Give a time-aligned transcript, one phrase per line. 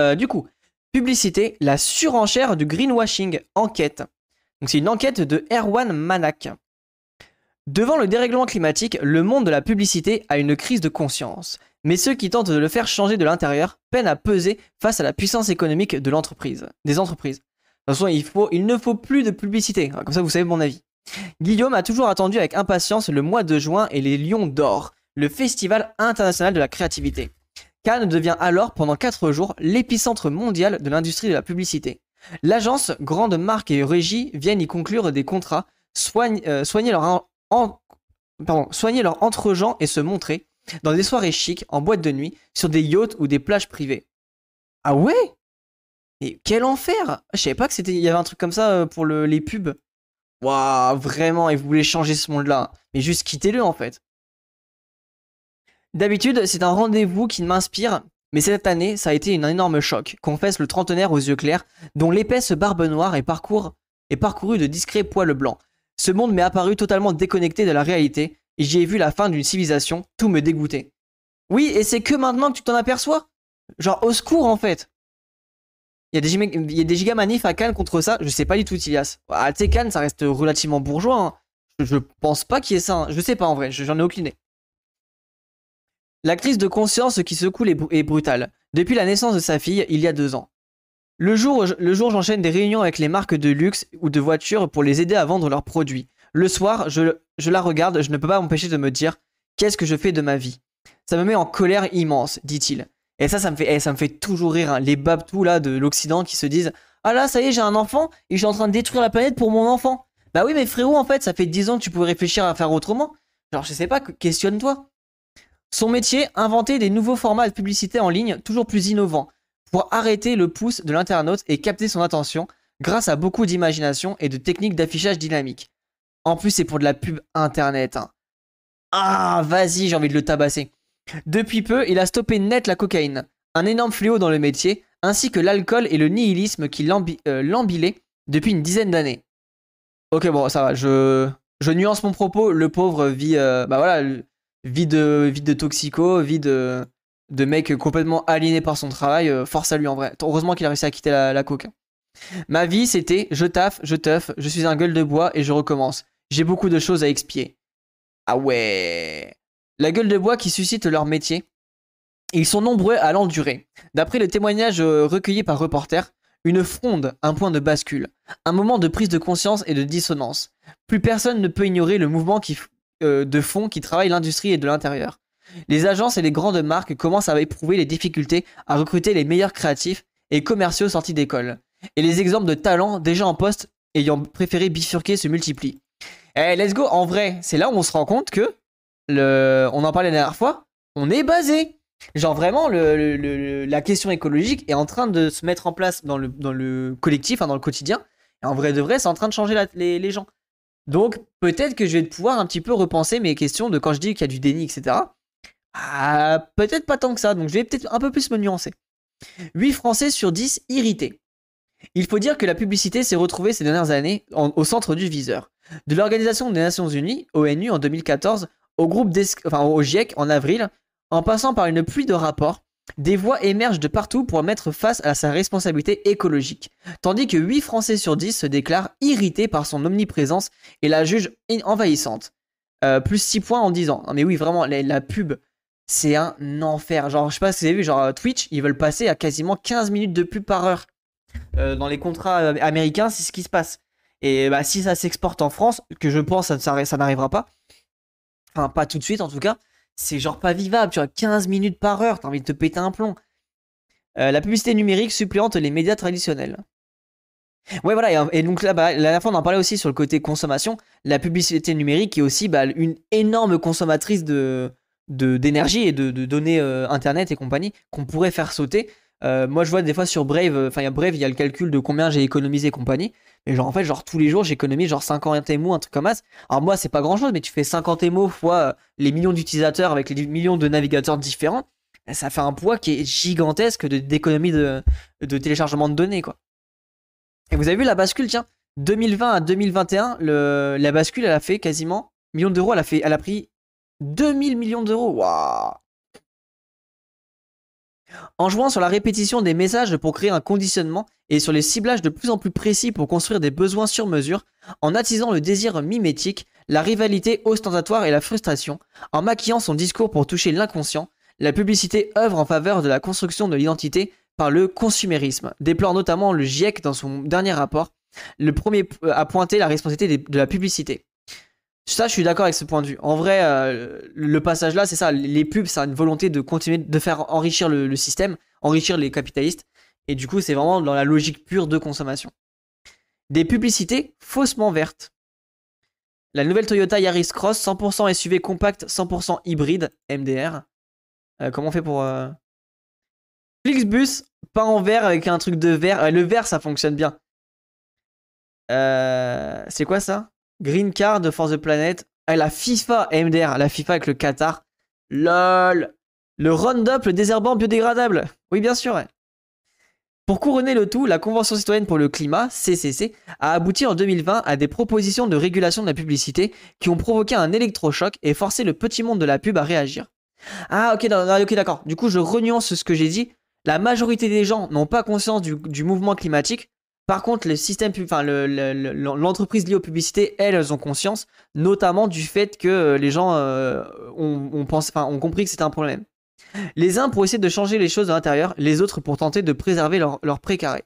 [0.00, 0.48] Euh, du coup,
[0.92, 4.02] publicité, la surenchère du greenwashing, enquête.
[4.60, 6.48] Donc c'est une enquête de Erwan Manak.
[7.66, 11.58] Devant le dérèglement climatique, le monde de la publicité a une crise de conscience.
[11.84, 15.02] Mais ceux qui tentent de le faire changer de l'intérieur peinent à peser face à
[15.02, 17.38] la puissance économique de l'entreprise, des entreprises.
[17.38, 17.42] De
[17.92, 20.60] toute façon, il, faut, il ne faut plus de publicité, comme ça vous savez mon
[20.60, 20.82] avis.
[21.42, 25.28] Guillaume a toujours attendu avec impatience le mois de juin et les Lions d'Or, le
[25.28, 27.30] festival international de la créativité.
[27.82, 32.02] Cannes devient alors pendant 4 jours l'épicentre mondial de l'industrie de la publicité.
[32.42, 35.66] L'agence, grande marque et régie viennent y conclure des contrats,
[36.46, 37.26] euh, soigner, leur
[38.40, 40.46] leur entre-gens et se montrer
[40.82, 44.06] dans des soirées chics, en boîte de nuit, sur des yachts ou des plages privées.
[44.84, 45.34] Ah ouais?
[46.20, 48.86] Et quel enfer Je savais pas que c'était, y avait un truc comme ça euh,
[48.86, 49.74] pour les pubs.
[50.42, 52.72] Waouh, vraiment, et vous voulez changer ce monde-là?
[52.94, 54.02] Mais juste quittez-le en fait.
[55.94, 60.16] D'habitude, c'est un rendez-vous qui m'inspire, mais cette année, ça a été un énorme choc,
[60.22, 61.66] confesse le trentenaire aux yeux clairs,
[61.96, 65.58] dont l'épaisse barbe noire est, parcourue de discrets poils blancs.
[66.00, 69.28] Ce monde m'est apparu totalement déconnecté de la réalité, et j'y ai vu la fin
[69.28, 70.92] d'une civilisation, tout me dégoûtait.
[71.50, 73.28] Oui, et c'est que maintenant que tu t'en aperçois?
[73.78, 74.88] Genre, au secours en fait
[76.12, 78.56] il y, a des, y a des gigamanifs à Cannes contre ça, je sais pas
[78.56, 79.18] du tout, Tilias.
[79.28, 81.20] À tu Cannes, ça reste relativement bourgeois.
[81.20, 81.34] Hein.
[81.78, 82.96] Je, pense pas qu'il y ait ça.
[82.96, 83.06] Hein.
[83.10, 84.36] Je sais pas en vrai, j'en ai aucune idée.
[86.22, 88.52] La crise de conscience qui secoue est brutale.
[88.74, 90.50] Depuis la naissance de sa fille, il y a deux ans.
[91.16, 94.82] Le jour, le j'enchaîne des réunions avec les marques de luxe ou de voitures pour
[94.82, 96.08] les aider à vendre leurs produits.
[96.32, 97.12] Le soir, je,
[97.46, 99.16] la regarde, je ne peux pas m'empêcher de me dire
[99.56, 100.60] Qu'est-ce que je fais de ma vie?
[101.08, 102.86] Ça me met en colère immense, dit-il.
[103.18, 104.72] Et ça, ça me fait, eh, ça me fait toujours rire.
[104.72, 104.80] Hein.
[104.80, 107.74] Les babtous là de l'Occident qui se disent Ah là, ça y est, j'ai un
[107.74, 110.06] enfant et je suis en train de détruire la planète pour mon enfant.
[110.34, 112.54] Bah oui, mais frérot, en fait, ça fait 10 ans que tu pouvais réfléchir à
[112.54, 113.14] faire autrement.
[113.52, 114.89] Genre, je sais pas, questionne-toi.
[115.72, 119.28] Son métier, inventer des nouveaux formats de publicité en ligne toujours plus innovants
[119.70, 122.48] pour arrêter le pouce de l'internaute et capter son attention
[122.80, 125.70] grâce à beaucoup d'imagination et de techniques d'affichage dynamique.
[126.24, 127.96] En plus, c'est pour de la pub internet.
[127.96, 128.10] Hein.
[128.92, 130.72] Ah, vas-y, j'ai envie de le tabasser.
[131.26, 135.30] Depuis peu, il a stoppé net la cocaïne, un énorme fléau dans le métier, ainsi
[135.30, 139.22] que l'alcool et le nihilisme qui euh, l'embilaient depuis une dizaine d'années.
[140.10, 141.28] Ok, bon, ça va, je,
[141.60, 142.52] je nuance mon propos.
[142.52, 144.08] Le pauvre vit, euh, bah voilà,
[144.64, 146.86] vit de, de toxico, vit de,
[147.30, 149.28] mec complètement aliéné par son travail.
[149.28, 150.14] Euh, force à lui en vrai.
[150.22, 151.66] Heureusement qu'il a réussi à quitter la, la coke.
[152.48, 155.52] Ma vie, c'était je taffe, je teuf, je suis un gueule de bois et je
[155.52, 156.04] recommence.
[156.30, 157.56] J'ai beaucoup de choses à expier.
[158.26, 159.34] Ah ouais.
[159.78, 161.44] La gueule de bois qui suscite leur métier.
[162.32, 163.68] Ils sont nombreux à l'endurer.
[163.94, 166.12] D'après le témoignage euh, recueilli par Reporter,
[166.44, 168.08] une fronde, un point de bascule,
[168.44, 170.52] un moment de prise de conscience et de dissonance.
[170.86, 172.38] Plus personne ne peut ignorer le mouvement
[173.02, 175.18] euh, de fond qui travaille l'industrie et de l'intérieur.
[175.68, 179.52] Les agences et les grandes marques commencent à éprouver les difficultés à recruter les meilleurs
[179.52, 181.58] créatifs et commerciaux sortis d'école.
[181.96, 185.80] Et les exemples de talents déjà en poste ayant préféré bifurquer se multiplient.
[186.36, 186.86] Eh, let's go.
[186.86, 188.54] En vrai, c'est là où on se rend compte que,
[189.08, 191.76] le, on en parlait la dernière fois, on est basé.
[192.14, 196.28] Genre vraiment, la question écologique est en train de se mettre en place dans le,
[196.28, 198.00] dans le collectif, dans le quotidien.
[198.42, 200.26] En vrai de vrai, c'est en train de changer les, gens.
[200.90, 204.00] Donc peut-être que je vais pouvoir un petit peu repenser mes questions de quand je
[204.00, 204.96] dis qu'il y a du déni, etc.
[205.72, 208.72] Ah, peut-être pas tant que ça, donc je vais peut-être un peu plus me nuancer.
[209.54, 211.20] 8 Français sur 10 irrités.
[211.94, 215.52] Il faut dire que la publicité s'est retrouvée ces dernières années au centre du viseur.
[215.86, 220.68] De l'Organisation des Nations Unies, ONU, en 2014, au, groupe enfin, au GIEC en avril,
[221.10, 222.64] en passant par une pluie de rapports,
[222.98, 226.70] des voix émergent de partout pour mettre face à sa responsabilité écologique,
[227.02, 230.50] tandis que 8 Français sur 10 se déclarent irrités par son omniprésence
[230.82, 231.30] et la jugent
[231.64, 232.32] envahissante.
[232.82, 234.02] Euh, plus 6 points en 10 ans.
[234.14, 235.34] Mais oui, vraiment, la, pub,
[235.86, 237.10] c'est un enfer.
[237.10, 239.54] Genre, je sais pas si vous avez vu, genre Twitch, ils veulent passer à quasiment
[239.56, 240.86] 15 minutes de pub par heure.
[241.56, 243.80] Euh, dans les contrats euh, américains, c'est ce qui se passe.
[244.22, 247.46] Et bah, si ça s'exporte en France, que je pense ça, ça, n'arrivera pas,
[248.54, 249.56] enfin pas tout de suite en tout cas,
[250.00, 250.92] c'est genre pas vivable.
[250.92, 253.14] Tu as 15 minutes par heure, t'as envie de te péter un plomb.
[254.18, 256.56] Euh, la publicité numérique suppléante les médias traditionnels.
[257.84, 259.92] Ouais, voilà, et, donc là, bah, la dernière fois, on en parlait aussi sur le
[259.92, 260.78] côté consommation.
[261.04, 264.72] La publicité numérique est aussi bah, une énorme consommatrice de
[265.08, 268.88] d'énergie et de, données internet et compagnie qu'on pourrait faire sauter
[269.22, 271.20] euh, moi, je vois des fois sur Brave, euh, enfin, il y a Brave, il
[271.20, 273.12] y a le calcul de combien j'ai économisé et compagnie.
[273.46, 276.06] Mais genre, en fait, genre, tous les jours, j'économise genre 50 émo, un truc comme
[276.06, 276.22] ça.
[276.48, 279.32] Alors, moi, c'est pas grand chose, mais tu fais 50 émo fois euh, les millions
[279.32, 281.68] d'utilisateurs avec les millions de navigateurs différents.
[282.06, 284.82] Ben, ça fait un poids qui est gigantesque d'économie de,
[285.20, 286.36] de, téléchargement de données, quoi.
[287.50, 288.46] Et vous avez vu la bascule, tiens,
[288.78, 292.72] 2020 à 2021, le, la bascule, elle a fait quasiment millions d'euros.
[292.72, 293.50] Elle a elle a pris
[294.00, 295.10] 2000 millions d'euros.
[295.10, 295.74] Waouh!
[298.38, 302.02] En jouant sur la répétition des messages pour créer un conditionnement et sur les ciblages
[302.02, 304.44] de plus en plus précis pour construire des besoins sur mesure,
[304.82, 308.78] en attisant le désir mimétique, la rivalité ostentatoire et la frustration,
[309.12, 311.08] en maquillant son discours pour toucher l'inconscient,
[311.38, 316.32] la publicité œuvre en faveur de la construction de l'identité par le consumérisme, déplore notamment
[316.32, 317.92] le GIEC dans son dernier rapport,
[318.38, 321.06] le premier à pointer la responsabilité de la publicité.
[321.90, 322.98] Ça, je suis d'accord avec ce point de vue.
[323.00, 325.10] En vrai, euh, le passage là, c'est ça.
[325.10, 329.10] Les pubs, ça a une volonté de continuer de faire enrichir le, système, enrichir les
[329.10, 329.64] capitalistes.
[330.06, 332.30] Et du coup, c'est vraiment dans la logique pure de consommation.
[333.28, 335.12] Des publicités faussement vertes.
[336.32, 340.62] La nouvelle Toyota Yaris Cross, 100% SUV compact, 100% hybride, MDR.
[341.42, 342.02] Euh, comment on fait pour...
[342.02, 342.28] Euh...
[343.66, 344.22] Flixbus,
[344.52, 346.08] pas en vert avec un truc de vert.
[346.12, 347.18] Le vert, ça fonctionne bien.
[348.68, 350.30] c'est quoi ça?
[350.60, 352.06] Green Card for the Planet.
[352.26, 354.64] Ah, la FIFA MDR, la FIFA avec le Qatar.
[355.08, 355.94] LOL.
[356.36, 358.26] Le Roundup, le désherbant biodégradable.
[358.52, 359.02] Oui, bien sûr.
[360.26, 364.42] Pour couronner le tout, la Convention citoyenne pour le climat, CCC, a abouti en 2020
[364.44, 368.62] à des propositions de régulation de la publicité qui ont provoqué un électrochoc et forcé
[368.62, 370.06] le petit monde de la pub à réagir.
[370.68, 371.08] Ah ok,
[371.54, 371.82] d'accord.
[371.84, 373.32] Du coup, je renuance ce que j'ai dit.
[373.66, 376.70] La majorité des gens n'ont pas conscience du mouvement climatique,
[377.10, 377.48] par contre,
[378.04, 381.26] enfin, l'entreprise liée aux publicités, elles, ont conscience,
[381.56, 383.82] notamment du fait que euh, les gens euh,
[384.16, 384.64] ont,
[385.18, 386.04] compris que c'était un problème.
[386.76, 389.52] Les uns pour essayer de changer les choses de l'intérieur, les autres pour tenter de
[389.52, 390.84] préserver leur, précaré.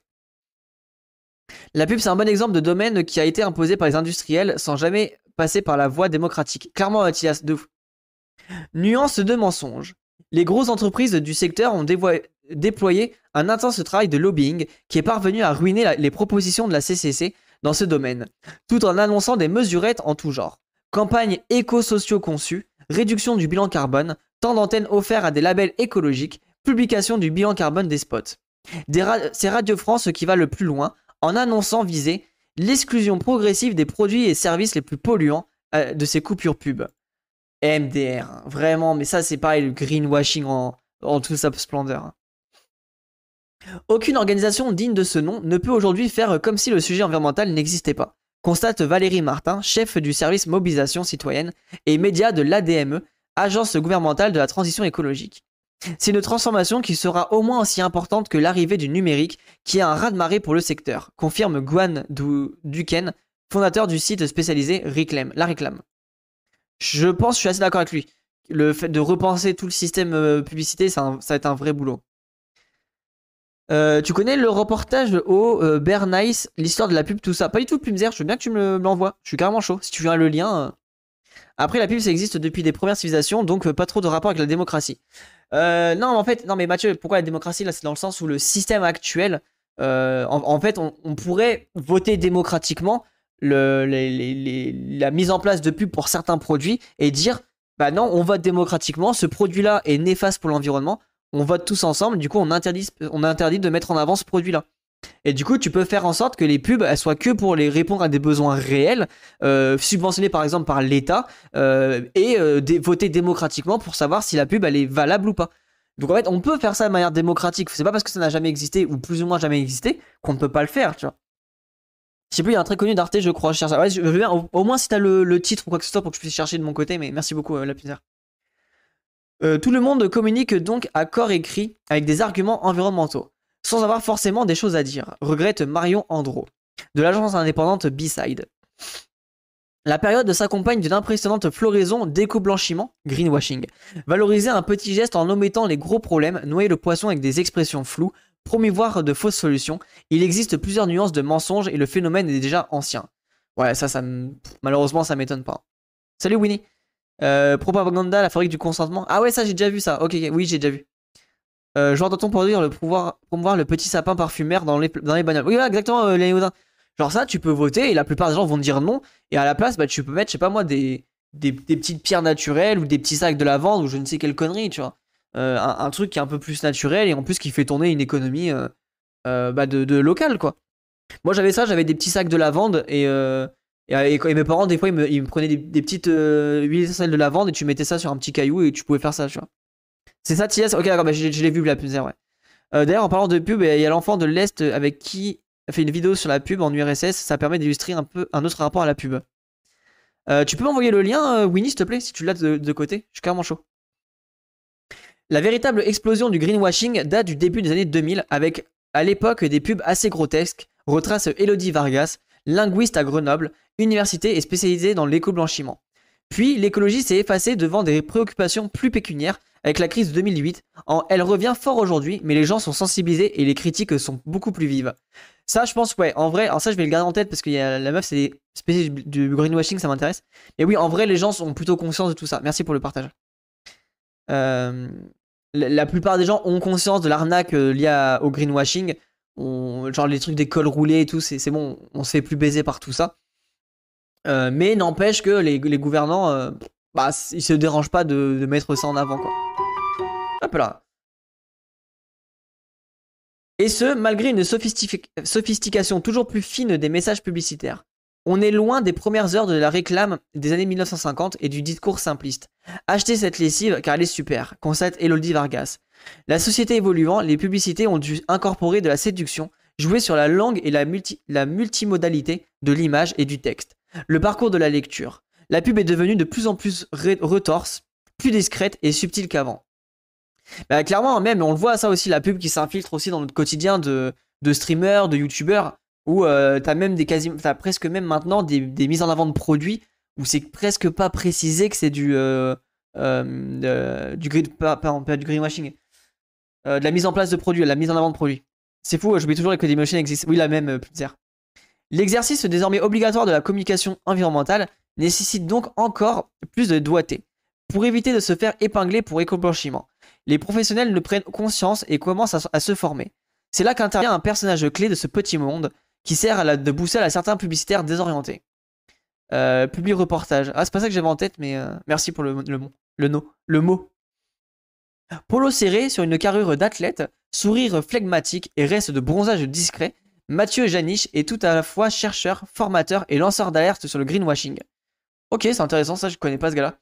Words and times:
La 1.75 1.85
pub, 1.85 1.99
c'est 1.99 2.09
un 2.09 2.17
bon 2.17 2.27
exemple 2.27 2.53
de 2.53 2.61
domaine 2.61 3.05
qui 3.05 3.21
a 3.21 3.27
été 3.27 3.43
imposé 3.43 3.77
par 3.77 3.87
les 3.87 3.95
industriels 3.95 4.55
sans 4.57 4.77
jamais 4.77 5.19
passer 5.37 5.61
par 5.61 5.77
la 5.77 5.89
voie 5.89 6.09
démocratique. 6.09 6.71
Clairement, 6.73 7.03
Mathias, 7.03 7.45
de 7.45 7.59
Nuance 8.73 9.21
de 9.21 9.35
mensonge. 9.35 9.93
Les 10.33 10.47
grosses 10.47 10.71
entreprises 10.71 11.13
du 11.13 11.35
secteur 11.35 11.75
ont 11.75 11.85
déployé 12.51 13.15
un 13.35 13.49
intense 13.49 13.83
travail 13.85 14.09
de 14.09 14.19
lobbying 14.19 14.67
qui 14.89 14.99
est 14.99 15.03
parvenu 15.03 15.43
à 15.43 15.53
ruiner 15.53 15.97
les 15.99 16.11
propositions 16.11 16.69
de 16.69 16.73
la 16.73 16.81
CCC 16.81 17.35
dans 17.63 17.73
ce 17.73 17.85
domaine, 17.85 18.27
tout 18.69 18.85
en 18.85 18.99
annonçant 18.99 19.37
des 19.37 19.49
mesurettes 19.49 20.03
en 20.05 20.15
tout 20.15 20.31
genre. 20.31 20.61
Campagne 20.91 21.39
éco-sociaux 21.51 22.21
conçues, 22.21 22.67
réduction 22.91 23.37
du 23.37 23.49
bilan 23.49 23.69
carbone, 23.69 24.17
temps 24.41 24.55
d'antenne 24.55 24.87
offert 24.91 25.25
à 25.25 25.31
des 25.31 25.41
labels 25.41 25.73
écologiques, 25.79 26.41
publication 26.63 27.19
du 27.19 27.31
bilan 27.31 27.55
carbone 27.55 27.89
des 27.89 27.99
spots. 27.99 28.37
C'est 29.33 29.49
Radio 29.49 29.77
France 29.77 30.09
qui 30.15 30.27
va 30.27 30.37
le 30.37 30.47
plus 30.47 30.67
loin 30.67 30.95
en 31.21 31.37
annonçant 31.37 31.85
viser 31.85 32.25
l'exclusion 32.57 33.19
progressive 33.19 33.75
des 33.75 33.87
produits 33.87 34.25
et 34.25 34.35
services 34.35 34.75
les 34.75 34.83
plus 34.83 34.97
polluants 34.97 35.47
euh, 35.75 35.95
de 35.95 36.05
ces 36.05 36.21
coupures 36.21 36.57
pub. 36.57 36.85
MDR, 37.63 38.31
hein, 38.31 38.43
vraiment, 38.47 38.95
mais 38.95 39.05
ça 39.05 39.23
c'est 39.23 39.39
pareil, 39.39 39.65
le 39.65 39.71
greenwashing 39.73 40.45
en, 40.45 40.77
en 41.03 41.21
toute 41.21 41.37
sa 41.37 41.51
splendeur. 41.53 42.13
Aucune 43.89 44.17
organisation 44.17 44.73
digne 44.73 44.95
de 44.95 45.05
ce 45.05 45.19
nom 45.19 45.41
ne 45.43 45.59
peut 45.59 45.71
aujourd'hui 45.71 46.09
faire 46.09 46.41
comme 46.41 46.59
si 46.59 46.71
le 46.71 46.81
sujet 46.81 47.03
environnemental 47.03 47.53
n'existait 47.53 47.95
pas, 47.95 48.17
constate 48.43 48.83
Valérie 48.83 49.23
Martin, 49.23 49.63
chef 49.63 49.99
du 49.99 50.13
service 50.13 50.47
mobilisation 50.47 51.05
citoyenne 51.05 51.53
et 51.87 51.99
média 51.99 52.33
de 52.33 52.43
l'ADME, 52.43 53.01
agence 53.37 53.77
gouvernementale 53.77 54.33
de 54.33 54.39
la 54.39 54.47
transition 54.47 54.85
écologique. 54.85 55.45
C'est 55.99 56.13
une 56.13 56.21
transformation 56.21 56.81
qui 56.81 56.97
sera 56.97 57.33
au 57.33 57.43
moins 57.43 57.61
aussi 57.61 57.83
importante 57.83 58.29
que 58.29 58.39
l'arrivée 58.39 58.77
du 58.77 58.89
numérique, 58.89 59.39
qui 59.65 59.79
est 59.79 59.83
un 59.83 59.95
raz-de-marée 59.95 60.41
pour 60.41 60.55
le 60.55 60.61
secteur, 60.61 61.11
confirme 61.17 61.61
Guan 61.61 62.05
Duken, 62.09 63.13
fondateur 63.53 63.87
du 63.87 63.99
site 63.99 64.27
spécialisé 64.27 64.83
Reclaim, 64.85 65.31
La 65.35 65.47
Réclame. 65.47 65.83
Je 66.81 67.09
pense, 67.09 67.37
je 67.37 67.41
suis 67.41 67.49
assez 67.49 67.61
d'accord 67.61 67.81
avec 67.81 67.93
lui. 67.93 68.07
Le 68.49 68.73
fait 68.73 68.89
de 68.89 69.01
repenser 69.01 69.55
tout 69.55 69.67
le 69.67 69.73
système 69.73 70.13
euh, 70.13 70.43
publicité, 70.43 70.89
ça 70.89 71.19
va 71.27 71.35
être 71.35 71.47
un 71.47 71.55
vrai 71.55 71.73
boulot. 71.73 72.01
Euh, 73.71 74.03
tu 74.03 74.13
connais 74.13 74.37
le 74.37 74.49
reportage 74.49 75.15
au 75.27 75.63
euh, 75.63 75.79
Bernice, 75.79 76.51
l'histoire 76.59 76.89
de 76.89 76.95
la 76.95 77.03
pub, 77.03 77.21
tout 77.21 77.33
ça? 77.33 77.49
Pas 77.49 77.61
du 77.61 77.67
tout, 77.67 77.79
Pumzer, 77.79 78.13
je 78.13 78.19
veux 78.19 78.25
bien 78.25 78.37
que 78.37 78.43
tu 78.43 78.51
me 78.51 78.79
l'envoies. 78.79 79.17
Je 79.23 79.29
suis 79.29 79.37
carrément 79.37 79.61
chaud. 79.61 79.79
Si 79.81 79.91
tu 79.91 80.03
veux 80.03 80.17
le 80.17 80.29
lien. 80.29 80.57
Euh. 80.57 80.71
Après, 81.57 81.79
la 81.79 81.87
pub, 81.87 81.99
ça 81.99 82.11
existe 82.11 82.37
depuis 82.37 82.63
des 82.63 82.73
premières 82.73 82.97
civilisations, 82.97 83.45
donc 83.45 83.71
pas 83.73 83.87
trop 83.87 84.01
de 84.01 84.09
rapport 84.09 84.31
avec 84.31 84.41
la 84.41 84.47
démocratie. 84.47 85.01
non, 85.53 86.09
en 86.09 86.25
fait, 86.25 86.47
non, 86.47 86.57
mais 86.57 86.67
Mathieu, 86.67 86.95
pourquoi 86.97 87.19
la 87.19 87.23
démocratie 87.23 87.65
Là, 87.65 87.73
c'est 87.73 87.85
dans 87.85 87.93
le 87.93 87.97
sens 87.97 88.21
où 88.21 88.27
le 88.27 88.39
système 88.39 88.83
actuel, 88.83 89.41
en, 89.79 90.61
fait, 90.61 90.79
on, 90.79 91.15
pourrait 91.15 91.69
voter 91.77 92.17
démocratiquement 92.17 93.05
la 93.41 95.11
mise 95.13 95.31
en 95.31 95.39
place 95.39 95.61
de 95.61 95.71
pubs 95.71 95.91
pour 95.91 96.09
certains 96.09 96.39
produits 96.39 96.81
et 96.99 97.13
dire, 97.13 97.41
bah 97.79 97.93
non, 97.93 98.11
on 98.13 98.25
vote 98.25 98.41
démocratiquement, 98.41 99.13
ce 99.13 99.27
produit-là 99.27 99.81
est 99.85 99.99
néfaste 99.99 100.41
pour 100.41 100.51
l'environnement 100.51 101.01
on 101.35 101.45
vote 101.45 101.65
tous 101.65 101.85
ensemble, 101.85 102.19
du 102.19 102.29
coup 102.29 102.39
on 102.39 102.51
interdit, 102.51 102.89
de 103.01 103.69
mettre 103.69 103.91
en 103.91 103.97
avant 103.97 104.17
ce 104.17 104.25
produit-là. 104.25 104.65
Et 105.25 105.33
du 105.33 105.45
coup, 105.45 105.59
tu 105.59 105.71
peux 105.71 105.85
faire 105.85 106.07
en 106.07 106.13
sorte 106.13 106.37
que 106.37 106.45
les 106.45 106.59
pubs 106.59 106.83
soient 106.97 107.15
que 107.15 107.31
pour 107.31 107.57
les 107.57 107.69
répondre 107.69 108.03
à 108.03 108.09
des 108.09 108.19
besoins 108.19 108.55
réels, 108.55 109.07
euh, 109.43 109.77
subventionnés 109.77 110.31
par 110.31 110.43
exemple 110.45 110.65
par 110.65 110.81
l'État, 110.81 111.27
euh, 111.57 112.03
et 112.15 112.39
euh, 112.39 112.61
voter 112.83 113.09
démocratiquement 113.09 113.79
pour 113.79 113.95
savoir 113.95 114.23
si 114.23 114.37
la 114.37 114.47
pub 114.47 114.65
elle 114.65 114.77
est 114.77 114.87
valable 114.87 115.29
ou 115.29 115.35
pas. 115.35 115.51
Donc 115.99 116.11
en 116.11 116.15
fait, 116.15 116.29
on 116.29 116.41
peut 116.41 116.59
faire 116.59 116.75
ça 116.75 116.89
de 116.89 116.93
manière 116.93 117.13
démocratique. 117.13 117.71
C'est 117.71 117.85
pas 117.85 117.93
parce 117.93 118.05
que 118.05 118.11
ça 118.11 118.21
n'a 118.21 118.31
jamais 118.31 118.49
existé 118.49 118.87
ou 118.87 118.99
plus 118.99 119.23
ou 119.23 119.27
moins 119.27 119.39
jamais 119.39 119.61
existé 119.61 120.01
qu'on 120.23 120.35
ne 120.35 120.39
peut 120.39 120.51
pas 120.51 120.63
le 120.63 120.69
faire, 120.69 120.97
tu 120.97 121.07
vois. 121.07 121.15
Je 122.33 122.37
sais 122.37 122.43
plus, 122.43 122.53
il 122.53 122.55
y 122.55 122.57
a 122.57 122.61
un 122.61 122.65
très 122.65 122.77
connu 122.77 122.95
d'Arte, 122.95 123.21
je 123.21 123.31
crois. 123.31 123.53
Je 123.53 123.59
cherche 123.59 123.73
Ouais, 123.73 123.91
je 123.91 124.01
veux 124.01 124.25
au, 124.27 124.65
moins 124.65 124.77
si 124.77 124.89
t'as 124.89 124.99
le, 124.99 125.41
titre 125.41 125.65
ou 125.67 125.71
quoi 125.71 125.79
que 125.79 125.85
ce 125.85 125.93
soit 125.93 126.03
pour 126.03 126.11
que 126.11 126.17
je 126.17 126.21
puisse 126.21 126.35
chercher 126.35 126.59
de 126.59 126.65
mon 126.65 126.73
côté, 126.73 126.99
mais 126.99 127.13
merci 127.13 127.35
beaucoup, 127.35 127.57
la. 127.57 127.75
Euh, 129.45 129.59
tout 129.59 129.71
le 129.71 129.81
monde 129.81 130.09
communique 130.09 130.55
donc 130.55 130.89
à 130.95 131.05
corps 131.05 131.31
écrit 131.31 131.77
avec 131.91 132.07
des 132.07 132.23
arguments 132.23 132.65
environnementaux, 132.65 133.31
sans 133.65 133.83
avoir 133.83 134.03
forcément 134.03 134.47
des 134.47 134.55
choses 134.55 134.75
à 134.75 134.83
dire, 134.83 135.17
regrette 135.21 135.61
Marion 135.61 136.07
Andro, 136.09 136.47
de 136.95 137.03
l'agence 137.03 137.35
indépendante 137.35 137.87
B-Side. 137.87 138.47
La 139.87 139.99
période 139.99 140.33
s'accompagne 140.33 140.81
d'une 140.81 140.95
impressionnante 140.95 141.51
floraison 141.51 142.07
d'éco-blanchiment, 142.07 142.95
greenwashing. 143.05 143.67
Valoriser 144.07 144.49
un 144.49 144.63
petit 144.63 144.95
geste 144.95 145.15
en 145.15 145.29
omettant 145.29 145.67
les 145.67 145.77
gros 145.77 145.99
problèmes, 145.99 146.41
noyer 146.47 146.69
le 146.69 146.79
poisson 146.79 147.09
avec 147.09 147.21
des 147.21 147.39
expressions 147.39 147.85
floues, 147.85 148.13
promouvoir 148.45 149.05
de 149.05 149.13
fausses 149.13 149.37
solutions. 149.37 149.79
Il 150.09 150.23
existe 150.23 150.57
plusieurs 150.57 150.87
nuances 150.87 151.13
de 151.13 151.21
mensonges 151.21 151.69
et 151.69 151.77
le 151.77 151.85
phénomène 151.85 152.31
est 152.31 152.41
déjà 152.41 152.67
ancien. 152.71 153.11
Ouais, 153.59 153.75
ça, 153.75 153.89
ça 153.89 154.03
malheureusement, 154.63 155.05
ça 155.05 155.17
m'étonne 155.17 155.45
pas. 155.45 155.67
Salut 156.19 156.37
Winnie. 156.37 156.63
Euh, 157.23 157.57
propaganda, 157.57 158.23
la 158.23 158.31
fabrique 158.31 158.51
du 158.51 158.59
consentement. 158.59 159.07
Ah 159.09 159.21
ouais, 159.21 159.31
ça 159.31 159.45
j'ai 159.45 159.55
déjà 159.55 159.71
vu 159.71 159.81
ça. 159.81 160.03
Ok, 160.03 160.17
oui, 160.33 160.47
j'ai 160.47 160.59
déjà 160.59 160.71
vu. 160.71 160.87
Euh, 161.77 161.97
genre 161.97 162.09
doit-on 162.09 162.31
produire 162.31 162.61
le 162.61 162.71
pouvoir 162.71 163.19
promouvoir 163.29 163.57
le 163.57 163.65
petit 163.65 163.89
sapin 163.89 164.15
parfumeur 164.15 164.65
dans 164.65 164.79
les, 164.79 164.89
dans 164.89 165.15
les 165.15 165.23
bagnoles? 165.23 165.47
Oui, 165.47 165.57
exactement, 165.57 166.05
euh, 166.07 166.17
les 166.17 166.33
Genre 166.97 167.11
ça, 167.11 167.27
tu 167.27 167.41
peux 167.41 167.51
voter 167.51 167.91
et 167.91 167.95
la 167.95 168.05
plupart 168.05 168.29
des 168.29 168.37
gens 168.37 168.47
vont 168.47 168.59
dire 168.59 168.81
non. 168.81 169.01
Et 169.33 169.37
à 169.37 169.45
la 169.45 169.57
place, 169.57 169.77
bah, 169.77 169.87
tu 169.89 170.05
peux 170.05 170.13
mettre, 170.13 170.31
je 170.31 170.33
sais 170.33 170.39
pas 170.39 170.49
moi, 170.49 170.63
des, 170.63 171.05
des, 171.33 171.53
petites 171.53 172.03
pierres 172.03 172.23
naturelles 172.23 172.79
ou 172.79 172.87
des 172.87 172.99
petits 172.99 173.17
sacs 173.17 173.37
de 173.37 173.45
lavande 173.45 173.85
ou 173.85 173.89
je 173.89 173.97
ne 173.97 174.05
sais 174.05 174.19
quelle 174.19 174.37
connerie, 174.37 174.71
tu 174.71 174.81
vois. 174.81 174.97
Euh, 175.37 175.59
un, 175.59 175.91
truc 175.91 176.11
qui 176.11 176.21
est 176.21 176.23
un 176.23 176.29
peu 176.29 176.39
plus 176.39 176.63
naturel 176.63 177.09
et 177.09 177.15
en 177.15 177.25
plus 177.25 177.41
qui 177.41 177.51
fait 177.51 177.65
tourner 177.65 177.91
une 177.91 178.01
économie 178.01 178.53
bah, 179.25 179.67
de, 179.67 179.85
de 179.85 179.97
local, 179.97 180.39
quoi. 180.39 180.57
Moi 181.25 181.35
j'avais 181.35 181.53
ça, 181.53 181.67
j'avais 181.67 181.85
des 181.85 181.95
petits 181.95 182.11
sacs 182.11 182.29
de 182.29 182.37
lavande 182.37 182.85
et 182.89 183.07
et, 183.89 184.35
mes 184.35 184.45
parents, 184.45 184.67
des 184.67 184.79
fois, 184.79 184.89
ils 184.89 184.95
me, 184.95 185.25
prenaient 185.25 185.49
des, 185.49 185.83
petites 185.83 186.09
euh, 186.09 186.63
huiles 186.63 186.85
essentielles 186.85 187.11
de 187.11 187.17
lavande 187.17 187.51
et 187.51 187.53
tu 187.53 187.65
mettais 187.65 187.85
ça 187.85 187.99
sur 187.99 188.11
un 188.11 188.17
petit 188.17 188.33
caillou 188.33 188.63
et 188.63 188.73
tu 188.73 188.85
pouvais 188.85 188.99
faire 188.99 189.13
ça, 189.15 189.27
tu 189.27 189.39
vois. 189.39 189.49
C'est 190.23 190.37
ça, 190.37 190.49
TS 190.49 190.75
Ok, 190.75 190.85
d'accord, 190.87 191.05
bah, 191.05 191.13
je, 191.13 191.29
l'ai 191.29 191.51
vu, 191.51 191.63
la 191.65 191.77
pub, 191.77 191.91
ouais. 191.91 192.13
Euh, 192.75 192.85
d'ailleurs, 192.85 193.05
en 193.05 193.09
parlant 193.09 193.29
de 193.29 193.39
pub, 193.39 193.63
il 193.63 193.81
y 193.81 193.87
a 193.87 193.91
l'enfant 193.91 194.17
de 194.17 194.25
l'Est 194.25 194.63
avec 194.63 194.99
qui 194.99 195.41
a 195.69 195.73
fait 195.73 195.83
une 195.83 195.91
vidéo 195.91 196.15
sur 196.15 196.29
la 196.29 196.41
pub 196.41 196.63
en 196.63 196.73
URSS. 196.73 197.13
Ça 197.13 197.37
permet 197.37 197.59
d'illustrer 197.59 197.93
un 197.93 198.05
peu 198.05 198.29
un 198.33 198.45
autre 198.45 198.57
rapport 198.59 198.83
à 198.83 198.87
la 198.87 198.95
pub. 198.95 199.21
Euh, 200.31 200.45
tu 200.45 200.57
peux 200.57 200.65
m'envoyer 200.65 200.91
le 200.91 201.03
lien, 201.03 201.45
Winnie, 201.45 201.69
s'il 201.69 201.77
te 201.77 201.85
plaît, 201.85 202.01
si 202.01 202.15
tu 202.15 202.25
l'as 202.25 202.35
de, 202.35 202.73
côté? 202.73 203.07
Je 203.13 203.19
suis 203.19 203.23
carrément 203.23 203.43
chaud. 203.43 203.65
La 205.29 205.43
véritable 205.43 205.83
explosion 205.83 206.31
du 206.31 206.39
greenwashing 206.39 207.03
date 207.03 207.27
du 207.27 207.37
début 207.37 207.61
des 207.61 207.73
années 207.73 207.85
2000 207.85 208.25
avec 208.31 208.67
à 208.95 209.05
l'époque 209.05 209.45
des 209.45 209.61
pubs 209.61 209.83
assez 209.85 210.09
grotesques, 210.09 210.69
retrace 210.87 211.29
Elodie 211.39 211.71
Vargas, 211.71 212.19
linguiste 212.47 212.97
à 212.97 213.05
Grenoble, 213.05 213.53
université 213.79 214.37
et 214.37 214.41
spécialisée 214.41 214.95
dans 214.95 215.07
l'éco-blanchiment. 215.07 215.81
Puis 216.29 216.57
l'écologie 216.57 217.03
s'est 217.03 217.19
effacée 217.19 217.57
devant 217.57 217.83
des 217.83 218.03
préoccupations 218.03 218.69
plus 218.69 218.91
pécuniaires 218.91 219.41
avec 219.63 219.79
la 219.79 219.89
crise 219.89 220.09
de 220.09 220.15
2008. 220.15 220.63
elle 221.09 221.23
revient 221.23 221.55
fort 221.59 221.79
aujourd'hui, 221.79 222.21
mais 222.23 222.35
les 222.35 222.45
gens 222.45 222.59
sont 222.59 222.73
sensibilisés 222.73 223.41
et 223.41 223.45
les 223.45 223.55
critiques 223.55 223.99
sont 223.99 224.21
beaucoup 224.27 224.53
plus 224.53 224.67
vives. 224.67 224.95
Ça, 225.47 225.65
je 225.65 225.73
pense, 225.73 225.97
ouais, 225.97 226.13
en 226.17 226.31
vrai, 226.31 226.49
alors 226.49 226.61
ça, 226.61 226.71
je 226.71 226.77
vais 226.77 226.85
le 226.85 226.91
garder 226.91 227.07
en 227.07 227.13
tête 227.13 227.29
parce 227.29 227.43
que 227.43 227.51
la 227.51 227.93
meuf, 227.93 228.05
c'est 228.05 228.17
des 228.17 228.35
spécialistes 228.55 229.09
du 229.09 229.35
greenwashing, 229.35 229.79
ça 229.79 229.89
m'intéresse. 229.89 230.23
Et 230.59 230.65
oui, 230.65 230.77
en 230.77 230.89
vrai, 230.89 231.07
les 231.07 231.17
gens 231.17 231.33
sont 231.33 231.53
plutôt 231.55 231.77
conscients 231.77 232.09
de 232.09 232.15
tout 232.15 232.27
ça. 232.27 232.41
Merci 232.43 232.65
pour 232.65 232.75
le 232.75 232.81
partage. 232.81 233.09
Euh, 234.31 234.89
la, 235.53 235.87
plupart 235.87 236.19
des 236.19 236.25
gens 236.25 236.41
ont 236.45 236.61
conscience 236.61 237.01
de 237.03 237.09
l'arnaque 237.09 237.53
euh, 237.55 237.73
liée 237.73 238.19
au 238.23 238.31
greenwashing. 238.31 238.95
Genre 239.37 240.07
les 240.07 240.21
trucs 240.21 240.35
des 240.35 240.49
cols 240.49 240.69
roulés 240.69 241.01
et 241.01 241.07
tout, 241.07 241.21
c'est 241.21 241.51
bon, 241.51 241.79
on 241.93 242.05
se 242.05 242.11
fait 242.11 242.23
plus 242.23 242.37
baiser 242.37 242.63
par 242.63 242.81
tout 242.81 242.93
ça. 242.93 243.17
Euh, 244.27 244.51
mais 244.53 244.75
n'empêche 244.75 245.23
que 245.23 245.31
les, 245.31 245.59
gouvernants, 245.61 246.53
bah, 246.95 247.11
ils 247.33 247.43
se 247.43 247.53
dérangent 247.53 247.91
pas 247.91 248.05
de, 248.05 248.39
de 248.41 248.47
mettre 248.47 248.75
ça 248.75 248.87
en 248.87 248.97
avant, 248.97 249.19
quoi. 249.19 249.31
Hop 250.43 250.55
là. 250.55 250.85
Et 253.59 253.69
ce, 253.69 253.95
malgré 253.95 254.31
une 254.31 254.43
sophistication 254.43 256.01
toujours 256.01 256.27
plus 256.27 256.43
fine 256.43 256.77
des 256.77 256.89
messages 256.89 257.23
publicitaires. 257.23 257.85
On 258.27 258.41
est 258.41 258.51
loin 258.51 258.81
des 258.81 258.93
premières 258.93 259.37
heures 259.37 259.47
de 259.47 259.55
la 259.55 259.71
réclame 259.71 260.19
des 260.35 260.53
années 260.53 260.67
1950 260.67 261.37
et 261.41 261.49
du 261.49 261.63
discours 261.63 261.99
simpliste. 261.99 262.49
Achetez 262.87 263.17
cette 263.17 263.39
lessive 263.39 263.81
car 263.83 263.95
elle 263.95 264.03
est 264.03 264.07
super, 264.07 264.55
constate 264.61 264.97
Elodie 264.99 265.35
Vargas. 265.35 265.79
La 266.29 266.39
société 266.39 266.77
évoluant, 266.77 267.21
les 267.21 267.37
publicités 267.37 267.87
ont 267.87 267.99
dû 267.99 268.21
incorporer 268.29 268.81
de 268.81 268.89
la 268.89 268.97
séduction, 268.97 269.51
jouer 269.79 270.01
sur 270.01 270.17
la 270.17 270.29
langue 270.29 270.61
et 270.65 270.71
la, 270.71 271.47
multimodalité 271.47 272.47
de 272.63 272.73
l'image 272.73 273.15
et 273.19 273.25
du 273.25 273.41
texte. 273.41 273.77
Le 274.07 274.21
parcours 274.21 274.51
de 274.51 274.59
la 274.59 274.69
lecture. 274.69 275.23
La 275.51 275.63
pub 275.63 275.79
est 275.79 275.85
devenue 275.85 276.17
de 276.17 276.25
plus 276.25 276.47
en 276.47 276.55
plus 276.55 276.87
retorse, 276.93 277.83
plus 278.19 278.31
discrète 278.31 278.79
et 278.83 278.93
subtile 278.93 279.29
qu'avant. 279.29 279.65
Bah, 280.69 280.85
clairement, 280.85 281.21
même, 281.21 281.43
on 281.43 281.53
le 281.53 281.59
voit 281.59 281.77
ça 281.77 281.89
aussi, 281.89 282.09
la 282.09 282.21
pub 282.21 282.39
qui 282.39 282.49
s'infiltre 282.49 282.95
aussi 282.95 283.11
dans 283.11 283.21
notre 283.21 283.35
quotidien 283.35 283.79
de, 283.79 284.13
streamers, 284.53 285.09
de 285.09 285.17
youtubeurs, 285.17 285.79
où 286.07 286.25
euh, 286.25 286.61
t'as 286.61 286.75
même 286.75 286.95
des 286.95 287.07
t'as 287.07 287.55
presque 287.55 287.87
même 287.87 288.05
maintenant 288.05 288.43
des, 288.43 288.61
mises 288.89 289.03
en 289.03 289.09
avant 289.09 289.27
de 289.27 289.33
produits 289.33 289.83
où 290.19 290.25
c'est 290.25 290.41
presque 290.41 290.89
pas 290.91 291.11
précisé 291.11 291.69
que 291.69 291.77
c'est 291.77 291.91
du, 291.91 292.15
euh, 292.15 292.55
euh, 292.97 294.17
du, 294.17 294.29
pas, 294.45 294.77
pas, 294.77 295.17
du 295.17 295.25
greenwashing, 295.25 295.73
de 296.65 296.83
la 296.85 296.91
mise 296.91 297.07
en 297.07 297.13
place 297.13 297.31
de 297.31 297.37
produits, 297.37 297.65
la 297.65 297.75
mise 297.75 297.91
en 297.91 297.97
avant 297.97 298.11
de 298.11 298.15
produits. 298.15 298.43
C'est 298.83 298.99
fou, 298.99 299.19
j'oublie 299.19 299.37
toujours 299.37 299.53
que 299.57 299.61
Dailymotion 299.61 299.99
existe. 299.99 300.27
Oui, 300.29 300.37
la 300.37 300.49
même, 300.49 300.79
Pulsar. 300.79 301.17
L'exercice 301.91 302.45
désormais 302.47 302.81
obligatoire 302.81 303.27
de 303.27 303.31
la 303.31 303.41
communication 303.41 303.99
environnementale 304.07 304.69
nécessite 304.97 305.47
donc 305.47 305.67
encore 305.77 306.31
plus 306.53 306.69
de 306.69 306.79
doigté 306.79 307.25
pour 307.69 307.85
éviter 307.85 308.13
de 308.13 308.21
se 308.21 308.35
faire 308.35 308.55
épingler 308.61 309.03
pour 309.03 309.21
éco-blanchiment 309.21 309.89
les 310.27 310.39
professionnels 310.39 310.93
ne 310.93 311.01
prennent 311.01 311.23
conscience 311.23 311.85
et 311.89 311.99
commencent 311.99 312.47
à, 312.53 312.61
se 312.61 312.75
former. 312.75 313.13
C'est 313.53 313.65
là 313.65 313.75
qu'intervient 313.75 314.13
un 314.13 314.21
personnage 314.21 314.69
clé 314.71 314.89
de 314.89 314.95
ce 314.95 315.07
petit 315.07 315.39
monde 315.39 315.71
qui 316.03 316.17
sert 316.17 316.39
à 316.39 316.57
de 316.57 316.71
boussole 316.71 317.03
à 317.03 317.11
certains 317.11 317.37
publicitaires 317.37 317.85
désorientés. 317.85 318.43
Euh, 319.33 319.67
public 319.67 319.95
reportage. 319.95 320.53
Ah, 320.55 320.65
c'est 320.65 320.73
pas 320.73 320.81
ça 320.81 320.87
que 320.87 320.93
j'avais 320.93 321.09
en 321.09 321.17
tête, 321.17 321.35
mais 321.39 321.57
euh, 321.57 321.75
merci 321.87 322.13
pour 322.13 322.25
le, 322.25 322.43
le, 322.47 322.61
le, 322.99 323.09
no, 323.09 323.33
le 323.47 323.61
mot. 323.61 323.91
Polo 325.29 325.51
serré 325.51 325.89
sur 325.89 326.03
une 326.03 326.19
carrure 326.19 326.57
d'athlète, 326.57 327.05
sourire 327.33 327.83
flegmatique 327.83 328.53
et 328.57 328.67
reste 328.67 328.91
de 328.91 329.01
bronzage 329.01 329.43
discret, 329.43 329.95
Mathieu 330.29 330.67
Janiche 330.67 331.09
est 331.13 331.29
tout 331.29 331.39
à 331.43 331.55
la 331.55 331.63
fois 331.63 331.91
chercheur, 331.91 332.45
formateur 332.53 333.05
et 333.09 333.19
lanceur 333.19 333.53
d'alerte 333.53 333.87
sur 333.87 333.99
le 333.99 334.05
greenwashing. 334.05 334.59
Ok, 335.31 335.43
c'est 335.43 335.61
intéressant, 335.61 335.97
ça 335.97 336.09
je 336.09 336.17
connais 336.17 336.39
pas 336.39 336.51
ce 336.51 336.57
gars-là. 336.57 336.79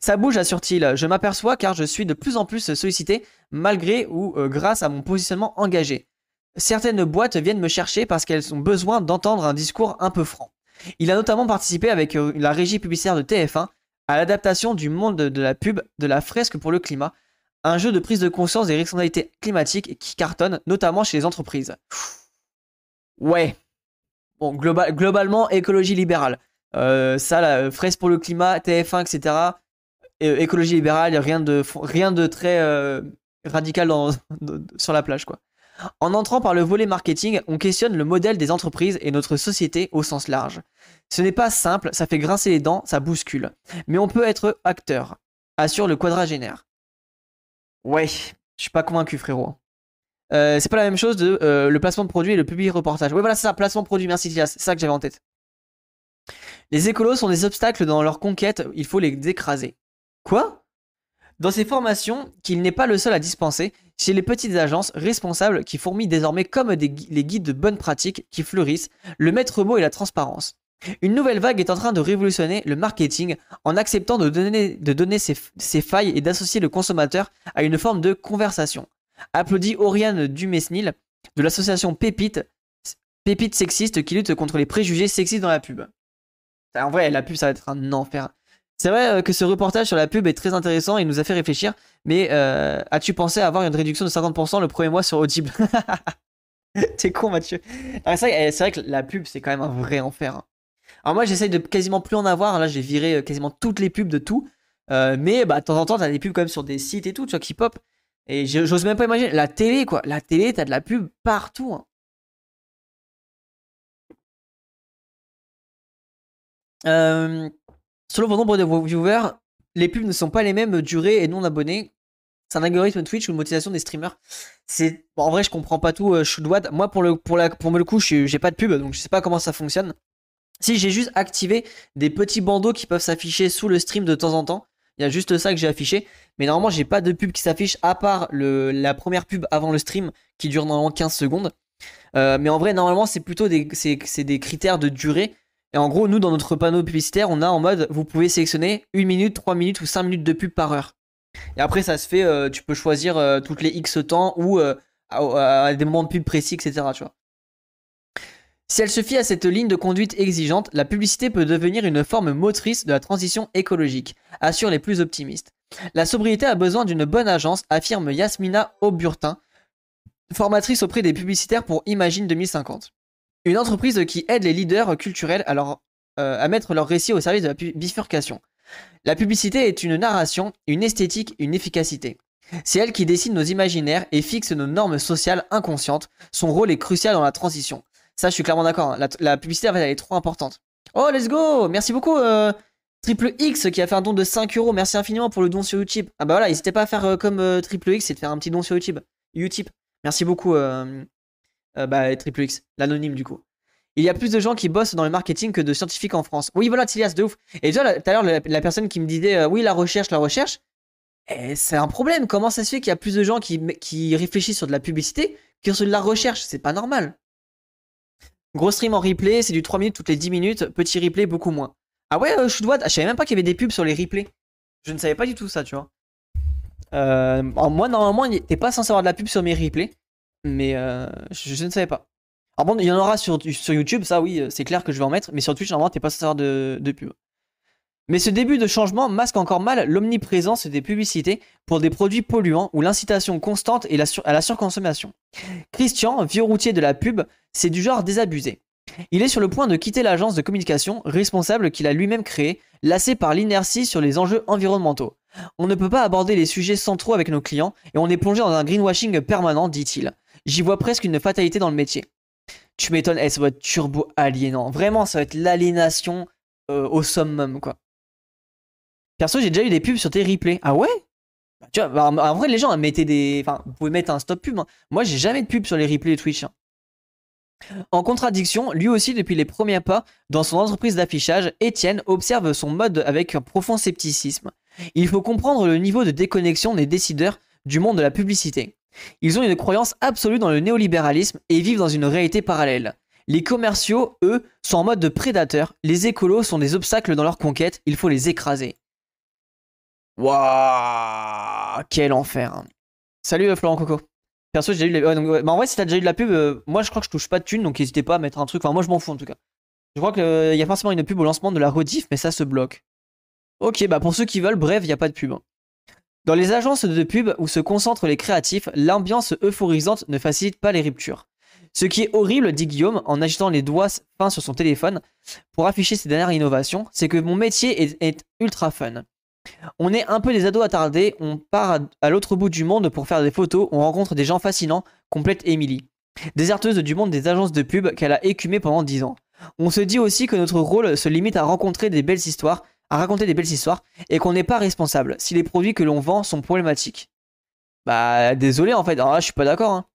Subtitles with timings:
[0.00, 0.92] Ça bouge, assure-t-il.
[0.94, 4.88] Je m'aperçois car je suis de plus en plus sollicité malgré ou euh, grâce à
[4.88, 6.08] mon positionnement engagé.
[6.56, 10.52] Certaines boîtes viennent me chercher parce qu'elles ont besoin d'entendre un discours un peu franc.
[10.98, 13.68] Il a notamment participé avec euh, la régie publicitaire de TF1
[14.06, 17.12] à l'adaptation du monde de la pub de la fresque pour le climat,
[17.64, 21.74] un jeu de prise de conscience des responsabilités climatiques qui cartonne notamment chez les entreprises.
[23.18, 23.56] Ouais.
[24.38, 26.38] Bon, globalement, écologie libérale.
[26.76, 29.52] Euh, ça, la fresque pour le climat, TF1, etc
[30.20, 33.02] écologie libérale, rien de, très euh,
[33.44, 33.92] radical
[34.76, 35.38] sur la plage, quoi.
[35.98, 39.88] En entrant par le volet marketing, on questionne le modèle des entreprises et notre société
[39.90, 40.60] au sens large.
[41.10, 43.50] Ce n'est pas simple, ça fait grincer les dents, ça bouscule.
[43.88, 45.16] Mais on peut être acteur,
[45.56, 46.64] assure le quadragénaire.
[47.84, 49.54] Ouais, je suis pas convaincu, frérot.
[50.32, 52.72] Euh, c'est pas la même chose de euh, le placement de produit et le public
[52.72, 53.12] reportage.
[53.12, 55.20] Ouais, voilà, c'est ça, placement de produit, merci Thias, c'est ça que j'avais en tête.
[56.70, 59.76] Les écolos sont des obstacles dans leur conquête, il faut les écraser.
[60.24, 60.64] Quoi?
[61.40, 65.64] Dans ces formations, qu'il n'est pas le seul à dispenser, chez les petites agences responsables
[65.64, 68.88] qui fourmillent désormais comme les guides de bonnes pratiques qui fleurissent,
[69.18, 70.56] le maître mot est la transparence.
[71.02, 75.80] Une nouvelle vague est en train de révolutionner le marketing en acceptant de donner, ses,
[75.80, 78.88] failles et d'associer le consommateur à une forme de conversation.
[79.32, 80.92] Applaudit Oriane Dumesnil
[81.36, 82.44] de l'association Pépite,
[83.24, 85.82] Pépite sexiste qui lutte contre les préjugés sexistes dans la pub.
[86.76, 88.28] En vrai, la pub, ça va être un enfer.
[88.76, 91.24] C'est vrai euh, que ce reportage sur la pub est très intéressant et nous a
[91.24, 91.74] fait réfléchir,
[92.04, 95.50] mais euh, as-tu pensé avoir une réduction de 50% le premier mois sur Audible?
[96.98, 97.60] T'es con Mathieu.
[98.04, 100.36] Eh, c'est vrai, que la pub c'est quand même un vrai enfer.
[100.36, 100.44] Hein.
[101.04, 103.90] Alors moi j'essaye de quasiment plus en avoir, là j'ai viré euh, quasiment toutes les
[103.90, 104.48] pubs de tout,
[104.90, 107.12] mais bah de temps en temps t'as des pubs quand même sur des sites et
[107.14, 107.78] tout, tu vois, qui pop.
[108.26, 111.74] Et j'ose même pas imaginer, la télé quoi, la télé t'as de la pub partout.
[111.74, 111.84] Hein.
[116.86, 117.48] Euh,
[118.12, 119.32] Selon vos nombres de viewers,
[119.74, 121.92] les pubs ne sont pas les mêmes durées et non abonnés.
[122.48, 124.18] C'est un algorithme Twitch ou une motivation des streamers.
[125.16, 126.14] En vrai, je comprends pas tout.
[126.14, 126.24] Euh,
[126.72, 129.08] Moi, pour le pour la pour le coup, j'ai pas de pub, donc je sais
[129.08, 129.94] pas comment ça fonctionne.
[130.60, 131.64] Si j'ai juste activé
[131.96, 134.66] des petits bandeaux qui peuvent s'afficher sous le stream de temps en temps,
[134.98, 136.06] il y a juste ça que j'ai affiché.
[136.38, 139.78] Mais normalement, j'ai pas de pub qui s'affiche à part la première pub avant le
[139.78, 141.52] stream qui dure normalement 15 secondes.
[142.16, 145.34] Euh, mais en vrai, normalement, c'est plutôt des, critères de durée.
[145.72, 148.84] Et en gros, nous, dans notre panneau publicitaire, on a en mode, vous pouvez sélectionner
[148.94, 150.94] 1 minute, 3 minutes ou 5 minutes de pub par heure.
[151.56, 154.60] Et après, ça se fait, euh, tu peux choisir euh, toutes les X temps ou
[155.10, 156.82] à, des moments de pub précis, etc.
[158.68, 162.02] Si elle se fie à cette ligne de conduite exigeante, la publicité peut devenir une
[162.02, 165.52] forme motrice de la transition écologique, assurent les plus optimistes.
[165.92, 169.38] La sobriété a besoin d'une bonne agence, affirme Yasmina Auburtin,
[170.32, 172.92] formatrice auprès des publicitaires pour Imagine 2050.
[173.44, 175.54] Une entreprise qui aide les leaders culturels à,
[176.18, 178.40] euh, à mettre leur récit au service de la bifurcation.
[179.04, 182.16] La publicité est une narration, une esthétique, une efficacité.
[182.64, 186.08] C'est elle qui dessine nos imaginaires et fixe nos normes sociales inconscientes.
[186.32, 187.82] Son rôle est crucial dans la transition.
[188.16, 188.92] Ça, je suis clairement d'accord.
[188.92, 189.08] Hein.
[189.20, 190.60] La, publicité, elle est trop importante.
[190.94, 192.52] Oh, let's go Merci beaucoup, euh,
[193.02, 194.72] Triple X, qui a fait un don de 5 euros.
[194.72, 196.08] Merci infiniment pour le don sur YouTube.
[196.18, 198.30] Ah bah voilà, n'hésitez pas à faire euh, comme euh, Triple X et de faire
[198.30, 199.00] un petit don sur YouTube.
[199.34, 199.68] YouTube.
[200.04, 203.40] Merci beaucoup, bah, Triple X, l'anonyme du coup.
[203.96, 206.22] Il y a plus de gens qui bossent dans le marketing que de scientifiques en
[206.22, 206.50] France.
[206.54, 207.36] Oui, voilà, Tilias, de ouf.
[207.62, 210.60] Et déjà, tout à l'heure, la, personne qui me disait, oui, la recherche, la recherche,
[211.28, 212.26] eh, c'est un problème.
[212.26, 214.72] Comment ça se fait qu'il y a plus de gens qui, qui réfléchissent sur de
[214.72, 216.42] la publicité que sur de la recherche?
[216.42, 217.16] C'est pas normal.
[218.54, 220.68] Gros stream en replay, c'est du 3 minutes toutes les 10 minutes.
[220.68, 221.74] Petit replay, beaucoup moins.
[222.10, 222.78] Ah ouais, euh, je dois.
[222.84, 224.28] Je savais même pas qu'il y avait des pubs sur les replays.
[224.84, 225.88] Je ne savais pas du tout ça, tu vois.
[226.92, 229.90] Euh, moi, normalement, t'es pas censé avoir de la pub sur mes replays.
[230.44, 232.06] Mais euh, je, ne savais pas.
[232.56, 235.04] Alors bon, il y en aura sur, YouTube, ça oui, c'est clair que je vais
[235.04, 235.30] en mettre.
[235.32, 237.10] Mais sur Twitch, normalement, t'es pas censé avoir de pub.
[238.08, 242.68] Mais ce début de changement masque encore mal l'omniprésence des publicités pour des produits polluants
[242.74, 243.86] ou l'incitation constante
[244.24, 245.14] à la surconsommation.
[245.72, 248.60] Christian, vieux routier de la pub, c'est du genre désabusé.
[249.10, 252.60] Il est sur le point de quitter l'agence de communication responsable qu'il a lui-même créée,
[252.82, 255.16] lassé par l'inertie sur les enjeux environnementaux.
[255.58, 258.40] On ne peut pas aborder les sujets centraux avec nos clients et on est plongé
[258.40, 260.12] dans un greenwashing permanent, dit-il.
[260.44, 262.04] J'y vois presque une fatalité dans le métier.
[262.76, 264.70] Tu m'étonnes, ça va être turbo aliénant.
[264.70, 266.28] Vraiment, ça va être l'aliénation
[266.70, 267.76] euh, au summum, quoi.
[269.18, 270.58] Perso, j'ai déjà eu des pubs sur tes replays.
[270.62, 270.88] Ah ouais?
[271.60, 273.42] Bah, Tu vois, bah, en vrai, les gens mettaient des.
[273.44, 274.58] Enfin, vous pouvez mettre un stop pub.
[274.58, 274.66] Hein.
[274.90, 276.44] Moi, j'ai jamais de pub sur les replays de Twitch.
[276.44, 276.50] Hein.
[277.90, 282.70] En contradiction, lui aussi, depuis les premiers pas dans son entreprise d'affichage, Étienne observe son
[282.70, 284.50] mode avec un profond scepticisme.
[284.94, 288.76] Il faut comprendre le niveau de déconnexion des décideurs du monde de la publicité.
[289.22, 292.94] Ils ont une croyance absolue dans le néolibéralisme et vivent dans une réalité parallèle.
[293.26, 297.38] Les commerciaux, eux, sont en mode de prédateurs, les écolos sont des obstacles dans leur
[297.38, 298.76] conquête, il faut les écraser.
[300.16, 302.62] Waouh Quel enfer.
[303.22, 304.00] Salut euh, Florent Coco.
[304.52, 305.00] Perso, j'ai eu les...
[305.00, 307.06] Bah, en vrai, si t'as déjà eu de la pub, euh, moi je crois que
[307.06, 308.64] je touche pas de thunes, donc n'hésitez pas à mettre un truc.
[308.64, 309.34] Enfin, moi je m'en fous en tout cas.
[309.96, 312.16] Je crois qu'il euh, y a forcément une pub au lancement de la rediff, mais
[312.16, 312.84] ça se bloque.
[313.58, 315.32] Ok, bah pour ceux qui veulent, bref, il n'y a pas de pub.
[315.32, 315.40] Hein.
[316.24, 320.72] Dans les agences de pub où se concentrent les créatifs, l'ambiance euphorisante ne facilite pas
[320.72, 321.26] les ruptures.
[321.72, 325.00] Ce qui est horrible, dit Guillaume, en agitant les doigts fins sur son téléphone
[325.52, 329.02] pour afficher ses dernières innovations, c'est que mon métier est ultra fun.
[329.78, 333.06] On est un peu des ados attardés, on part à, l'autre bout du monde pour
[333.06, 335.88] faire des photos, on rencontre des gens fascinants, complète Emily.
[336.36, 339.16] Déserteuse du monde des agences de pub qu'elle a écumé pendant 10 ans.
[339.58, 342.98] On se dit aussi que notre rôle se limite à rencontrer des belles histoires, à
[342.98, 346.22] raconter des belles histoires, et qu'on n'est pas responsable si les produits que l'on vend
[346.22, 347.10] sont problématiques.
[347.84, 349.72] Bah désolé en fait, là je suis pas d'accord.
[349.72, 349.86] Hein.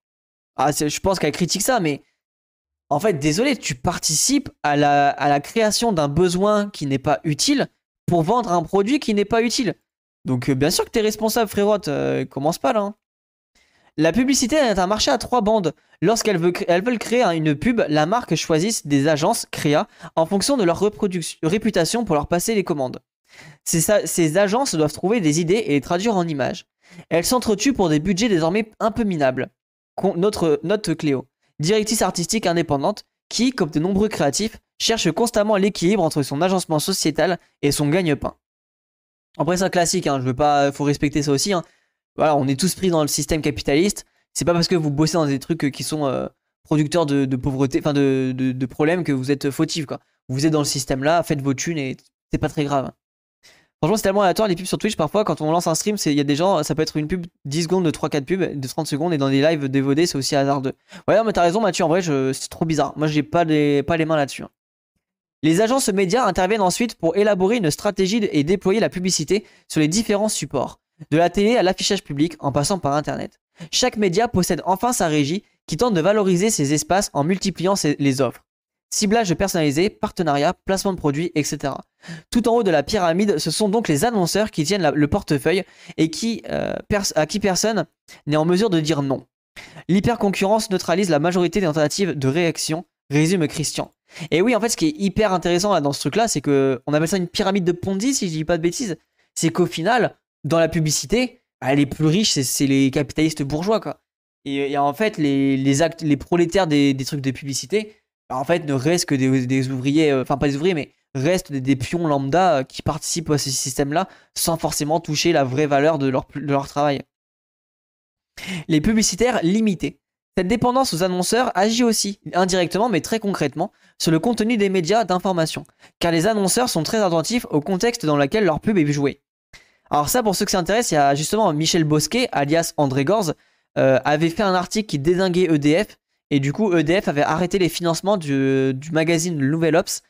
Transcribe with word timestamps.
Ah, 0.58 0.72
je 0.72 1.00
pense 1.00 1.20
qu'elle 1.20 1.32
critique 1.32 1.62
ça, 1.62 1.80
mais 1.80 2.04
en 2.90 3.00
fait 3.00 3.14
désolé, 3.14 3.56
tu 3.56 3.76
participes 3.76 4.50
à 4.62 4.76
la 4.76 5.40
création 5.40 5.94
d'un 5.94 6.10
besoin 6.10 6.70
qui 6.70 6.86
n'est 6.86 7.00
pas 7.00 7.22
utile 7.24 7.70
pour 8.10 8.24
vendre 8.24 8.52
un 8.52 8.64
produit 8.64 9.00
qui 9.00 9.14
n'est 9.14 9.24
pas 9.24 9.44
utile. 9.44 9.76
Donc 10.26 10.50
euh, 10.50 10.56
bien 10.56 10.72
sûr 10.72 10.84
que 10.84 10.90
tu 10.90 11.00
es 11.00 11.02
responsable, 11.02 11.50
frérot, 11.50 11.88
euh, 11.88 12.26
commence 12.26 12.58
pas 12.58 12.74
là. 12.74 12.82
Hein. 12.82 12.96
La 13.98 14.12
publicité 14.12 14.56
est 14.56 14.80
un 14.80 14.88
marché 14.88 15.12
à 15.12 15.18
trois 15.18 15.42
bandes. 15.42 15.74
Lorsqu'elles 16.02 16.38
veulent, 16.38 16.98
créer 16.98 17.24
une 17.24 17.56
pub, 17.56 17.84
la 17.88 18.06
marque 18.06 18.36
choisit 18.36 18.88
des 18.88 19.08
agences 19.08 19.46
créa 19.52 19.88
en 20.16 20.26
fonction 20.26 20.56
de 20.58 20.64
leur 20.64 20.82
réputation 21.44 22.06
pour 22.06 22.16
leur 22.16 22.28
passer 22.28 22.56
les 22.56 22.64
commandes. 22.64 23.00
ces 23.66 24.38
agences 24.38 24.76
doivent 24.76 24.94
trouver 24.94 25.20
des 25.20 25.42
idées 25.42 25.64
et 25.68 25.72
les 25.72 25.82
traduire 25.82 26.16
en 26.16 26.28
images. 26.28 26.66
Elles 27.10 27.26
s'entretuent 27.26 27.74
pour 27.74 27.90
des 27.90 28.00
budgets 28.00 28.30
désormais 28.30 28.72
un 28.80 28.92
peu 28.92 29.04
minables. 29.04 29.50
Notre 30.16 30.62
note 30.64 30.96
Cléo, 30.96 31.28
directrice 31.60 32.02
artistique 32.02 32.48
indépendante, 32.48 33.04
qui, 33.28 33.52
comme 33.52 33.70
de 33.70 33.80
nombreux 33.80 34.08
créatifs, 34.08 34.60
cherche 34.80 35.12
constamment 35.12 35.58
l'équilibre 35.58 36.04
entre 36.04 36.24
son 36.24 36.42
agencement 36.42 36.80
sociétal 36.80 37.38
et 37.62 37.72
son 37.72 37.90
gagne-pain. 37.90 38.36
Après, 39.38 39.58
c'est 39.58 39.64
un 39.64 39.70
classique, 39.70 40.08
hein, 40.08 40.20
je 40.20 40.26
veux 40.26 40.34
pas, 40.34 40.72
faut 40.72 40.84
respecter 40.84 41.22
ça 41.22 41.32
aussi. 41.32 41.54
Hein. 41.54 41.64
Voilà, 42.16 42.36
on 42.36 42.48
est 42.48 42.60
tous 42.60 42.76
pris 42.76 42.90
dans 42.90 43.02
le 43.02 43.08
système 43.08 43.42
capitaliste. 43.42 44.06
C'est 44.34 44.46
pas 44.46 44.54
parce 44.54 44.68
que 44.68 44.76
vous 44.76 44.92
bossez 44.92 45.14
dans 45.14 45.26
des 45.26 45.40
trucs 45.40 45.72
qui 45.72 45.84
sont 45.84 46.06
euh, 46.06 46.28
producteurs 46.64 47.06
de, 47.06 47.26
pauvreté, 47.36 47.80
enfin 47.80 47.94
de, 47.94 48.34
de, 48.36 48.66
problèmes 48.66 49.04
que 49.04 49.12
vous 49.12 49.32
êtes 49.32 49.52
fautif, 49.52 49.86
quoi. 49.86 50.00
Vous 50.28 50.46
êtes 50.46 50.52
dans 50.52 50.60
le 50.60 50.66
système 50.66 51.04
là, 51.04 51.24
faites 51.24 51.42
vos 51.42 51.54
thunes 51.54 51.78
et 51.78 51.98
c'est 52.32 52.38
pas 52.38 52.50
très 52.50 52.64
grave. 52.64 52.92
Franchement, 53.82 53.96
c'est 53.96 54.04
tellement 54.04 54.22
aléatoire 54.22 54.50
les 54.50 54.56
pubs 54.56 54.66
sur 54.66 54.78
Twitch. 54.78 54.98
Parfois, 54.98 55.24
quand 55.24 55.40
on 55.40 55.52
lance 55.52 55.68
un 55.68 55.74
stream, 55.74 55.96
il 56.06 56.14
y 56.14 56.20
a 56.20 56.26
des 56.26 56.36
gens, 56.36 56.62
ça 56.64 56.76
peut 56.76 56.82
être 56.82 56.98
une 56.98 57.08
pub 57.08 57.26
10 57.46 57.64
secondes 57.64 57.86
de 57.86 57.92
3-4 57.92 58.26
pubs, 58.26 58.60
de 58.60 58.68
30 58.68 58.88
secondes, 58.88 59.14
et 59.14 59.18
dans 59.18 59.30
des 59.30 59.42
lives 59.42 59.70
dévodés, 59.70 60.06
c'est 60.06 60.18
aussi 60.18 60.36
hasardeux. 60.36 60.74
Ouais, 61.08 61.16
mais 61.24 61.32
t'as 61.32 61.44
raison, 61.44 61.62
Mathieu. 61.62 61.86
En 61.86 61.88
vrai, 61.88 62.02
c'est 62.02 62.50
trop 62.50 62.66
bizarre. 62.66 62.94
Moi, 62.98 63.08
j'ai 63.08 63.24
pas 63.24 63.46
les, 63.46 63.82
pas 63.82 63.96
les 63.96 64.04
mains 64.04 64.18
là-dessus. 64.18 64.44
Hein. 64.44 64.50
Les 65.42 65.62
agences 65.62 65.88
médias 65.90 66.26
interviennent 66.26 66.62
ensuite 66.62 66.96
pour 66.96 67.16
élaborer 67.16 67.58
une 67.58 67.72
stratégie 67.72 68.28
et 68.32 68.44
déployer 68.44 68.82
la 68.82 68.90
publicité 68.90 69.46
sur 69.70 69.80
les 69.80 69.88
différents 69.88 70.28
supports, 70.28 70.82
de 71.12 71.18
la 71.18 71.30
télé 71.30 71.56
à 71.56 71.64
l'affichage 71.64 72.04
public 72.04 72.36
en 72.40 72.52
passant 72.52 72.78
par 72.78 72.94
Internet. 72.94 73.40
Chaque 73.72 73.98
média 73.98 74.28
possède 74.28 74.62
enfin 74.66 74.92
sa 74.92 75.08
régie 75.08 75.44
qui 75.66 75.78
tente 75.78 75.94
de 75.94 76.02
valoriser 76.02 76.50
ses 76.50 76.74
espaces 76.74 77.10
en 77.14 77.24
multipliant 77.24 77.76
les 78.00 78.22
offres. 78.22 78.44
Ciblage 78.92 79.34
personnalisé, 79.36 79.90
partenariat, 79.90 80.54
placement 80.66 80.94
de 80.94 80.98
produits, 80.98 81.32
etc. 81.36 81.74
Tout 82.32 82.50
en 82.50 82.56
haut 82.56 82.64
de 82.64 82.72
la 82.72 82.82
pyramide, 82.82 83.38
ce 83.38 83.52
sont 83.52 83.70
donc 83.70 83.88
les 83.88 84.04
annonceurs 84.04 84.50
qui 84.50 84.64
tiennent 84.64 84.92
le 84.94 85.08
portefeuille 85.08 85.64
et 85.98 86.12
euh, 86.50 86.74
à 87.16 87.26
qui 87.28 87.40
personne 87.40 87.86
n'est 88.26 88.36
en 88.36 88.46
mesure 88.46 88.72
de 88.72 88.80
dire 88.80 89.04
non. 89.04 89.28
L'hyperconcurrence 89.88 90.72
neutralise 90.72 91.10
la 91.10 91.20
majorité 91.20 91.60
des 91.60 91.68
tentatives 91.68 92.18
de 92.18 92.28
réaction, 92.28 92.86
résume 93.10 93.48
Christian. 93.48 93.94
Et 94.32 94.42
oui, 94.42 94.56
en 94.56 94.60
fait, 94.60 94.70
ce 94.70 94.78
qui 94.78 94.88
est 94.88 94.96
hyper 94.98 95.34
intéressant 95.34 95.80
dans 95.82 95.94
ce 95.94 96.00
truc-là, 96.00 96.28
c'est 96.28 96.42
que 96.42 96.82
on 96.88 96.94
appelle 96.94 97.08
ça 97.08 97.18
une 97.18 97.28
pyramide 97.28 97.64
de 97.64 97.72
Ponzi, 97.72 98.14
si 98.14 98.28
je 98.28 98.34
dis 98.34 98.46
pas 98.46 98.58
de 98.58 98.64
bêtises. 98.64 98.98
C'est 99.36 99.50
qu'au 99.50 99.66
final, 99.66 100.18
dans 100.44 100.60
la 100.60 100.68
publicité, 100.68 101.42
bah, 101.62 101.76
les 101.76 101.86
plus 101.86 102.06
riches, 102.06 102.40
c'est 102.42 102.68
les 102.68 102.92
capitalistes 102.92 103.44
bourgeois, 103.44 103.80
quoi. 103.80 104.02
Et, 104.46 104.78
en 104.78 104.94
fait, 104.94 105.18
les, 105.18 105.82
actes, 105.82 106.02
les 106.02 106.18
prolétaires 106.18 106.66
des, 106.66 106.96
trucs 107.06 107.22
de 107.22 107.32
publicité, 107.32 107.96
bah, 108.30 108.38
en 108.38 108.44
fait, 108.44 108.66
ne 108.66 108.74
restent 108.74 109.06
que 109.06 109.16
des, 109.16 109.70
ouvriers, 109.70 110.12
euh, 110.12 110.22
enfin 110.22 110.38
pas 110.38 110.48
des 110.48 110.56
ouvriers, 110.56 110.74
mais 110.74 110.94
restent 111.14 111.52
des, 111.52 111.76
pions 111.76 112.08
lambda 112.08 112.60
euh, 112.60 112.64
qui 112.64 112.82
participent 112.82 113.30
à 113.32 113.38
ce 113.38 113.50
système-là 113.50 114.08
sans 114.36 114.58
forcément 114.58 115.00
toucher 115.00 115.34
la 115.34 115.44
vraie 115.44 115.68
valeur 115.68 116.00
de 116.00 116.08
leur, 116.08 116.28
de 116.34 116.42
leur 116.42 116.68
travail. 116.68 117.02
Les 118.68 118.82
publicitaires 118.82 119.40
limités. 119.44 120.00
Cette 120.40 120.48
dépendance 120.48 120.94
aux 120.94 121.04
annonceurs 121.04 121.52
agit 121.54 121.84
aussi, 121.84 122.22
indirectement 122.34 122.88
mais 122.88 123.02
très 123.02 123.20
concrètement, 123.20 123.74
sur 123.98 124.10
le 124.10 124.20
contenu 124.20 124.56
des 124.56 124.70
médias 124.70 125.04
d'information, 125.04 125.66
car 126.00 126.14
les 126.14 126.28
annonceurs 126.28 126.70
sont 126.70 126.82
très 126.82 127.00
attentifs 127.00 127.46
au 127.50 127.60
contexte 127.60 128.06
dans 128.06 128.16
lequel 128.16 128.46
leur 128.46 128.62
pub 128.62 128.78
est 128.78 128.90
jouée. 128.90 129.20
Alors 129.92 130.08
ça, 130.08 130.24
pour 130.24 130.38
ceux 130.38 130.46
qui 130.46 130.54
s'intéressent, 130.54 130.92
il 130.92 130.96
y 130.96 130.98
a 130.98 131.14
justement 131.14 131.52
Michel 131.52 131.84
Bosquet, 131.84 132.30
alias 132.32 132.72
André 132.78 133.04
Gorz, 133.04 133.34
euh, 133.78 134.00
avait 134.06 134.30
fait 134.30 134.44
un 134.44 134.54
article 134.54 134.88
qui 134.88 134.98
désinguait 134.98 135.54
EDF, 135.54 135.98
et 136.32 136.40
du 136.40 136.54
coup 136.54 136.74
EDF 136.74 137.10
avait 137.10 137.22
arrêté 137.22 137.60
les 137.60 137.68
financements 137.68 138.16
du, 138.16 138.80
magazine 138.94 139.38
Nouvel 139.38 139.76
Ops, 139.76 140.04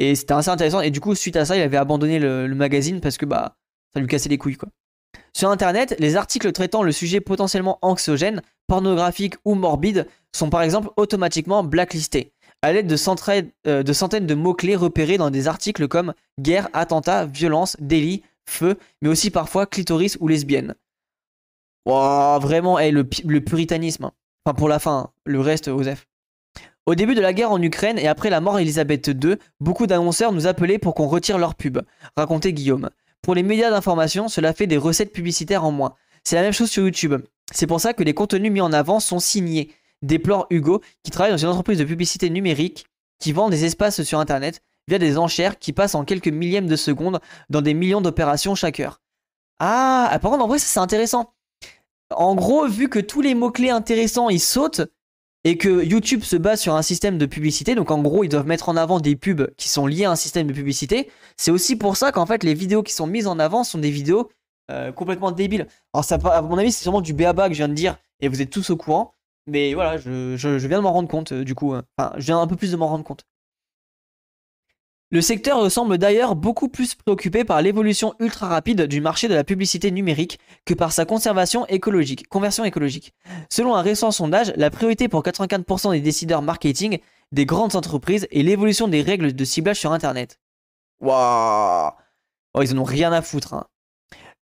et 0.00 0.16
c'était 0.16 0.34
assez 0.34 0.50
intéressant, 0.50 0.80
et 0.80 0.90
du 0.90 0.98
coup 0.98 1.14
suite 1.14 1.36
à 1.36 1.44
ça, 1.44 1.56
il 1.56 1.62
avait 1.62 1.76
abandonné 1.76 2.18
le, 2.18 2.48
le 2.48 2.54
magazine 2.56 3.00
parce 3.00 3.18
que 3.18 3.24
bah 3.24 3.54
ça 3.94 4.00
lui 4.00 4.08
cassait 4.08 4.30
les 4.30 4.36
couilles 4.36 4.56
quoi. 4.56 4.68
Sur 5.32 5.50
Internet, 5.50 5.96
les 5.98 6.16
articles 6.16 6.50
traitant 6.52 6.82
le 6.82 6.92
sujet 6.92 7.20
potentiellement 7.20 7.78
anxiogène, 7.82 8.42
pornographique 8.66 9.34
ou 9.44 9.54
morbide 9.54 10.06
sont 10.34 10.50
par 10.50 10.62
exemple 10.62 10.90
automatiquement 10.96 11.62
blacklistés, 11.62 12.32
à 12.62 12.72
l'aide 12.72 12.86
de, 12.86 12.96
euh, 13.66 13.92
centaines 13.92 14.26
de 14.26 14.34
mots-clés 14.34 14.76
repérés 14.76 15.18
dans 15.18 15.30
des 15.30 15.48
articles 15.48 15.88
comme 15.88 16.14
guerre, 16.40 16.68
attentat, 16.72 17.26
violence, 17.26 17.76
délit, 17.80 18.22
feu, 18.48 18.76
mais 19.02 19.08
aussi 19.08 19.30
parfois 19.30 19.66
clitoris 19.66 20.16
ou 20.20 20.28
lesbienne. 20.28 20.74
Wow, 21.86 22.40
vraiment, 22.40 22.78
le, 22.78 23.04
puritanisme. 23.40 24.06
Hein. 24.06 24.12
Enfin, 24.44 24.54
pour 24.54 24.68
la 24.68 24.78
fin, 24.78 25.10
le 25.24 25.40
reste, 25.40 25.68
Osef. 25.68 26.06
Au 26.86 26.94
début 26.94 27.14
de 27.14 27.20
la 27.20 27.32
guerre 27.32 27.50
en 27.50 27.60
Ukraine 27.60 27.98
et 27.98 28.06
après 28.06 28.30
la 28.30 28.40
mort 28.40 28.56
d'Elisabeth 28.56 29.08
II, 29.08 29.36
beaucoup 29.60 29.86
d'annonceurs 29.86 30.32
nous 30.32 30.46
appelaient 30.46 30.78
pour 30.78 30.94
qu'on 30.94 31.08
retire 31.08 31.38
leur 31.38 31.56
pub, 31.56 31.80
racontait 32.16 32.52
Guillaume. 32.52 32.90
Pour 33.26 33.34
les 33.34 33.42
médias 33.42 33.72
d'information, 33.72 34.28
cela 34.28 34.52
fait 34.52 34.68
des 34.68 34.76
recettes 34.76 35.12
publicitaires 35.12 35.64
en 35.64 35.72
moins. 35.72 35.96
C'est 36.22 36.36
la 36.36 36.42
même 36.42 36.52
chose 36.52 36.70
sur 36.70 36.84
YouTube. 36.84 37.16
C'est 37.50 37.66
pour 37.66 37.80
ça 37.80 37.92
que 37.92 38.04
les 38.04 38.14
contenus 38.14 38.52
mis 38.52 38.60
en 38.60 38.72
avant 38.72 39.00
sont 39.00 39.18
signés, 39.18 39.74
déplore 40.00 40.46
Hugo, 40.50 40.80
qui 41.02 41.10
travaille 41.10 41.32
dans 41.32 41.36
une 41.36 41.48
entreprise 41.48 41.80
de 41.80 41.84
publicité 41.84 42.30
numérique 42.30 42.86
qui 43.18 43.32
vend 43.32 43.48
des 43.50 43.64
espaces 43.64 44.04
sur 44.04 44.20
Internet 44.20 44.62
via 44.86 45.00
des 45.00 45.18
enchères 45.18 45.58
qui 45.58 45.72
passent 45.72 45.96
en 45.96 46.04
quelques 46.04 46.28
millièmes 46.28 46.68
de 46.68 46.76
seconde 46.76 47.18
dans 47.50 47.62
des 47.62 47.74
millions 47.74 48.00
d'opérations 48.00 48.54
chaque 48.54 48.78
heure. 48.78 49.00
Ah, 49.58 50.20
par 50.22 50.30
contre, 50.30 50.44
en 50.44 50.46
vrai, 50.46 50.60
c'est 50.60 50.78
intéressant. 50.78 51.34
En 52.14 52.36
gros, 52.36 52.68
vu 52.68 52.88
que 52.88 53.00
tous 53.00 53.22
les 53.22 53.34
mots-clés 53.34 53.70
intéressants 53.70 54.28
ils 54.28 54.38
sautent, 54.38 54.82
et 55.46 55.56
que 55.58 55.84
YouTube 55.84 56.24
se 56.24 56.34
base 56.34 56.60
sur 56.60 56.74
un 56.74 56.82
système 56.82 57.18
de 57.18 57.26
publicité, 57.26 57.76
donc 57.76 57.92
en 57.92 58.02
gros 58.02 58.24
ils 58.24 58.28
doivent 58.28 58.48
mettre 58.48 58.68
en 58.68 58.76
avant 58.76 58.98
des 58.98 59.14
pubs 59.14 59.48
qui 59.56 59.68
sont 59.68 59.86
liés 59.86 60.04
à 60.04 60.10
un 60.10 60.16
système 60.16 60.48
de 60.48 60.52
publicité, 60.52 61.08
c'est 61.36 61.52
aussi 61.52 61.76
pour 61.76 61.96
ça 61.96 62.10
qu'en 62.10 62.26
fait 62.26 62.42
les 62.42 62.52
vidéos 62.52 62.82
qui 62.82 62.92
sont 62.92 63.06
mises 63.06 63.28
en 63.28 63.38
avant 63.38 63.62
sont 63.62 63.78
des 63.78 63.92
vidéos 63.92 64.28
euh, 64.72 64.90
complètement 64.90 65.30
débiles. 65.30 65.68
Alors 65.94 66.04
ça, 66.04 66.16
à 66.16 66.42
mon 66.42 66.58
avis 66.58 66.72
c'est 66.72 66.82
sûrement 66.82 67.00
du 67.00 67.12
béaba 67.12 67.46
que 67.46 67.54
je 67.54 67.58
viens 67.58 67.68
de 67.68 67.74
dire, 67.74 67.96
et 68.18 68.26
vous 68.26 68.42
êtes 68.42 68.50
tous 68.50 68.70
au 68.70 68.76
courant, 68.76 69.12
mais 69.46 69.72
voilà, 69.74 69.98
je, 69.98 70.66
viens 70.66 70.78
de 70.78 70.82
m'en 70.82 70.92
rendre 70.92 71.08
compte 71.08 71.30
euh, 71.30 71.44
du 71.44 71.54
coup, 71.54 71.74
hein. 71.74 71.84
enfin 71.96 72.12
je 72.16 72.24
viens 72.24 72.40
un 72.40 72.48
peu 72.48 72.56
plus 72.56 72.72
de 72.72 72.76
m'en 72.76 72.88
rendre 72.88 73.04
compte. 73.04 73.24
Le 75.12 75.20
secteur 75.20 75.70
semble 75.70 75.98
d'ailleurs 75.98 76.34
beaucoup 76.34 76.68
plus 76.68 76.96
préoccupé 76.96 77.44
par 77.44 77.62
l'évolution 77.62 78.14
ultra 78.18 78.48
rapide 78.48 78.82
du 78.82 79.00
marché 79.00 79.28
de 79.28 79.34
la 79.34 79.44
publicité 79.44 79.92
numérique 79.92 80.40
que 80.64 80.74
par 80.74 80.90
sa 80.90 81.04
conservation 81.04 81.64
écologique, 81.66 82.26
conversion 82.26 82.64
écologique. 82.64 83.14
Selon 83.48 83.76
un 83.76 83.82
récent 83.82 84.10
sondage, 84.10 84.52
la 84.56 84.68
priorité 84.68 85.06
pour 85.06 85.22
84% 85.22 85.92
des 85.92 86.00
décideurs 86.00 86.42
marketing 86.42 86.98
des 87.30 87.46
grandes 87.46 87.76
entreprises 87.76 88.26
est 88.32 88.42
l'évolution 88.42 88.88
des 88.88 89.00
règles 89.00 89.32
de 89.32 89.44
ciblage 89.44 89.78
sur 89.78 89.92
Internet. 89.92 90.40
Waouh 91.00 91.92
oh, 92.54 92.62
Ils 92.62 92.74
en 92.74 92.78
ont 92.78 92.84
rien 92.84 93.12
à 93.12 93.22
foutre. 93.22 93.54
Hein. 93.54 93.66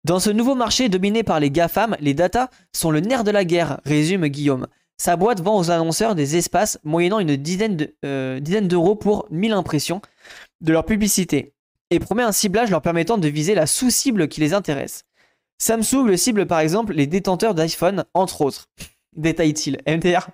Dans 0.03 0.19
ce 0.19 0.29
nouveau 0.29 0.53
marché 0.53 0.87
dominé 0.87 1.23
par 1.23 1.39
les 1.39 1.49
GAFAM, 1.49 1.97
les 1.99 2.13
data 2.13 2.51
sont 2.73 2.91
le 2.91 2.99
nerf 2.99 3.23
de 3.23 3.31
la 3.31 3.43
guerre, 3.43 3.79
résume 3.85 4.27
Guillaume. 4.27 4.67
Sa 4.97 5.15
boîte 5.15 5.41
vend 5.41 5.57
aux 5.57 5.71
annonceurs 5.71 6.13
des 6.13 6.37
espaces 6.37 6.79
moyennant 6.83 7.19
une 7.19 7.35
dizaine 7.37 7.87
euh, 8.05 8.39
d'euros 8.39 8.95
pour 8.95 9.25
1000 9.31 9.53
impressions 9.53 10.01
de 10.63 10.73
leur 10.73 10.85
publicité 10.85 11.53
et 11.91 11.99
promet 11.99 12.23
un 12.23 12.31
ciblage 12.31 12.71
leur 12.71 12.81
permettant 12.81 13.17
de 13.17 13.27
viser 13.27 13.53
la 13.53 13.67
sous-cible 13.67 14.27
qui 14.27 14.41
les 14.41 14.53
intéresse. 14.53 15.05
Samsung 15.59 16.05
le 16.07 16.17
cible 16.17 16.47
par 16.47 16.59
exemple 16.59 16.93
les 16.93 17.07
détenteurs 17.07 17.53
d'iPhone, 17.53 18.05
entre 18.13 18.41
autres. 18.41 18.67
Détaille-t-il, 19.15 19.77
MDR. 19.87 20.29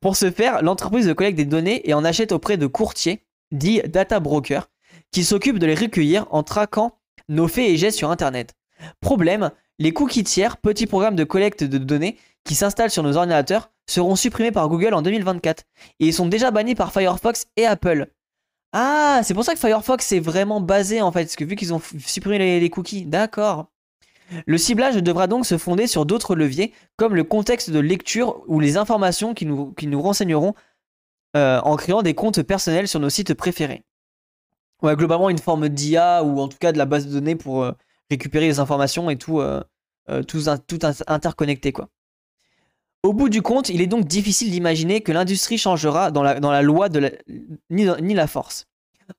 Pour 0.00 0.16
ce 0.16 0.30
faire, 0.32 0.62
l'entreprise 0.62 1.12
collecte 1.16 1.36
des 1.36 1.44
données 1.44 1.88
et 1.88 1.94
en 1.94 2.04
achète 2.04 2.32
auprès 2.32 2.56
de 2.56 2.66
courtiers, 2.66 3.24
dits 3.52 3.80
data 3.86 4.18
brokers, 4.18 4.68
qui 5.12 5.22
s'occupent 5.22 5.60
de 5.60 5.66
les 5.66 5.76
recueillir 5.76 6.26
en 6.30 6.42
traquant 6.42 6.98
nos 7.28 7.46
faits 7.46 7.70
et 7.70 7.76
gestes 7.76 7.98
sur 7.98 8.10
Internet. 8.10 8.54
Problème, 9.00 9.50
les 9.78 9.92
cookies 9.92 10.24
tiers, 10.24 10.56
petits 10.56 10.86
programmes 10.86 11.16
de 11.16 11.24
collecte 11.24 11.62
de 11.62 11.78
données 11.78 12.16
qui 12.44 12.56
s'installent 12.56 12.90
sur 12.90 13.04
nos 13.04 13.16
ordinateurs, 13.16 13.70
seront 13.88 14.16
supprimés 14.16 14.52
par 14.52 14.68
Google 14.68 14.94
en 14.94 15.02
2024. 15.02 15.64
Et 16.00 16.06
ils 16.06 16.14
sont 16.14 16.26
déjà 16.26 16.50
bannis 16.50 16.74
par 16.74 16.92
Firefox 16.92 17.46
et 17.56 17.66
Apple. 17.66 18.08
Ah, 18.72 19.20
c'est 19.24 19.34
pour 19.34 19.44
ça 19.44 19.54
que 19.54 19.60
Firefox 19.60 20.12
est 20.12 20.20
vraiment 20.20 20.60
basé 20.60 21.00
en 21.00 21.10
fait, 21.10 21.24
parce 21.24 21.36
que 21.36 21.44
vu 21.44 21.56
qu'ils 21.56 21.72
ont 21.72 21.80
supprimé 21.98 22.60
les, 22.60 22.70
cookies, 22.70 23.06
d'accord. 23.06 23.70
Le 24.46 24.58
ciblage 24.58 24.96
devra 24.96 25.26
donc 25.26 25.46
se 25.46 25.56
fonder 25.56 25.86
sur 25.86 26.04
d'autres 26.04 26.34
leviers, 26.34 26.74
comme 26.96 27.14
le 27.14 27.24
contexte 27.24 27.70
de 27.70 27.78
lecture 27.78 28.42
ou 28.46 28.60
les 28.60 28.76
informations 28.76 29.32
qui 29.32 29.46
nous, 29.46 30.02
renseigneront 30.02 30.54
euh, 31.36 31.60
en 31.62 31.76
créant 31.76 32.02
des 32.02 32.14
comptes 32.14 32.42
personnels 32.42 32.88
sur 32.88 33.00
nos 33.00 33.08
sites 33.08 33.32
préférés. 33.32 33.84
Ouais, 34.82 34.94
globalement 34.96 35.30
une 35.30 35.38
forme 35.38 35.68
d'IA 35.70 36.22
ou 36.22 36.38
en 36.40 36.48
tout 36.48 36.58
cas 36.58 36.72
de 36.72 36.78
la 36.78 36.84
base 36.84 37.06
de 37.06 37.12
données 37.12 37.36
pour 37.36 37.62
euh, 37.64 37.72
récupérer 38.10 38.46
les 38.46 38.60
informations 38.60 39.08
et 39.08 39.16
tout, 39.16 39.40
euh, 39.40 39.62
interconnecté 41.06 41.72
quoi. 41.72 41.88
Au 43.04 43.12
bout 43.12 43.28
du 43.28 43.42
compte, 43.42 43.68
il 43.68 43.80
est 43.80 43.86
donc 43.86 44.06
difficile 44.06 44.50
d'imaginer 44.50 45.02
que 45.02 45.12
l'industrie 45.12 45.56
changera 45.56 46.10
dans 46.10 46.22
la, 46.22 46.62
loi 46.62 46.88
ni, 47.70 48.14
la 48.14 48.26
force. 48.26 48.66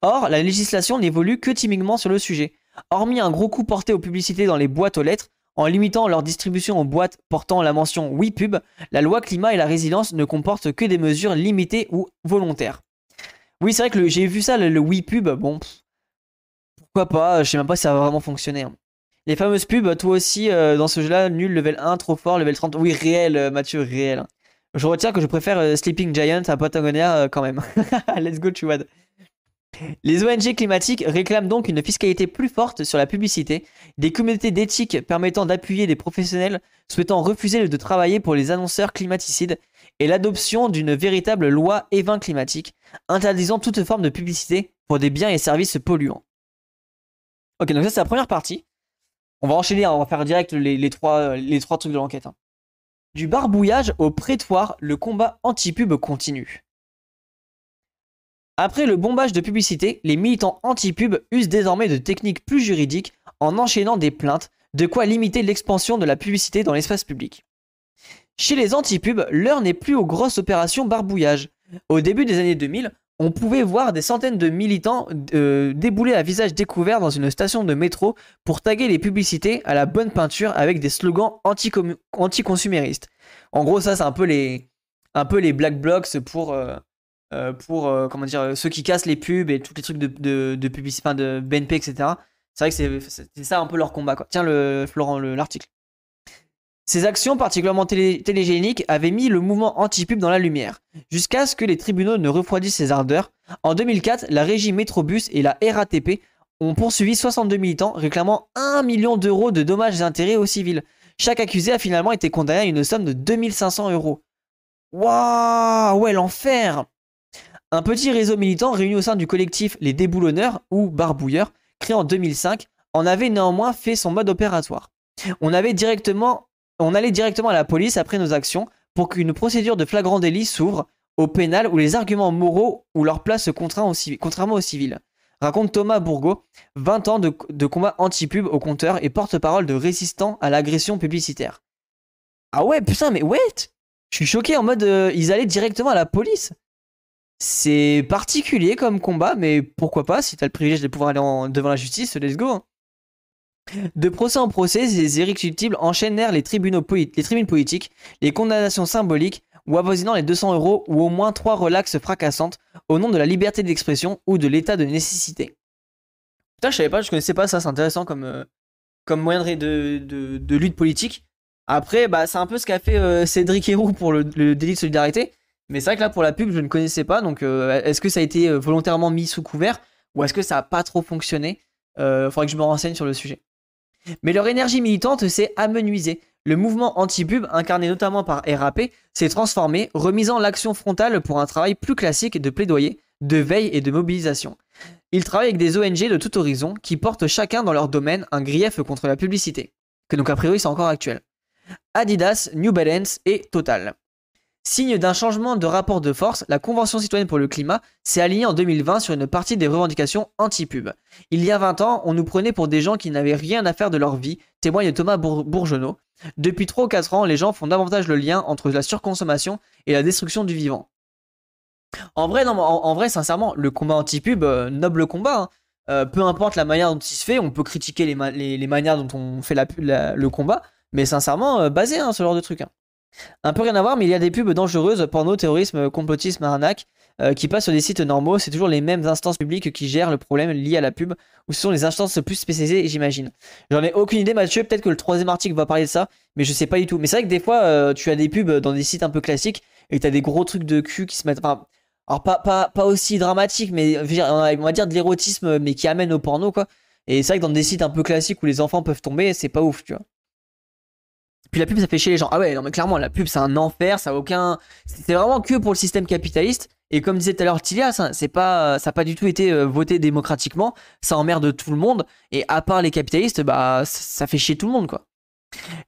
Or, 0.01 0.27
la 0.29 0.43
législation 0.43 0.99
n'évolue 0.99 1.39
que 1.39 1.51
timidement 1.51 1.97
sur 1.97 2.09
le 2.09 2.19
sujet. 2.19 2.53
Hormis 2.91 3.21
un 3.21 3.31
gros 3.31 3.49
coup 3.49 3.63
porté 3.63 3.93
aux 3.93 3.99
publicités 3.99 4.45
dans 4.45 4.57
les 4.57 4.67
boîtes 4.67 4.97
aux 4.97 5.03
lettres, 5.03 5.29
en 5.55 5.65
limitant 5.65 6.07
leur 6.07 6.23
distribution 6.23 6.79
aux 6.79 6.83
boîtes 6.83 7.17
portant 7.29 7.61
la 7.61 7.73
mention 7.73 8.11
Oui 8.11 8.31
Pub, 8.31 8.57
la 8.91 9.01
loi 9.01 9.21
climat 9.21 9.53
et 9.53 9.57
la 9.57 9.65
résilience 9.65 10.13
ne 10.13 10.25
comportent 10.25 10.71
que 10.71 10.85
des 10.85 10.97
mesures 10.97 11.35
limitées 11.35 11.87
ou 11.91 12.07
volontaires. 12.23 12.81
Oui, 13.61 13.73
c'est 13.73 13.83
vrai 13.83 13.89
que 13.89 14.07
j'ai 14.07 14.27
vu 14.27 14.41
ça, 14.41 14.57
le, 14.57 14.79
Oui 14.79 15.01
Pub, 15.01 15.29
bon, 15.29 15.59
pourquoi 16.77 17.07
pas, 17.07 17.43
je 17.43 17.49
sais 17.49 17.57
même 17.57 17.67
pas 17.67 17.75
si 17.75 17.83
ça 17.83 17.93
va 17.93 18.01
vraiment 18.01 18.19
fonctionner. 18.19 18.63
Hein. 18.63 18.75
Les 19.27 19.35
fameuses 19.35 19.65
pubs, 19.65 19.95
toi 19.97 20.11
aussi, 20.11 20.49
euh, 20.49 20.77
dans 20.77 20.87
ce 20.87 21.01
jeu-là, 21.01 21.29
nul, 21.29 21.53
level 21.53 21.75
1, 21.79 21.97
trop 21.97 22.15
fort, 22.15 22.39
level 22.39 22.55
30. 22.55 22.75
Oui, 22.77 22.93
réel, 22.93 23.37
euh, 23.37 23.51
Mathieu, 23.51 23.81
réel. 23.81 24.25
Je 24.73 24.87
retiens 24.87 25.11
que 25.11 25.21
je 25.21 25.27
préfère 25.27 25.57
euh, 25.59 25.75
Sleeping 25.75 26.13
Giant 26.13 26.43
à 26.47 26.57
Patagonia 26.57 27.27
quand 27.29 27.41
même. 27.41 27.61
Let's 28.17 28.39
go, 28.39 28.49
Chuad. 28.53 28.87
Les 30.03 30.23
ONG 30.23 30.55
climatiques 30.55 31.03
réclament 31.05 31.47
donc 31.47 31.67
une 31.67 31.83
fiscalité 31.83 32.27
plus 32.27 32.49
forte 32.49 32.83
sur 32.83 32.97
la 32.97 33.07
publicité, 33.07 33.65
des 33.97 34.11
communautés 34.11 34.51
d'éthique 34.51 35.05
permettant 35.07 35.45
d'appuyer 35.45 35.87
des 35.87 35.95
professionnels 35.95 36.59
souhaitant 36.91 37.21
refuser 37.21 37.67
de 37.67 37.77
travailler 37.77 38.19
pour 38.19 38.35
les 38.35 38.51
annonceurs 38.51 38.93
climaticides, 38.93 39.57
et 39.99 40.07
l'adoption 40.07 40.69
d'une 40.69 40.93
véritable 40.95 41.49
loi 41.49 41.87
évin 41.91 42.19
climatique, 42.19 42.73
interdisant 43.07 43.59
toute 43.59 43.83
forme 43.83 44.01
de 44.01 44.09
publicité 44.09 44.71
pour 44.87 44.99
des 44.99 45.09
biens 45.09 45.29
et 45.29 45.37
services 45.37 45.77
polluants. 45.77 46.23
Ok, 47.59 47.71
donc 47.73 47.83
ça 47.83 47.89
c'est 47.89 47.99
la 47.99 48.05
première 48.05 48.27
partie. 48.27 48.65
On 49.41 49.47
va 49.47 49.55
enchaîner, 49.55 49.85
hein, 49.85 49.91
on 49.91 49.99
va 49.99 50.05
faire 50.05 50.25
direct 50.25 50.53
les, 50.53 50.89
trois, 50.89 51.35
trucs 51.77 51.91
de 51.91 51.97
l'enquête. 51.97 52.25
Hein. 52.25 52.35
Du 53.15 53.27
barbouillage 53.27 53.93
au 53.97 54.11
prétoire, 54.11 54.75
le 54.79 54.97
combat 54.97 55.39
anti-pub 55.43 55.95
continue. 55.95 56.63
Après 58.57 58.85
le 58.85 58.97
bombage 58.97 59.31
de 59.31 59.39
publicité, 59.39 60.01
les 60.03 60.17
militants 60.17 60.59
anti-pub 60.63 61.17
usent 61.31 61.47
désormais 61.47 61.87
de 61.87 61.97
techniques 61.97 62.45
plus 62.45 62.59
juridiques 62.59 63.13
en 63.39 63.57
enchaînant 63.57 63.95
des 63.95 64.11
plaintes, 64.11 64.51
de 64.73 64.85
quoi 64.85 65.05
limiter 65.05 65.41
l'expansion 65.41 65.97
de 65.97 66.05
la 66.05 66.17
publicité 66.17 66.63
dans 66.63 66.73
l'espace 66.73 67.05
public. 67.05 67.45
Chez 68.37 68.55
les 68.55 68.73
anti-pub, 68.73 69.25
l'heure 69.31 69.61
n'est 69.61 69.73
plus 69.73 69.95
aux 69.95 70.05
grosses 70.05 70.37
opérations 70.37 70.85
barbouillage. 70.85 71.49
Au 71.87 72.01
début 72.01 72.25
des 72.25 72.39
années 72.39 72.55
2000, 72.55 72.91
on 73.19 73.31
pouvait 73.31 73.63
voir 73.63 73.91
des 73.91 74.01
centaines 74.01 74.37
de 74.37 74.49
militants 74.49 75.07
euh, 75.33 75.73
débouler 75.73 76.13
à 76.13 76.23
visage 76.23 76.53
découvert 76.53 77.01
dans 77.01 77.09
une 77.09 77.29
station 77.29 77.65
de 77.65 77.73
métro 77.73 78.15
pour 78.45 78.61
taguer 78.61 78.87
les 78.87 78.97
publicités 78.97 79.61
à 79.65 79.73
la 79.73 79.85
bonne 79.85 80.09
peinture 80.09 80.53
avec 80.55 80.79
des 80.79 80.89
slogans 80.89 81.33
anti-consuméristes. 82.13 83.09
En 83.51 83.65
gros, 83.65 83.81
ça, 83.81 83.97
c'est 83.97 84.03
un 84.03 84.13
peu 84.13 84.23
les, 84.23 84.69
black 85.53 85.81
blocs 85.81 86.17
pour, 86.19 86.53
euh, 86.53 86.77
euh, 87.33 88.55
ceux 88.55 88.69
qui 88.69 88.83
cassent 88.83 89.05
les 89.05 89.17
pubs 89.17 89.49
et 89.49 89.59
tous 89.59 89.73
les 89.75 89.81
trucs 89.81 89.97
de, 89.97 90.07
de, 90.55 91.39
BNP, 91.39 91.75
etc. 91.75 92.13
C'est 92.53 92.69
vrai 92.69 92.89
que 92.89 92.99
c'est 92.99 93.43
ça 93.43 93.59
un 93.59 93.67
peu 93.67 93.75
leur 93.75 93.91
combat. 93.91 94.15
Tiens, 94.29 94.43
le, 94.43 94.85
Florent, 94.87 95.19
l'article. 95.19 95.67
Ces 96.89 97.05
actions 97.05 97.37
particulièrement 97.37 97.85
télégéniques 97.85 98.83
avaient 98.87 99.11
mis 99.11 99.29
le 99.29 99.39
mouvement 99.41 99.79
anti-pub 99.79 100.17
dans 100.17 100.31
la 100.31 100.39
lumière, 100.39 100.79
jusqu'à 101.11 101.45
ce 101.45 101.55
que 101.55 101.63
les 101.63 101.77
tribunaux 101.77 102.17
ne 102.17 102.29
refroidissent 102.29 102.77
ses 102.77 102.91
ardeurs. 102.91 103.31
En 103.61 103.75
2004, 103.75 104.25
la 104.29 104.43
régie 104.43 104.71
Métrobus 104.71 105.29
et 105.31 105.43
la 105.43 105.55
RATP 105.61 106.19
ont 106.59 106.73
poursuivi 106.73 107.15
62 107.15 107.57
militants 107.57 107.91
réclamant 107.91 108.49
1 108.55 108.81
million 108.81 109.17
d'euros 109.17 109.51
de 109.51 109.61
dommages 109.61 110.01
et 110.01 110.03
intérêts 110.03 110.35
aux 110.35 110.47
civils. 110.47 110.81
Chaque 111.19 111.39
accusé 111.39 111.71
a 111.71 111.77
finalement 111.77 112.11
été 112.11 112.31
condamné 112.31 112.59
à 112.61 112.63
une 112.63 112.83
somme 112.83 113.05
de 113.05 113.13
2500 113.13 113.91
euros. 113.91 114.23
Waouh 114.91 115.99
Ouais, 115.99 116.11
l'enfer 116.11 116.85
Un 117.69 117.83
petit 117.83 118.11
réseau 118.11 118.35
militant 118.35 118.71
réuni 118.71 118.95
au 118.95 119.03
sein 119.03 119.15
du 119.15 119.27
collectif 119.27 119.77
Les 119.79 119.93
Déboulonneurs, 119.93 120.61
ou 120.71 120.89
Barbouilleurs, 120.89 121.53
créé 121.77 121.93
en 121.93 122.03
2005, 122.03 122.65
en 122.93 123.05
avait 123.05 123.29
néanmoins 123.29 123.73
fait 123.73 123.95
son 123.95 124.09
mode 124.09 124.29
opératoire. 124.29 124.89
On, 125.41 125.53
avait 125.53 125.73
directement, 125.73 126.48
on 126.79 126.95
allait 126.95 127.11
directement 127.11 127.49
à 127.49 127.53
la 127.53 127.65
police 127.65 127.97
après 127.97 128.17
nos 128.17 128.33
actions 128.33 128.67
pour 128.93 129.09
qu'une 129.09 129.33
procédure 129.33 129.77
de 129.77 129.85
flagrant 129.85 130.19
délit 130.19 130.45
s'ouvre 130.45 130.87
au 131.17 131.27
pénal 131.27 131.67
où 131.67 131.77
les 131.77 131.95
arguments 131.95 132.31
moraux 132.31 132.85
ou 132.95 133.03
leur 133.03 133.23
place 133.23 133.49
contraint 133.51 133.91
contrairement 134.19 134.55
aux 134.55 134.61
civils. 134.61 134.99
Raconte 135.41 135.71
Thomas 135.71 135.99
Bourgo, 135.99 136.45
20 136.75 137.07
ans 137.07 137.19
de, 137.19 137.65
combat 137.65 137.95
anti-pub 137.97 138.45
au 138.45 138.59
compteur 138.59 139.03
et 139.03 139.09
porte-parole 139.09 139.65
de 139.65 139.73
résistant 139.73 140.37
à 140.41 140.49
l'agression 140.49 140.97
publicitaire. 140.97 141.63
Ah 142.51 142.65
ouais, 142.65 142.81
putain, 142.81 143.11
mais 143.11 143.21
wait 143.21 143.71
Je 144.11 144.17
suis 144.17 144.25
choqué 144.25 144.57
en 144.57 144.63
mode 144.63 144.83
euh, 144.83 145.11
ils 145.15 145.31
allaient 145.31 145.45
directement 145.45 145.89
à 145.89 145.95
la 145.95 146.05
police. 146.05 146.51
C'est 147.41 148.05
particulier 148.09 148.75
comme 148.75 148.99
combat, 148.99 149.35
mais 149.35 149.61
pourquoi 149.61 150.05
pas, 150.05 150.21
si 150.21 150.35
t'as 150.35 150.47
le 150.47 150.51
privilège 150.51 150.81
de 150.81 150.89
pouvoir 150.89 151.11
aller 151.11 151.51
devant 151.53 151.69
la 151.69 151.77
justice, 151.77 152.15
let's 152.15 152.35
go. 152.35 152.47
Hein. 152.47 152.63
De 153.95 154.09
procès 154.09 154.39
en 154.39 154.47
procès, 154.47 154.87
ces 154.87 155.19
irréductibles 155.19 155.77
enchaînèrent 155.79 156.31
les, 156.31 156.43
tribunaux 156.43 156.85
les 156.91 157.45
politiques, 157.45 157.91
les 158.21 158.31
condamnations 158.31 158.85
symboliques, 158.85 159.43
ou 159.67 159.77
avoisinant 159.77 160.15
les 160.15 160.23
200 160.23 160.55
euros, 160.55 160.83
ou 160.87 161.01
au 161.01 161.09
moins 161.09 161.31
trois 161.31 161.55
relaxes 161.55 161.99
fracassantes, 161.99 162.57
au 162.87 162.97
nom 162.97 163.09
de 163.09 163.17
la 163.17 163.25
liberté 163.25 163.61
d'expression 163.61 164.19
ou 164.25 164.37
de 164.37 164.47
l'état 164.47 164.77
de 164.77 164.83
nécessité. 164.83 165.55
Putain, 166.57 166.71
je 166.71 166.77
savais 166.77 166.89
pas, 166.89 167.01
je 167.01 167.09
connaissais 167.09 167.35
pas 167.35 167.47
ça, 167.47 167.59
c'est 167.59 167.67
intéressant 167.67 168.03
comme, 168.03 168.23
euh, 168.23 168.43
moyen 169.15 169.43
de, 169.55 170.55
lutte 170.55 170.75
politique. 170.75 171.25
Après, 171.67 172.07
bah, 172.07 172.25
c'est 172.25 172.39
un 172.39 172.47
peu 172.47 172.57
ce 172.57 172.65
qu'a 172.65 172.79
fait 172.79 172.97
euh, 172.97 173.27
Cédric 173.27 173.69
Héroux 173.69 173.93
pour 173.93 174.11
le, 174.11 174.23
délit 174.55 174.73
de 174.73 174.79
solidarité. 174.79 175.33
Mais 175.69 175.79
c'est 175.79 175.85
vrai 175.85 175.95
que 175.97 176.01
là, 176.01 176.09
pour 176.09 176.23
la 176.23 176.33
pub, 176.33 176.49
je 176.51 176.59
ne 176.59 176.67
connaissais 176.67 177.03
pas. 177.03 177.21
Donc, 177.21 177.43
euh, 177.43 177.79
est-ce 177.83 178.01
que 178.01 178.09
ça 178.09 178.21
a 178.21 178.23
été 178.23 178.49
volontairement 178.49 179.11
mis 179.11 179.27
sous 179.27 179.43
couvert 179.43 179.79
ou 180.15 180.23
est-ce 180.23 180.33
que 180.33 180.41
ça 180.41 180.55
n'a 180.55 180.63
pas 180.63 180.81
trop 180.81 181.03
fonctionné? 181.03 181.61
Faudrait 181.95 182.45
que 182.45 182.51
je 182.51 182.57
me 182.57 182.63
renseigne 182.63 182.95
sur 182.95 183.05
le 183.05 183.13
sujet. 183.13 183.41
Mais 184.23 184.33
leur 184.33 184.47
énergie 184.47 184.81
militante 184.81 185.27
s'est 185.27 185.53
amenuisée. 185.55 186.21
Le 186.45 186.55
mouvement 186.55 186.99
anti-pub, 186.99 187.47
incarné 187.51 187.87
notamment 187.89 188.23
par 188.23 188.41
RAP, 188.47 188.81
s'est 189.13 189.29
transformé, 189.29 189.89
remisant 189.93 190.39
l'action 190.39 190.73
frontale 190.73 191.21
pour 191.21 191.39
un 191.39 191.45
travail 191.45 191.75
plus 191.75 191.95
classique 191.95 192.41
de 192.41 192.49
plaidoyer, 192.49 192.99
de 193.21 193.37
veille 193.37 193.69
et 193.73 193.81
de 193.81 193.91
mobilisation. 193.91 194.57
Il 195.11 195.23
travaille 195.23 195.49
avec 195.49 195.57
des 195.57 195.77
ONG 195.77 196.09
de 196.09 196.17
tout 196.17 196.37
horizon 196.37 196.73
qui 196.81 196.95
portent 196.95 197.27
chacun 197.27 197.63
dans 197.63 197.73
leur 197.73 197.89
domaine 197.89 198.25
un 198.31 198.41
grief 198.41 198.81
contre 198.83 199.07
la 199.07 199.17
publicité. 199.17 199.73
Que 200.07 200.15
donc 200.15 200.29
a 200.29 200.35
priori 200.35 200.59
c'est 200.59 200.67
encore 200.67 200.87
actuel. 200.87 201.21
Adidas, 201.93 202.49
New 202.53 202.71
Balance 202.71 203.19
et 203.25 203.41
Total. 203.51 203.95
Signe 204.71 204.99
d'un 204.99 205.13
changement 205.13 205.55
de 205.55 205.65
rapport 205.65 205.99
de 205.99 206.13
force, 206.13 206.45
la 206.47 206.59
Convention 206.59 206.99
citoyenne 206.99 207.27
pour 207.27 207.39
le 207.39 207.47
climat 207.47 207.81
s'est 208.03 208.21
alignée 208.21 208.45
en 208.45 208.53
2020 208.53 208.99
sur 208.99 209.15
une 209.15 209.25
partie 209.25 209.57
des 209.57 209.65
revendications 209.65 210.29
anti-pub. 210.37 210.91
Il 211.31 211.43
y 211.43 211.51
a 211.51 211.57
20 211.57 211.81
ans, 211.81 212.03
on 212.05 212.13
nous 212.13 212.23
prenait 212.23 212.51
pour 212.51 212.67
des 212.67 212.79
gens 212.79 212.95
qui 212.95 213.09
n'avaient 213.09 213.33
rien 213.33 213.65
à 213.65 213.73
faire 213.73 213.89
de 213.89 213.97
leur 213.97 214.15
vie, 214.15 214.37
témoigne 214.61 214.93
Thomas 214.93 215.17
Bourgeonneau. 215.17 215.97
Depuis 216.37 216.67
3 216.67 216.83
ou 216.83 216.87
4 216.87 217.15
ans, 217.15 217.25
les 217.25 217.35
gens 217.35 217.51
font 217.51 217.65
davantage 217.65 218.07
le 218.07 218.15
lien 218.15 218.43
entre 218.45 218.69
la 218.69 218.83
surconsommation 218.83 219.57
et 219.87 219.93
la 219.93 220.03
destruction 220.03 220.43
du 220.43 220.53
vivant. 220.53 220.87
En 222.13 222.27
vrai, 222.27 222.45
non, 222.45 222.51
en, 222.51 222.93
vrai 222.93 223.09
sincèrement, 223.09 223.55
le 223.55 223.71
combat 223.71 223.95
anti-pub, 223.95 224.43
euh, 224.43 224.69
noble 224.69 225.07
combat. 225.07 225.37
Hein. 225.39 225.49
Euh, 225.89 226.05
peu 226.05 226.21
importe 226.21 226.55
la 226.55 226.65
manière 226.65 226.93
dont 226.93 226.99
il 226.99 227.15
se 227.15 227.25
fait, 227.25 227.39
on 227.39 227.49
peut 227.49 227.63
critiquer 227.63 228.05
les, 228.05 228.67
manières 228.67 229.03
dont 229.03 229.17
on 229.17 229.41
fait 229.41 229.55
le 229.55 230.27
combat, 230.27 230.61
mais 230.93 231.07
sincèrement, 231.07 231.59
euh, 231.59 231.69
basé 231.71 231.97
hein, 231.97 232.13
ce 232.13 232.21
genre 232.21 232.35
de 232.35 232.41
truc. 232.41 232.61
Hein. 232.61 232.69
Un 233.43 233.53
peu 233.53 233.63
rien 233.63 233.75
à 233.75 233.81
voir, 233.81 233.97
mais 233.97 234.05
il 234.05 234.09
y 234.09 234.13
a 234.13 234.19
des 234.19 234.31
pubs 234.31 234.51
dangereuses, 234.51 235.07
porno, 235.11 235.35
terrorisme, 235.35 235.89
complotisme, 235.89 236.43
arnaque, 236.43 236.85
euh, 237.21 237.33
qui 237.33 237.47
passent 237.47 237.65
sur 237.65 237.73
des 237.73 237.81
sites 237.81 237.99
normaux. 237.99 238.39
C'est 238.39 238.51
toujours 238.51 238.67
les 238.67 238.81
mêmes 238.81 239.05
instances 239.05 239.37
publiques 239.37 239.71
qui 239.73 239.87
gèrent 239.87 240.11
le 240.11 240.17
problème 240.17 240.51
lié 240.51 240.77
à 240.77 240.81
la 240.81 240.91
pub, 240.91 241.13
ou 241.47 241.53
ce 241.53 241.61
sont 241.61 241.71
les 241.71 241.83
instances 241.83 242.19
plus 242.25 242.35
spécialisées, 242.35 242.87
j'imagine. 242.87 243.31
J'en 243.71 243.83
ai 243.83 243.91
aucune 243.93 244.19
idée, 244.19 244.33
Mathieu. 244.33 244.63
Peut-être 244.63 244.81
que 244.81 244.89
le 244.89 244.95
troisième 244.97 245.29
article 245.29 245.55
va 245.55 245.65
parler 245.65 245.83
de 245.83 245.89
ça, 245.89 246.07
mais 246.35 246.43
je 246.43 246.53
sais 246.53 246.67
pas 246.67 246.79
du 246.79 246.85
tout. 246.85 246.97
Mais 246.97 247.07
c'est 247.07 247.17
vrai 247.17 247.23
que 247.23 247.29
des 247.29 247.39
fois, 247.39 247.63
euh, 247.63 247.93
tu 247.93 248.09
as 248.09 248.15
des 248.15 248.29
pubs 248.29 248.51
dans 248.59 248.73
des 248.73 248.83
sites 248.83 249.03
un 249.03 249.09
peu 249.09 249.21
classiques, 249.21 249.63
et 249.89 249.99
tu 249.99 250.07
as 250.07 250.11
des 250.11 250.21
gros 250.21 250.43
trucs 250.43 250.63
de 250.63 250.81
cul 250.81 251.05
qui 251.05 251.17
se 251.17 251.27
mettent. 251.27 251.39
Enfin, 251.39 251.65
alors 252.07 252.23
pas, 252.23 252.39
pas, 252.39 252.69
pas 252.69 252.85
aussi 252.85 253.17
dramatique, 253.17 253.71
mais 253.71 253.97
on 253.99 254.63
va 254.63 254.71
dire 254.71 254.87
de 254.87 254.93
l'érotisme, 254.93 255.59
mais 255.59 255.75
qui 255.75 255.87
amène 255.87 256.13
au 256.13 256.19
porno, 256.19 256.51
quoi. 256.51 256.67
Et 257.07 257.23
c'est 257.23 257.33
vrai 257.33 257.39
que 257.39 257.43
dans 257.43 257.49
des 257.49 257.63
sites 257.63 257.81
un 257.81 257.89
peu 257.89 258.03
classiques 258.03 258.41
où 258.43 258.45
les 258.45 258.61
enfants 258.61 258.83
peuvent 258.83 259.01
tomber, 259.01 259.33
c'est 259.33 259.49
pas 259.49 259.61
ouf, 259.61 259.83
tu 259.83 259.93
vois. 259.93 260.01
Puis 261.51 261.59
la 261.59 261.65
pub, 261.65 261.79
ça 261.79 261.87
fait 261.87 261.97
chier 261.97 262.11
les 262.11 262.17
gens. 262.17 262.29
Ah 262.31 262.39
ouais, 262.39 262.53
non, 262.53 262.61
mais 262.61 262.71
clairement, 262.71 262.97
la 262.97 263.09
pub, 263.09 263.27
c'est 263.27 263.39
un 263.39 263.57
enfer, 263.57 263.99
ça 263.99 264.11
a 264.11 264.13
aucun. 264.13 264.57
C'est 264.85 265.13
vraiment 265.13 265.41
que 265.41 265.55
pour 265.55 265.71
le 265.71 265.77
système 265.77 266.05
capitaliste. 266.05 266.69
Et 266.91 267.01
comme 267.01 267.17
disait 267.19 267.33
tout 267.33 267.43
à 267.43 267.45
l'heure 267.45 267.61
Tilia, 267.61 267.91
ça, 267.91 268.13
c'est 268.13 268.27
pas, 268.27 268.77
n'a 268.83 268.91
pas 268.91 269.03
du 269.03 269.13
tout 269.15 269.27
été 269.27 269.51
euh, 269.51 269.65
voté 269.65 269.99
démocratiquement. 269.99 270.73
Ça 271.01 271.17
emmerde 271.17 271.55
tout 271.55 271.69
le 271.69 271.77
monde. 271.77 272.05
Et 272.31 272.45
à 272.47 272.61
part 272.61 272.81
les 272.81 272.91
capitalistes, 272.91 273.41
bah, 273.41 273.83
ça 273.85 274.25
fait 274.25 274.39
chier 274.39 274.57
tout 274.57 274.65
le 274.65 274.71
monde, 274.71 274.87
quoi. 274.87 275.05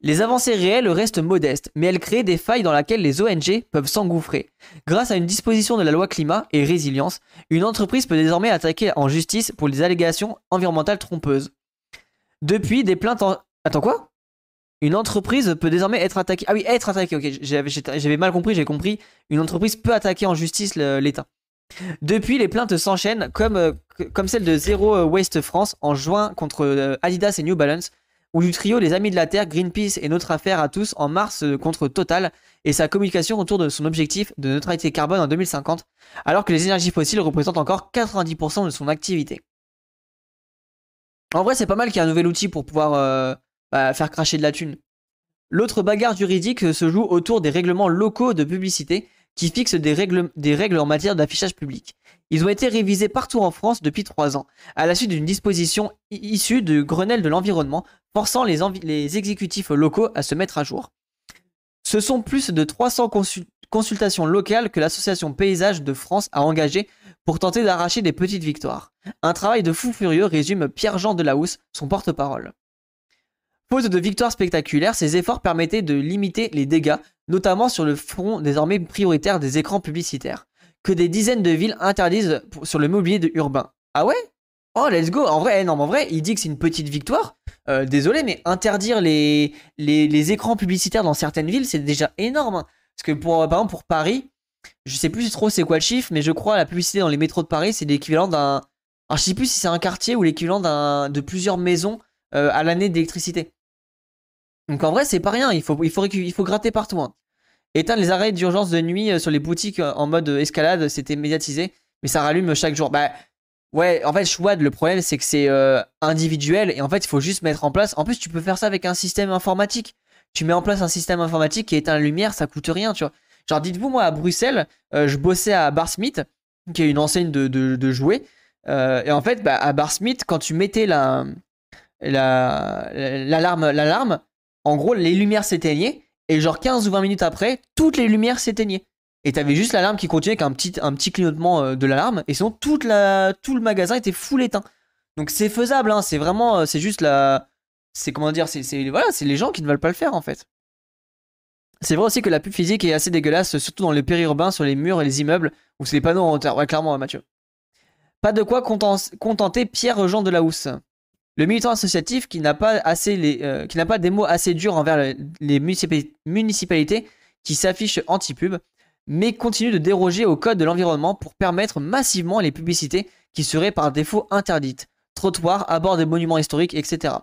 Les 0.02 0.22
avancées 0.22 0.56
réelles 0.56 0.88
restent 0.88 1.20
modestes, 1.20 1.72
mais 1.76 1.88
elles 1.88 2.00
créent 2.00 2.24
des 2.24 2.38
failles 2.38 2.64
dans 2.64 2.74
lesquelles 2.74 3.02
les 3.02 3.22
ONG 3.22 3.64
peuvent 3.72 3.88
s'engouffrer. 3.88 4.50
Grâce 4.88 5.12
à 5.12 5.16
une 5.16 5.28
disposition 5.28 5.78
de 5.78 5.84
la 5.84 5.92
loi 5.92 6.08
climat 6.08 6.48
et 6.52 6.64
résilience, 6.64 7.20
une 7.50 7.64
entreprise 7.64 8.08
peut 8.08 8.16
désormais 8.16 8.50
attaquer 8.50 8.92
en 8.96 9.08
justice 9.08 9.52
pour 9.56 9.68
les 9.68 9.84
allégations 9.84 10.38
environnementales 10.50 10.98
trompeuses. 10.98 11.52
Depuis, 12.42 12.84
des 12.84 12.96
plaintes 12.96 13.22
en... 13.22 13.38
Attends 13.64 13.82
quoi? 13.82 14.11
Une 14.82 14.96
entreprise 14.96 15.56
peut 15.60 15.70
désormais 15.70 16.02
être 16.02 16.18
attaquée. 16.18 16.46
Ah 16.48 16.54
oui, 16.54 16.64
être 16.68 16.90
attaquée, 16.90 17.16
ok, 17.16 17.28
j'avais 17.42 18.18
mal 18.18 18.32
compris, 18.32 18.56
j'ai 18.56 18.66
compris. 18.66 19.00
Une 19.30 19.40
entreprise 19.40 19.76
peut 19.76 19.94
attaquer 19.94 20.26
en 20.26 20.34
justice 20.34 20.76
l'État. 20.76 21.28
Depuis, 22.02 22.38
les 22.38 22.48
plaintes 22.48 22.76
s'enchaînent 22.76 23.30
comme, 23.32 23.56
euh, 23.56 23.72
comme 24.14 24.28
celle 24.28 24.44
de 24.44 24.58
Zero 24.58 25.04
Waste 25.04 25.42
France 25.42 25.76
en 25.82 25.96
juin 25.96 26.34
contre 26.36 26.66
euh, 26.66 26.98
Adidas 27.02 27.36
et 27.38 27.44
New 27.44 27.56
Balance, 27.56 27.92
ou 28.34 28.42
du 28.42 28.52
trio 28.52 28.80
Les 28.80 28.92
Amis 28.92 29.12
de 29.12 29.16
la 29.16 29.28
Terre, 29.28 29.46
Greenpeace 29.46 29.98
et 30.02 30.10
Notre 30.10 30.32
Affaire 30.32 30.60
à 30.60 30.68
tous 30.68 30.94
en 30.98 31.08
mars 31.08 31.44
euh, 31.44 31.58
contre 31.58 31.88
Total 31.88 32.32
et 32.66 32.74
sa 32.74 32.88
communication 32.88 33.40
autour 33.40 33.58
de 33.58 33.70
son 33.70 33.86
objectif 33.86 34.34
de 34.38 34.50
neutralité 34.50 34.92
carbone 34.92 35.20
en 35.20 35.28
2050, 35.28 35.86
alors 36.26 36.44
que 36.44 36.52
les 36.52 36.66
énergies 36.66 36.92
fossiles 36.92 37.22
représentent 37.22 37.58
encore 37.58 37.92
90% 37.94 38.66
de 38.66 38.70
son 38.70 38.88
activité. 38.88 39.42
En 41.34 41.44
vrai, 41.44 41.56
c'est 41.56 41.66
pas 41.66 41.76
mal 41.76 41.88
qu'il 41.88 41.98
y 41.98 42.00
ait 42.00 42.06
un 42.06 42.10
nouvel 42.10 42.28
outil 42.28 42.50
pour 42.50 42.66
pouvoir 42.66 43.38
bah, 43.72 43.94
faire 43.94 44.10
cracher 44.10 44.38
de 44.38 44.44
la 44.44 44.52
thune. 44.52 44.78
L'autre 45.50 45.82
bagarre 45.82 46.16
juridique 46.16 46.74
se 46.74 46.90
joue 46.90 47.04
autour 47.04 47.42
des 47.42 47.50
règlements 47.50 47.90
locaux 47.90 48.34
de 48.34 48.44
publicité 48.44 49.10
qui 49.36 49.50
fixent 49.50 49.76
des 49.76 49.94
règles, 49.94 50.80
en 50.80 50.86
matière 50.86 51.16
d'affichage 51.16 51.56
public. 51.56 51.96
Ils 52.30 52.44
ont 52.46 52.50
été 52.50 52.68
révisés 52.68 53.10
partout 53.10 53.40
en 53.40 53.52
France 53.52 53.82
depuis 53.82 54.04
trois 54.04 54.38
ans, 54.38 54.48
à 54.76 54.86
la 54.86 54.96
suite 54.96 55.10
d'une 55.10 55.26
disposition 55.26 55.92
issue 56.12 56.62
du 56.62 56.84
Grenelle 56.84 57.22
de 57.22 57.30
l'environnement, 57.30 57.86
forçant 58.16 58.44
les, 58.44 58.60
les, 58.84 59.18
exécutifs 59.18 59.70
locaux 59.70 60.10
à 60.16 60.24
se 60.24 60.36
mettre 60.36 60.58
à 60.58 60.64
jour. 60.64 60.92
Ce 61.84 62.00
sont 62.00 62.22
plus 62.22 62.52
de 62.52 62.64
300 62.64 63.10
consultations 63.70 64.26
locales 64.26 64.70
que 64.70 64.80
l'association 64.80 65.34
Paysage 65.34 65.82
de 65.82 65.94
France 65.94 66.30
a 66.32 66.44
engagées 66.44 66.88
pour 67.26 67.40
tenter 67.40 67.64
d'arracher 67.64 68.02
des 68.02 68.14
petites 68.14 68.44
victoires. 68.44 68.94
Un 69.22 69.34
travail 69.34 69.64
de 69.64 69.74
fou 69.74 69.92
furieux 69.94 70.26
résume 70.26 70.70
Pierre-Jean 70.70 71.14
Delahousse, 71.14 71.60
son 71.74 71.88
porte-parole. 71.88 72.54
Faute 73.72 73.88
de 73.88 74.00
victoires 74.00 74.34
spectaculaires, 74.34 74.96
ces 74.96 75.16
efforts 75.16 75.40
permettaient 75.40 75.82
de 75.82 75.94
limiter 75.94 76.50
les 76.52 76.66
dégâts, 76.66 76.98
notamment 77.30 77.70
sur 77.70 77.86
le 77.86 77.96
front 77.96 78.42
désormais 78.42 78.82
prioritaire 78.82 79.40
des 79.40 79.60
écrans 79.60 79.80
publicitaires, 79.80 80.46
que 80.84 80.92
des 80.92 81.08
dizaines 81.08 81.42
de 81.42 81.52
villes 81.52 81.78
interdisent 81.80 82.42
sur 82.64 82.80
le 82.80 82.90
mobilier 82.90 83.20
de 83.20 83.32
urbain. 83.34 83.72
Ah 83.94 84.06
ouais? 84.06 84.18
Oh, 84.76 84.90
let's 84.92 85.10
go 85.10 85.26
En 85.26 85.40
vrai, 85.40 85.64
non, 85.64 85.80
en 85.80 85.88
vrai, 85.88 86.10
il 86.12 86.22
dit 86.22 86.36
que 86.36 86.42
c'est 86.42 86.50
une 86.50 86.58
petite 86.58 86.90
victoire. 86.90 87.38
Euh, 87.70 87.86
désolé, 87.86 88.24
mais 88.24 88.42
interdire 88.44 89.00
les, 89.00 89.54
les, 89.78 90.32
écrans 90.34 90.58
publicitaires 90.58 91.04
dans 91.04 91.14
certaines 91.14 91.50
villes, 91.50 91.66
c'est 91.66 91.80
déjà 91.80 92.12
énorme. 92.18 92.56
Hein. 92.56 92.66
Parce 92.98 93.06
que 93.06 93.14
pour, 93.14 93.48
par 93.48 93.60
exemple, 93.60 93.72
pour 93.72 93.86
Paris, 93.86 94.32
je 94.86 94.98
sais 94.98 95.10
plus 95.10 95.30
trop 95.32 95.50
c'est 95.50 95.64
quoi 95.64 95.78
le 95.78 95.82
chiffre, 95.82 96.10
mais 96.12 96.22
je 96.22 96.34
crois 96.34 96.58
la 96.58 96.66
publicité 96.66 97.00
dans 97.00 97.08
les 97.08 97.16
métros 97.16 97.42
de 97.42 97.48
Paris, 97.48 97.72
c'est 97.72 97.86
l'équivalent 97.86 98.28
d'un... 98.28 98.62
Alors 99.08 99.18
je 99.18 99.24
sais 99.24 99.34
plus 99.34 99.50
si 99.50 99.62
c'est 99.62 99.70
un 99.70 99.80
quartier 99.80 100.18
ou 100.18 100.24
l'équivalent 100.24 100.60
d'un 100.60 101.10
de 101.10 101.22
plusieurs 101.22 101.58
maisons 101.58 102.00
euh, 102.36 102.50
à 102.52 102.64
l'année 102.64 102.90
d'électricité. 102.90 103.54
Donc 104.72 104.84
en 104.84 104.92
vrai, 104.92 105.06
c'est 105.06 105.20
pas 105.20 105.30
rien, 105.30 105.52
il 105.52 105.62
faut, 105.62 105.78
il 105.84 105.92
faut, 105.92 106.44
gratter 106.44 106.72
partout. 106.72 107.00
Hein. 107.02 107.14
Éteindre 107.76 108.02
les 108.02 108.10
arrêts 108.10 108.32
d'urgence 108.32 108.70
de 108.70 108.82
nuit 108.82 109.12
euh, 109.12 109.20
sur 109.20 109.30
les 109.30 109.40
boutiques 109.40 109.80
euh, 109.80 109.94
en 109.94 110.08
mode 110.08 110.28
escalade, 110.30 110.88
c'était 110.88 111.16
médiatisé, 111.16 111.74
mais 112.02 112.10
ça 112.10 112.22
rallume 112.22 112.56
chaque 112.56 112.76
jour. 112.76 112.90
Bah 112.90 113.12
ouais, 113.74 114.04
en 114.06 114.14
fait, 114.14 114.26
Schwad, 114.26 114.62
le 114.62 114.72
problème 114.72 115.02
c'est 115.02 115.18
que 115.18 115.24
c'est 115.24 115.48
euh, 115.50 115.82
individuel 116.02 116.72
et 116.72 116.82
en 116.82 116.90
fait, 116.90 117.06
il 117.06 117.08
faut 117.08 117.20
juste 117.20 117.44
mettre 117.44 117.64
en 117.64 117.72
place. 117.72 117.94
En 117.98 118.06
plus, 118.06 118.18
tu 118.18 118.30
peux 118.30 118.42
faire 118.42 118.58
ça 118.58 118.66
avec 118.68 118.86
un 118.86 118.94
système 118.94 119.30
informatique. 119.30 119.96
tu 120.34 120.46
mets 120.46 120.54
en 120.54 120.62
place 120.62 120.82
un 120.82 120.88
système 120.88 121.20
informatique 121.20 121.68
qui 121.68 121.76
éteint 121.76 121.94
la 121.94 122.00
lumière, 122.00 122.34
ça 122.34 122.48
coûte 122.48 122.68
rien, 122.68 122.94
tu 122.94 123.04
vois. 123.04 123.12
Genre, 123.50 123.62
dites-vous, 123.62 123.90
moi, 123.90 124.04
à 124.04 124.12
Bruxelles, 124.12 124.68
euh, 124.94 125.08
je 125.08 125.18
bossais 125.18 125.54
à 125.54 125.72
Bar 125.72 125.90
Smith, 125.90 126.22
qui 126.74 126.84
est 126.84 126.90
une 126.90 126.98
enseigne 126.98 127.32
de, 127.32 127.48
de, 127.48 127.92
jouets. 127.92 128.24
Euh, 128.68 129.04
et 129.04 129.12
en 129.12 129.22
fait, 129.22 129.44
bah, 129.44 129.58
à 129.58 129.74
Bar 129.74 129.92
Smith, 129.92 130.24
quand 130.26 130.40
tu 130.40 130.54
mettais 130.54 130.86
la, 130.86 131.26
l'alarme, 132.02 133.72
l'alarme, 133.72 134.20
en 134.64 134.78
gros, 134.78 134.94
les 134.94 135.14
lumières 135.14 135.46
s'éteignaient. 135.46 136.04
Et 136.28 136.40
genre 136.40 136.60
15 136.60 136.88
ou 136.88 136.92
20 136.92 137.02
minutes 137.02 137.24
après, 137.24 137.62
toutes 137.76 137.98
les 137.98 138.08
lumières 138.08 138.40
s'éteignaient. 138.40 138.86
Et 139.24 139.34
t'avais 139.34 139.56
juste 139.56 139.74
l'alarme 139.74 139.98
qui 139.98 140.08
continuait 140.08 140.34
avec 140.34 140.42
un 140.42 140.52
petit, 140.54 140.74
un 140.82 140.96
clignotement 140.96 141.62
euh, 141.62 141.76
de 141.76 141.86
l'alarme. 141.86 142.24
Et 142.28 142.34
sinon, 142.34 142.52
tout 142.52 142.78
le 142.78 143.60
magasin 143.60 143.96
était 143.96 144.12
full 144.12 144.42
éteint. 144.42 144.64
Donc 145.18 145.30
c'est 145.30 145.50
faisable, 145.50 145.92
hein, 145.92 146.02
c'est 146.02 146.18
vraiment, 146.18 146.66
c'est 146.66 146.80
juste 146.80 147.02
la, 147.02 147.50
c'est 147.94 148.14
comment 148.14 148.32
dire, 148.32 148.48
c'est 148.48 148.90
voilà, 148.90 149.08
les 149.22 149.38
gens 149.38 149.52
qui 149.52 149.62
ne 149.62 149.68
veulent 149.68 149.80
pas 149.80 149.90
le 149.90 149.94
faire 149.94 150.14
en 150.14 150.22
fait. 150.22 150.46
C'est 151.82 151.96
vrai 151.96 152.06
aussi 152.06 152.22
que 152.22 152.30
la 152.30 152.40
pub 152.40 152.54
physique 152.54 152.84
est 152.84 152.94
assez 152.94 153.10
dégueulasse, 153.10 153.58
surtout 153.58 153.84
dans 153.84 153.92
les 153.92 154.04
périurbains, 154.04 154.52
sur 154.52 154.64
les 154.64 154.76
murs 154.76 155.02
et 155.02 155.06
les 155.06 155.22
immeubles, 155.22 155.52
où 155.80 155.86
c'est 155.86 155.96
les 155.96 156.02
panneaux 156.02 156.22
en 156.22 156.32
hauteur. 156.32 156.56
Ouais, 156.56 156.68
clairement, 156.68 156.96
Mathieu. 156.98 157.24
Pas 158.22 158.34
de 158.34 158.44
quoi 158.44 158.62
contenter 158.62 159.66
Pierre-Jean 159.66 160.22
de 160.22 160.30
la 160.30 160.44
Housse. 160.44 160.68
Le 161.38 161.46
militant 161.46 161.72
associatif 161.72 162.28
qui 162.28 162.40
n'a 162.40 162.54
pas, 162.54 162.78
assez 162.84 163.16
les, 163.16 163.40
euh, 163.42 163.66
qui 163.68 163.78
n'a 163.78 163.86
pas 163.86 163.98
des 163.98 164.10
mots 164.10 164.26
assez 164.26 164.54
durs 164.54 164.76
envers 164.76 165.16
les 165.40 165.60
municipalités 166.26 167.08
qui 167.44 167.56
s'affichent 167.56 168.02
anti-pub, 168.08 168.58
mais 169.08 169.34
continue 169.34 169.72
de 169.72 169.78
déroger 169.78 170.26
au 170.26 170.36
code 170.36 170.58
de 170.58 170.66
l'environnement 170.66 171.16
pour 171.16 171.34
permettre 171.36 171.80
massivement 171.80 172.40
les 172.40 172.52
publicités 172.52 173.10
qui 173.34 173.44
seraient 173.44 173.72
par 173.72 173.92
défaut 173.92 174.28
interdites. 174.30 174.88
Trottoirs, 175.16 175.70
à 175.70 175.80
bord 175.80 175.98
des 175.98 176.06
monuments 176.06 176.38
historiques, 176.38 176.74
etc. 176.74 177.16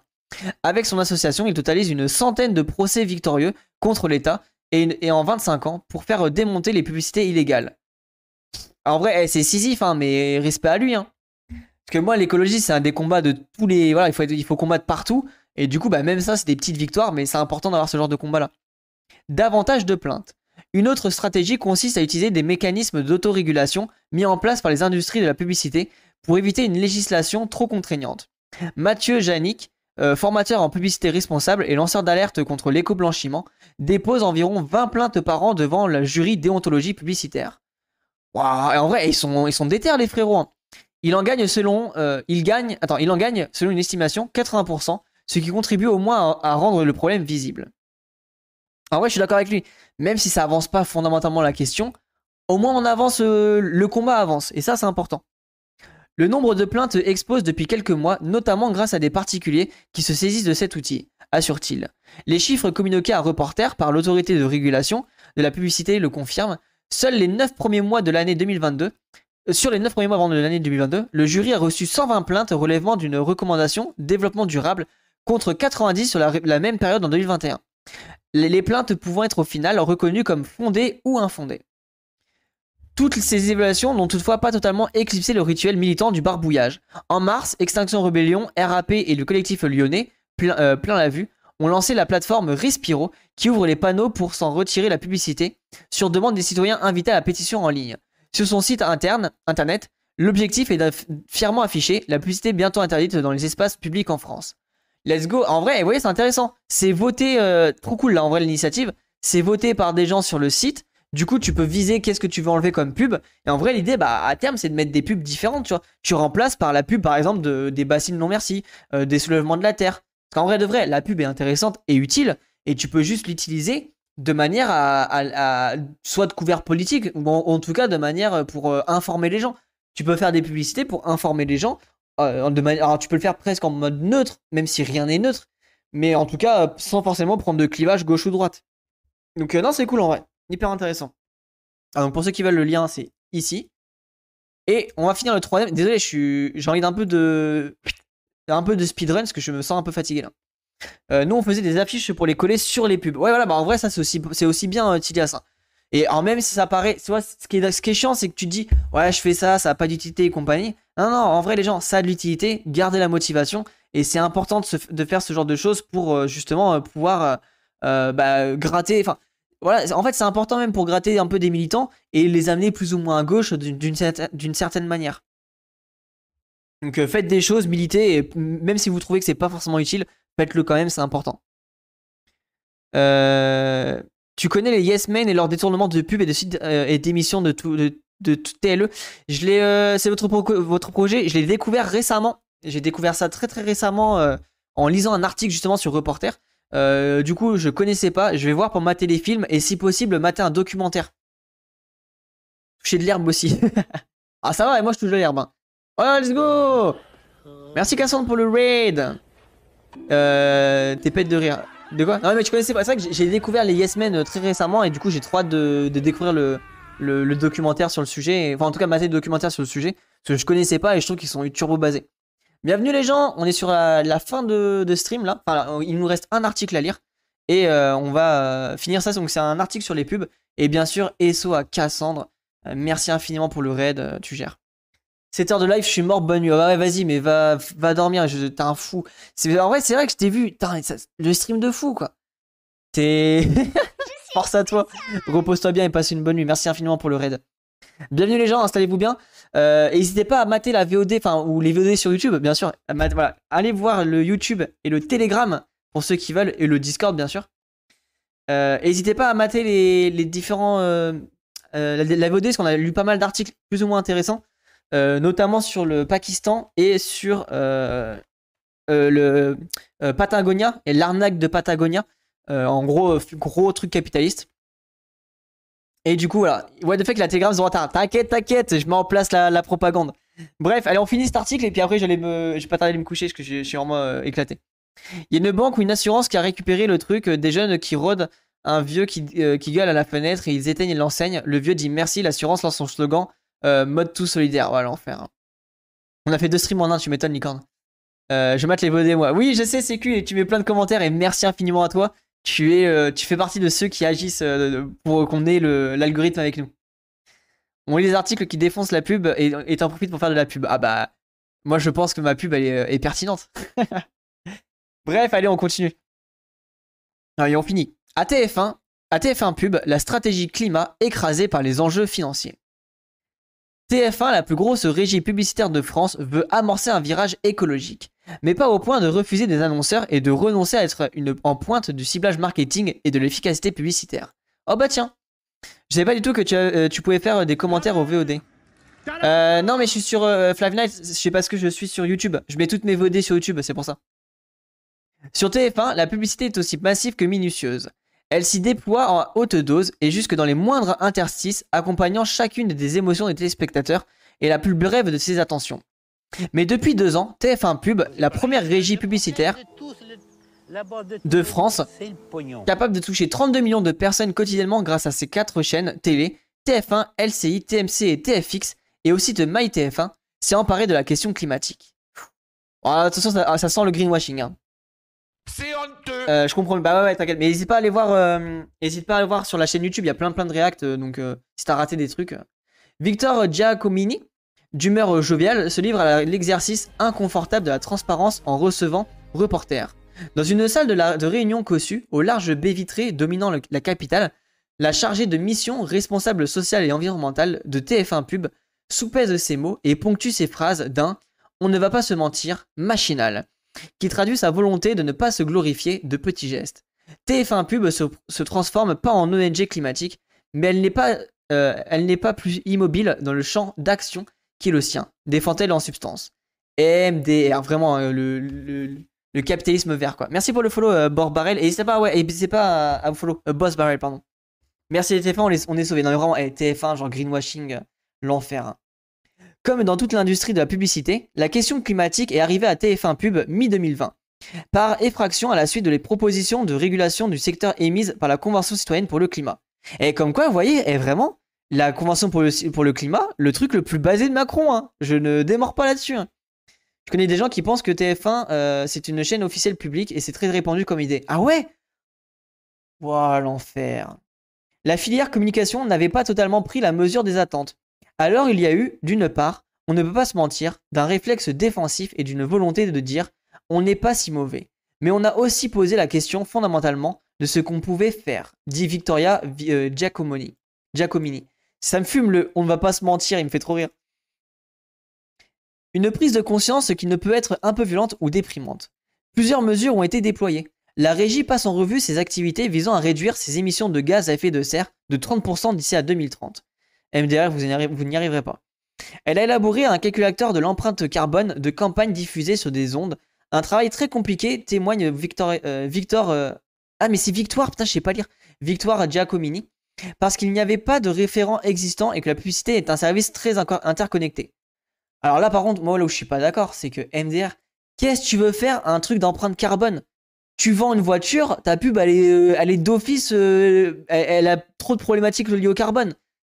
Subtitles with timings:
[0.63, 4.43] Avec son association, il totalise une centaine de procès victorieux contre l'État
[4.73, 7.77] et, en 25 ans pour faire démonter les publicités illégales.
[8.85, 10.95] en vrai, eh, c'est Sisyphe, hein, mais respect à lui.
[10.95, 11.07] Hein.
[11.89, 13.95] Parce que moi, l'écologie, c'est un des combats de tous les.
[13.95, 15.27] Voilà, il faut, il faut combattre partout.
[15.57, 17.97] Et du coup, bah, même ça, c'est des petites victoires, mais c'est important d'avoir ce
[17.97, 18.51] genre de combat-là.
[19.31, 20.35] Davantage de plaintes.
[20.75, 25.23] Une autre stratégie consiste à utiliser des mécanismes d'autorégulation mis en place par les industries
[25.23, 25.89] de la publicité
[26.21, 28.29] pour éviter une législation trop contraignante.
[28.77, 33.47] Mathieu Janik, euh, formateur en publicité responsable et lanceur d'alerte contre l'éco-blanchiment,
[33.79, 37.63] dépose environ 20 plaintes par an devant la jury déontologie publicitaire.
[38.35, 40.37] Waouh, en vrai, ils sont, ils sont les frérots.
[40.37, 40.51] Hein.
[41.03, 45.87] Il en gagne selon, euh, il en gagne selon une estimation 80%, ce qui contribue
[45.87, 47.71] au moins à, rendre le problème visible.
[48.91, 49.65] En vrai, je suis d'accord avec lui.
[49.99, 51.93] Même si ça avance pas fondamentalement la question,
[52.49, 55.23] au moins on avance, euh, le combat avance, et ça c'est important.
[56.17, 60.15] Le nombre de plaintes explose depuis quelques mois, notamment grâce à des particuliers qui se
[60.15, 61.89] saisissent de cet outil, assure-t-il.
[62.27, 65.07] Les chiffres communiqués à Reporter par l'autorité de régulation
[65.37, 66.59] de la publicité le confirment.
[66.93, 68.91] Seuls les 9 premiers mois de l'année 2022, euh,
[69.51, 72.97] sur les 9 premiers mois de l'année 2022, le jury a reçu 120 plaintes relèvement
[72.97, 74.87] d'une recommandation développement durable
[75.25, 77.59] contre 90 sur la, même période en 2021.
[78.35, 81.63] les plaintes pouvant être au final reconnues comme fondées ou infondées.
[82.99, 86.81] Toutes ces évaluations n'ont toutefois pas totalement éclipsé le rituel militant du barbouillage.
[87.09, 90.11] En mars, Extinction Rebellion, RAP et le collectif lyonnais,
[90.43, 91.29] euh, plein, la vue,
[91.61, 95.59] ont lancé la plateforme Respiro qui ouvre les panneaux pour s'en retirer la publicité
[95.93, 97.97] sur demande des citoyens invités à la pétition en ligne.
[98.35, 99.89] Sur son site interne, internet,
[100.19, 100.91] l'objectif est de
[101.29, 104.57] fièrement afficher la publicité bientôt interdite dans les espaces publics en France.
[105.05, 105.45] Let's go.
[105.47, 106.55] En vrai, vous voyez, c'est intéressant.
[106.69, 108.93] C'est voté, euh, trop cool là, en vrai, l'initiative.
[109.23, 110.85] C'est voté par des gens sur le site.
[111.15, 113.17] Du coup, tu peux viser qu'est-ce que tu veux enlever comme pub.
[113.47, 116.57] Et en vrai, l'idée, bah, à terme, c'est de mettre des pubs différentes, tu remplaces
[116.57, 118.63] par la pub, par exemple, de, des bassines non merci,
[118.93, 120.03] euh, des soulèvements de la terre.
[120.31, 122.37] Parce qu'en vrai de vrai, la pub est intéressante et utile.
[122.67, 127.73] Et tu peux juste l'utiliser de manière à, soit de couvert politique, ou en, tout
[127.73, 129.55] cas de manière pour euh, informer les gens.
[129.95, 131.79] Tu peux faire des publicités pour informer les gens.
[132.21, 135.19] Euh, de alors, tu peux le faire presque en mode neutre, même si rien n'est
[135.19, 135.47] neutre.
[135.93, 138.65] Mais en tout cas, sans forcément prendre de clivage gauche ou droite.
[139.37, 140.23] Donc, non, c'est cool en vrai.
[140.51, 141.15] Hyper intéressant.
[141.95, 143.71] Ah, donc pour ceux qui veulent le lien, c'est ici.
[144.67, 145.75] Et on va finir le troisième.
[145.75, 147.77] Désolé, j'ai envie d'un peu de
[148.49, 150.31] un peu de speedrun parce que je me sens un peu fatigué là.
[151.11, 153.17] Euh, nous, on faisait des affiches pour les coller sur les pubs.
[153.17, 154.01] Ouais, voilà, bah en vrai, ça c'est
[154.47, 155.43] aussi, bien à ça.
[155.91, 158.15] Et en même si ça paraît, tu vois, ce qui est, ce qui est chiant,
[158.15, 160.77] c'est que tu te dis, ouais, je fais ça, ça n'a pas d'utilité et compagnie.
[160.99, 163.65] Non, non, en vrai, les gens, ça a de l'utilité, gardez la motivation.
[163.95, 167.41] Et c'est important de, faire ce genre de choses pour euh, justement euh, pouvoir
[167.83, 169.01] bah, gratter.
[169.01, 169.19] Enfin,
[169.63, 172.71] voilà, en fait, c'est important même pour gratter un peu des militants et les amener
[172.71, 173.95] plus ou moins à gauche d'une
[174.55, 175.23] certaine manière.
[176.83, 179.79] Donc euh, faites des choses, militez, et même si vous trouvez que c'est pas forcément
[179.79, 180.05] utile,
[180.39, 181.43] faites-le quand même, c'est important.
[182.97, 184.03] Euh,
[184.37, 186.99] tu connais les Yes Men et leur détournement de pub et de sites euh, et
[186.99, 187.77] d'émissions de, tout,
[188.63, 188.89] TLE.
[189.29, 192.43] Je l'ai, c'est votre, projet, je l'ai découvert récemment.
[192.65, 194.37] J'ai découvert ça très très récemment
[194.75, 196.41] en lisant un article justement sur Reporter.
[196.75, 198.37] Euh, du coup, je connaissais pas.
[198.37, 201.13] Je vais voir pour mater les films et si possible mater un documentaire.
[202.83, 203.59] Toucher de l'herbe aussi.
[204.43, 205.39] ah ça va, et moi je touche de l'herbe.
[205.39, 205.53] Hein.
[205.99, 206.95] Oh let's go
[207.75, 209.19] Merci Cassandre pour le raid.
[210.11, 211.63] Euh, T'es pète de rire.
[211.93, 212.19] De quoi?
[212.19, 212.85] Non mais tu connaissais pas.
[212.85, 215.21] C'est vrai que j'ai découvert les Yes Men euh, très récemment et du coup j'ai
[215.21, 218.55] trop hâte de, découvrir le, documentaire sur le sujet.
[218.55, 219.93] Enfin en tout cas mater le documentaire sur le sujet.
[219.93, 222.09] Parce que je connaissais pas et je trouve qu'ils sont turbo basés.
[222.65, 225.43] Bienvenue les gens, on est sur la, fin de, stream là.
[225.47, 226.99] Enfin, il nous reste un article à lire.
[227.47, 229.13] Et euh, on va euh, finir ça.
[229.13, 230.27] Donc c'est un article sur les pubs.
[230.57, 232.31] Et bien sûr, SO à Cassandre.
[232.67, 234.59] Euh, merci infiniment pour le raid, tu gères.
[235.31, 236.51] 7 heures de live, je suis mort, bonne nuit.
[236.51, 239.05] Ouais, vas-y, mais va, va dormir, t'es un fou.
[239.47, 240.57] En vrai, c'est vrai que je t'ai vu,
[241.19, 242.15] le stream de fou, quoi.
[242.93, 243.47] T'es.
[244.33, 244.87] Force à toi.
[245.27, 246.45] Repose-toi bien et passe une bonne nuit.
[246.45, 247.41] Merci infiniment pour le raid.
[248.11, 249.17] Bienvenue les gens, installez-vous bien.
[249.57, 252.73] Euh, N'hésitez pas à mater la VOD, enfin, ou les VOD sur YouTube, bien sûr.
[253.51, 255.63] Allez voir le YouTube et le Telegram
[255.93, 257.49] pour ceux qui veulent, et le Discord, bien sûr.
[258.51, 260.81] Euh, N'hésitez pas à mater les, différents.
[260.81, 261.13] Euh,
[261.75, 264.43] euh, la, VOD, parce qu'on a lu pas mal d'articles plus ou moins intéressants,
[264.93, 269.57] notamment sur le Pakistan et sur le
[270.17, 272.05] Patagonia et l'arnaque de Patagonia.
[272.49, 274.49] en gros, gros truc capitaliste.
[276.05, 276.67] Et du coup, voilà.
[276.85, 277.91] Ouais, de fait que la Telegram se retard.
[277.91, 280.13] T'inquiète, t'inquiète, je mets en place la, propagande.
[280.59, 283.05] Bref, allez, on finit cet article et puis après, j'allais me, pas tarder de me
[283.05, 284.59] coucher parce que je, suis en moi éclaté.
[285.31, 287.79] Il y a une banque ou une assurance qui a récupéré le truc des jeunes
[287.79, 288.31] qui rôdent
[288.65, 291.43] un vieux qui, euh, qui gueule à la fenêtre et ils éteignent l'enseigne.
[291.45, 293.27] Le vieux dit merci, l'assurance lance son slogan
[293.65, 294.71] euh, mode tout solidaire.
[294.71, 294.95] Voilà.
[295.07, 295.29] Hein.
[296.27, 297.63] On a fait deux streams en un, tu m'étonnes, Licorne.
[298.31, 299.33] Euh, je mate les VOD, moi.
[299.33, 302.15] Oui, je sais, c'est et tu mets plein de commentaires et merci infiniment à toi.
[302.45, 304.45] Tu, es, tu fais partie de ceux qui agissent
[305.03, 306.71] pour qu'on ait l'algorithme avec nous.
[307.87, 310.47] On lit les articles qui défoncent la pub et t'en profites pour faire de la
[310.47, 310.67] pub.
[310.69, 311.11] Ah bah,
[311.65, 313.51] moi je pense que ma pub elle est, pertinente.
[315.07, 315.93] Bref, allez, on continue.
[317.39, 317.95] Allez, on finit.
[318.15, 318.75] À TF1,
[319.11, 322.59] à TF1 Pub, la stratégie climat écrasée par les enjeux financiers.
[323.91, 328.11] TF1, la plus grosse régie publicitaire de France, veut amorcer un virage écologique,
[328.43, 331.57] mais pas au point de refuser des annonceurs et de renoncer à être une, en
[331.57, 334.35] pointe du ciblage marketing et de l'efficacité publicitaire.
[334.67, 335.15] Oh bah tiens,
[335.91, 338.41] je savais pas du tout que tu, euh, pouvais faire des commentaires au VOD.
[339.25, 342.05] Euh, non mais je suis sur euh, je sais pas ce que je suis sur
[342.05, 342.37] YouTube.
[342.47, 343.99] Je mets toutes mes VOD sur YouTube, c'est pour ça.
[345.33, 347.89] Sur TF1, la publicité est aussi massive que minutieuse.
[348.31, 352.99] Elle s'y déploie en haute dose et jusque dans les moindres interstices, accompagnant chacune des
[352.99, 354.07] émotions des téléspectateurs
[354.41, 355.81] et la plus brève de ses attentions.
[356.53, 359.57] Mais depuis deux ans, TF1 Pub, la première régie publicitaire
[361.25, 361.81] de France,
[362.67, 367.07] capable de toucher 32 millions de personnes quotidiennement grâce à ses quatre chaînes télé, TF1,
[367.19, 368.75] LCI, TMC et TFX,
[369.05, 370.11] et aussi de MyTF1,
[370.41, 371.95] s'est emparé de la question climatique.
[372.85, 374.43] Ah, attention, ça, ça, sent le greenwashing.
[374.43, 374.55] Hein.
[375.49, 376.29] C'est honteux.
[376.29, 376.79] Euh, je comprends.
[376.79, 377.39] Bah ouais, t'inquiète.
[377.39, 378.13] Mais n'hésite pas à aller voir.
[378.13, 378.63] Euh,
[379.07, 380.05] pas à aller voir sur la chaîne YouTube.
[380.05, 380.83] Il y a plein plein de réacts.
[380.83, 381.21] Euh, donc
[381.57, 382.35] si t'as raté des trucs.
[383.01, 384.23] Victor Giacomini,
[384.73, 389.95] d'humeur joviale, se livre à l'exercice inconfortable de la transparence en recevant reporters.
[390.35, 394.33] Dans une salle de, réunion cossue, au large baie vitrée dominant la capitale,
[394.81, 398.49] la chargée de mission responsable sociale et environnementale de TF1 Pub
[398.91, 401.19] soupèse ses mots et ponctue ses phrases d'un
[401.61, 403.49] on ne va pas se mentir machinal
[403.99, 406.85] qui traduit sa volonté de ne pas se glorifier de petits gestes.
[407.29, 410.21] TF1 Pub se, transforme pas en ONG climatique,
[410.53, 411.19] mais elle n'est pas,
[411.53, 414.27] euh, pas plus immobile dans le champ d'action
[414.59, 416.33] qui est le sien, défend-elle en substance.
[416.79, 420.29] MDR, vraiment euh, le, le, capitalisme vert quoi.
[420.31, 423.53] Merci pour le follow euh, Barrel et n'hésitez pas, ouais, pas à, vous follow euh,
[423.53, 424.23] Boss Barrel pardon.
[424.91, 426.03] Merci les TF1, on, les, on est sauvés.
[426.03, 427.79] Non mais vraiment, eh, TF1 genre greenwashing,
[428.23, 428.67] l'enfer.
[428.67, 428.77] Hein.
[429.69, 433.45] Comme dans toute l'industrie de la publicité, la question climatique est arrivée à TF1 Pub
[433.49, 434.13] mi-2020,
[434.71, 438.39] par effraction à la suite de les propositions de régulation du secteur émises par la
[438.39, 439.61] Convention citoyenne pour le climat.
[440.01, 441.39] Et comme quoi, vous voyez, est vraiment
[441.71, 444.73] la Convention pour le, climat, le truc le plus basé de Macron.
[444.73, 444.91] Hein.
[445.03, 446.15] Je ne démords pas là-dessus.
[446.15, 446.29] Hein.
[447.05, 450.21] Je connais des gens qui pensent que TF1, euh, c'est une chaîne officielle publique et
[450.21, 451.27] c'est très répandu comme idée.
[451.29, 451.69] Ah ouais?
[453.01, 454.17] Voilà l'enfer.
[454.87, 457.77] La filière communication n'avait pas totalement pris la mesure des attentes.
[458.19, 461.49] Alors il y a eu, d'une part, on ne peut pas se mentir, d'un réflexe
[461.49, 463.31] défensif et d'une volonté de dire
[463.71, 464.69] on n'est pas si mauvais.
[465.01, 469.41] Mais on a aussi posé la question fondamentalement de ce qu'on pouvait faire, dit Victoria
[469.69, 470.57] euh, Giacomini.
[470.95, 471.47] Giacomini.
[471.81, 473.89] Ça me fume le on ne va pas se mentir, il me fait trop rire.
[475.95, 478.91] Une prise de conscience qui ne peut être un peu violente ou déprimante.
[479.35, 480.69] Plusieurs mesures ont été déployées.
[480.97, 484.35] La régie passe en revue ses activités visant à réduire ses émissions de gaz à
[484.35, 486.65] effet de serre de 30% d'ici à 2030.
[487.15, 488.61] MDR, vous n'y arriverez pas.
[489.25, 493.17] Elle a élaboré un calculateur de l'empreinte carbone de campagne diffusée sur des ondes.
[493.53, 495.51] Un travail très compliqué, témoigne Victor.
[495.65, 495.89] Euh,
[496.31, 496.55] euh,
[497.01, 498.27] ah, mais c'est Victoire, putain, je sais pas lire.
[498.61, 499.69] Victoire Giacomini.
[500.21, 503.33] Parce qu'il n'y avait pas de référent existant et que la publicité est un service
[503.33, 504.53] très interconnecté.
[505.23, 507.57] Alors là, par contre, moi, là où je suis pas d'accord, c'est que MDR,
[507.97, 510.03] qu'est-ce que tu veux faire un truc d'empreinte carbone?
[510.57, 515.03] Tu vends une voiture, ta pub, elle est, euh, d'office, elle, elle, a trop de
[515.03, 516.15] problématiques liées au carbone.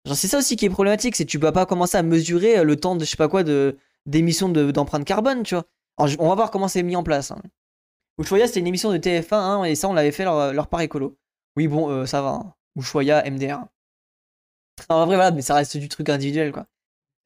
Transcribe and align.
Genre, 0.07 0.17
c'est 0.17 0.29
ça 0.29 0.39
aussi 0.39 0.57
qui 0.57 0.67
est 0.67 0.71
problématique, 0.71 1.17
c'est 1.17 1.25
que 1.25 1.31
tu 1.31 1.39
peux 1.39 1.53
pas 1.53 1.67
commencer 1.67 1.97
à 1.97 2.03
mesurer 2.03 2.59
euh, 2.59 2.65
le 2.65 2.77
temps 2.77 2.97
de 2.97 3.05
je 3.05 3.11
sais 3.11 3.17
pas 3.17 3.29
quoi 3.29 3.43
de 3.43 3.77
d'émission 4.07 4.49
d'empreinte 4.49 5.05
carbone, 5.05 5.43
tu 5.43 5.55
vois. 5.55 5.65
on 5.99 6.29
va 6.29 6.35
voir 6.35 6.51
comment 6.51 6.69
c'est 6.69 6.83
mis 6.83 6.97
en 6.97 7.03
place. 7.03 7.31
Hein. 7.31 7.43
C'était 8.23 8.61
une 8.61 8.67
émission 8.67 8.93
de 8.93 8.99
TF1, 8.99 9.35
hein, 9.35 9.65
et 9.65 9.75
ça, 9.75 9.89
on 9.89 9.93
l'avait 9.93 10.13
fait 10.13 10.25
leur, 10.25 10.53
leur 10.53 10.69
part 10.69 10.81
écolo. 10.81 11.17
Oui, 11.57 11.69
bon, 11.69 11.91
euh, 11.91 12.07
ça 12.07 12.23
va. 12.23 12.31
Hein. 12.31 12.55
MDR. 13.31 13.65
En 14.89 15.07
vrai, 15.07 15.17
voilà, 15.17 15.31
mais 15.31 15.43
ça 15.43 15.55
reste 15.55 15.77
du 15.77 15.89
truc 15.89 16.09
individuel, 16.09 16.53
quoi. 16.53 16.67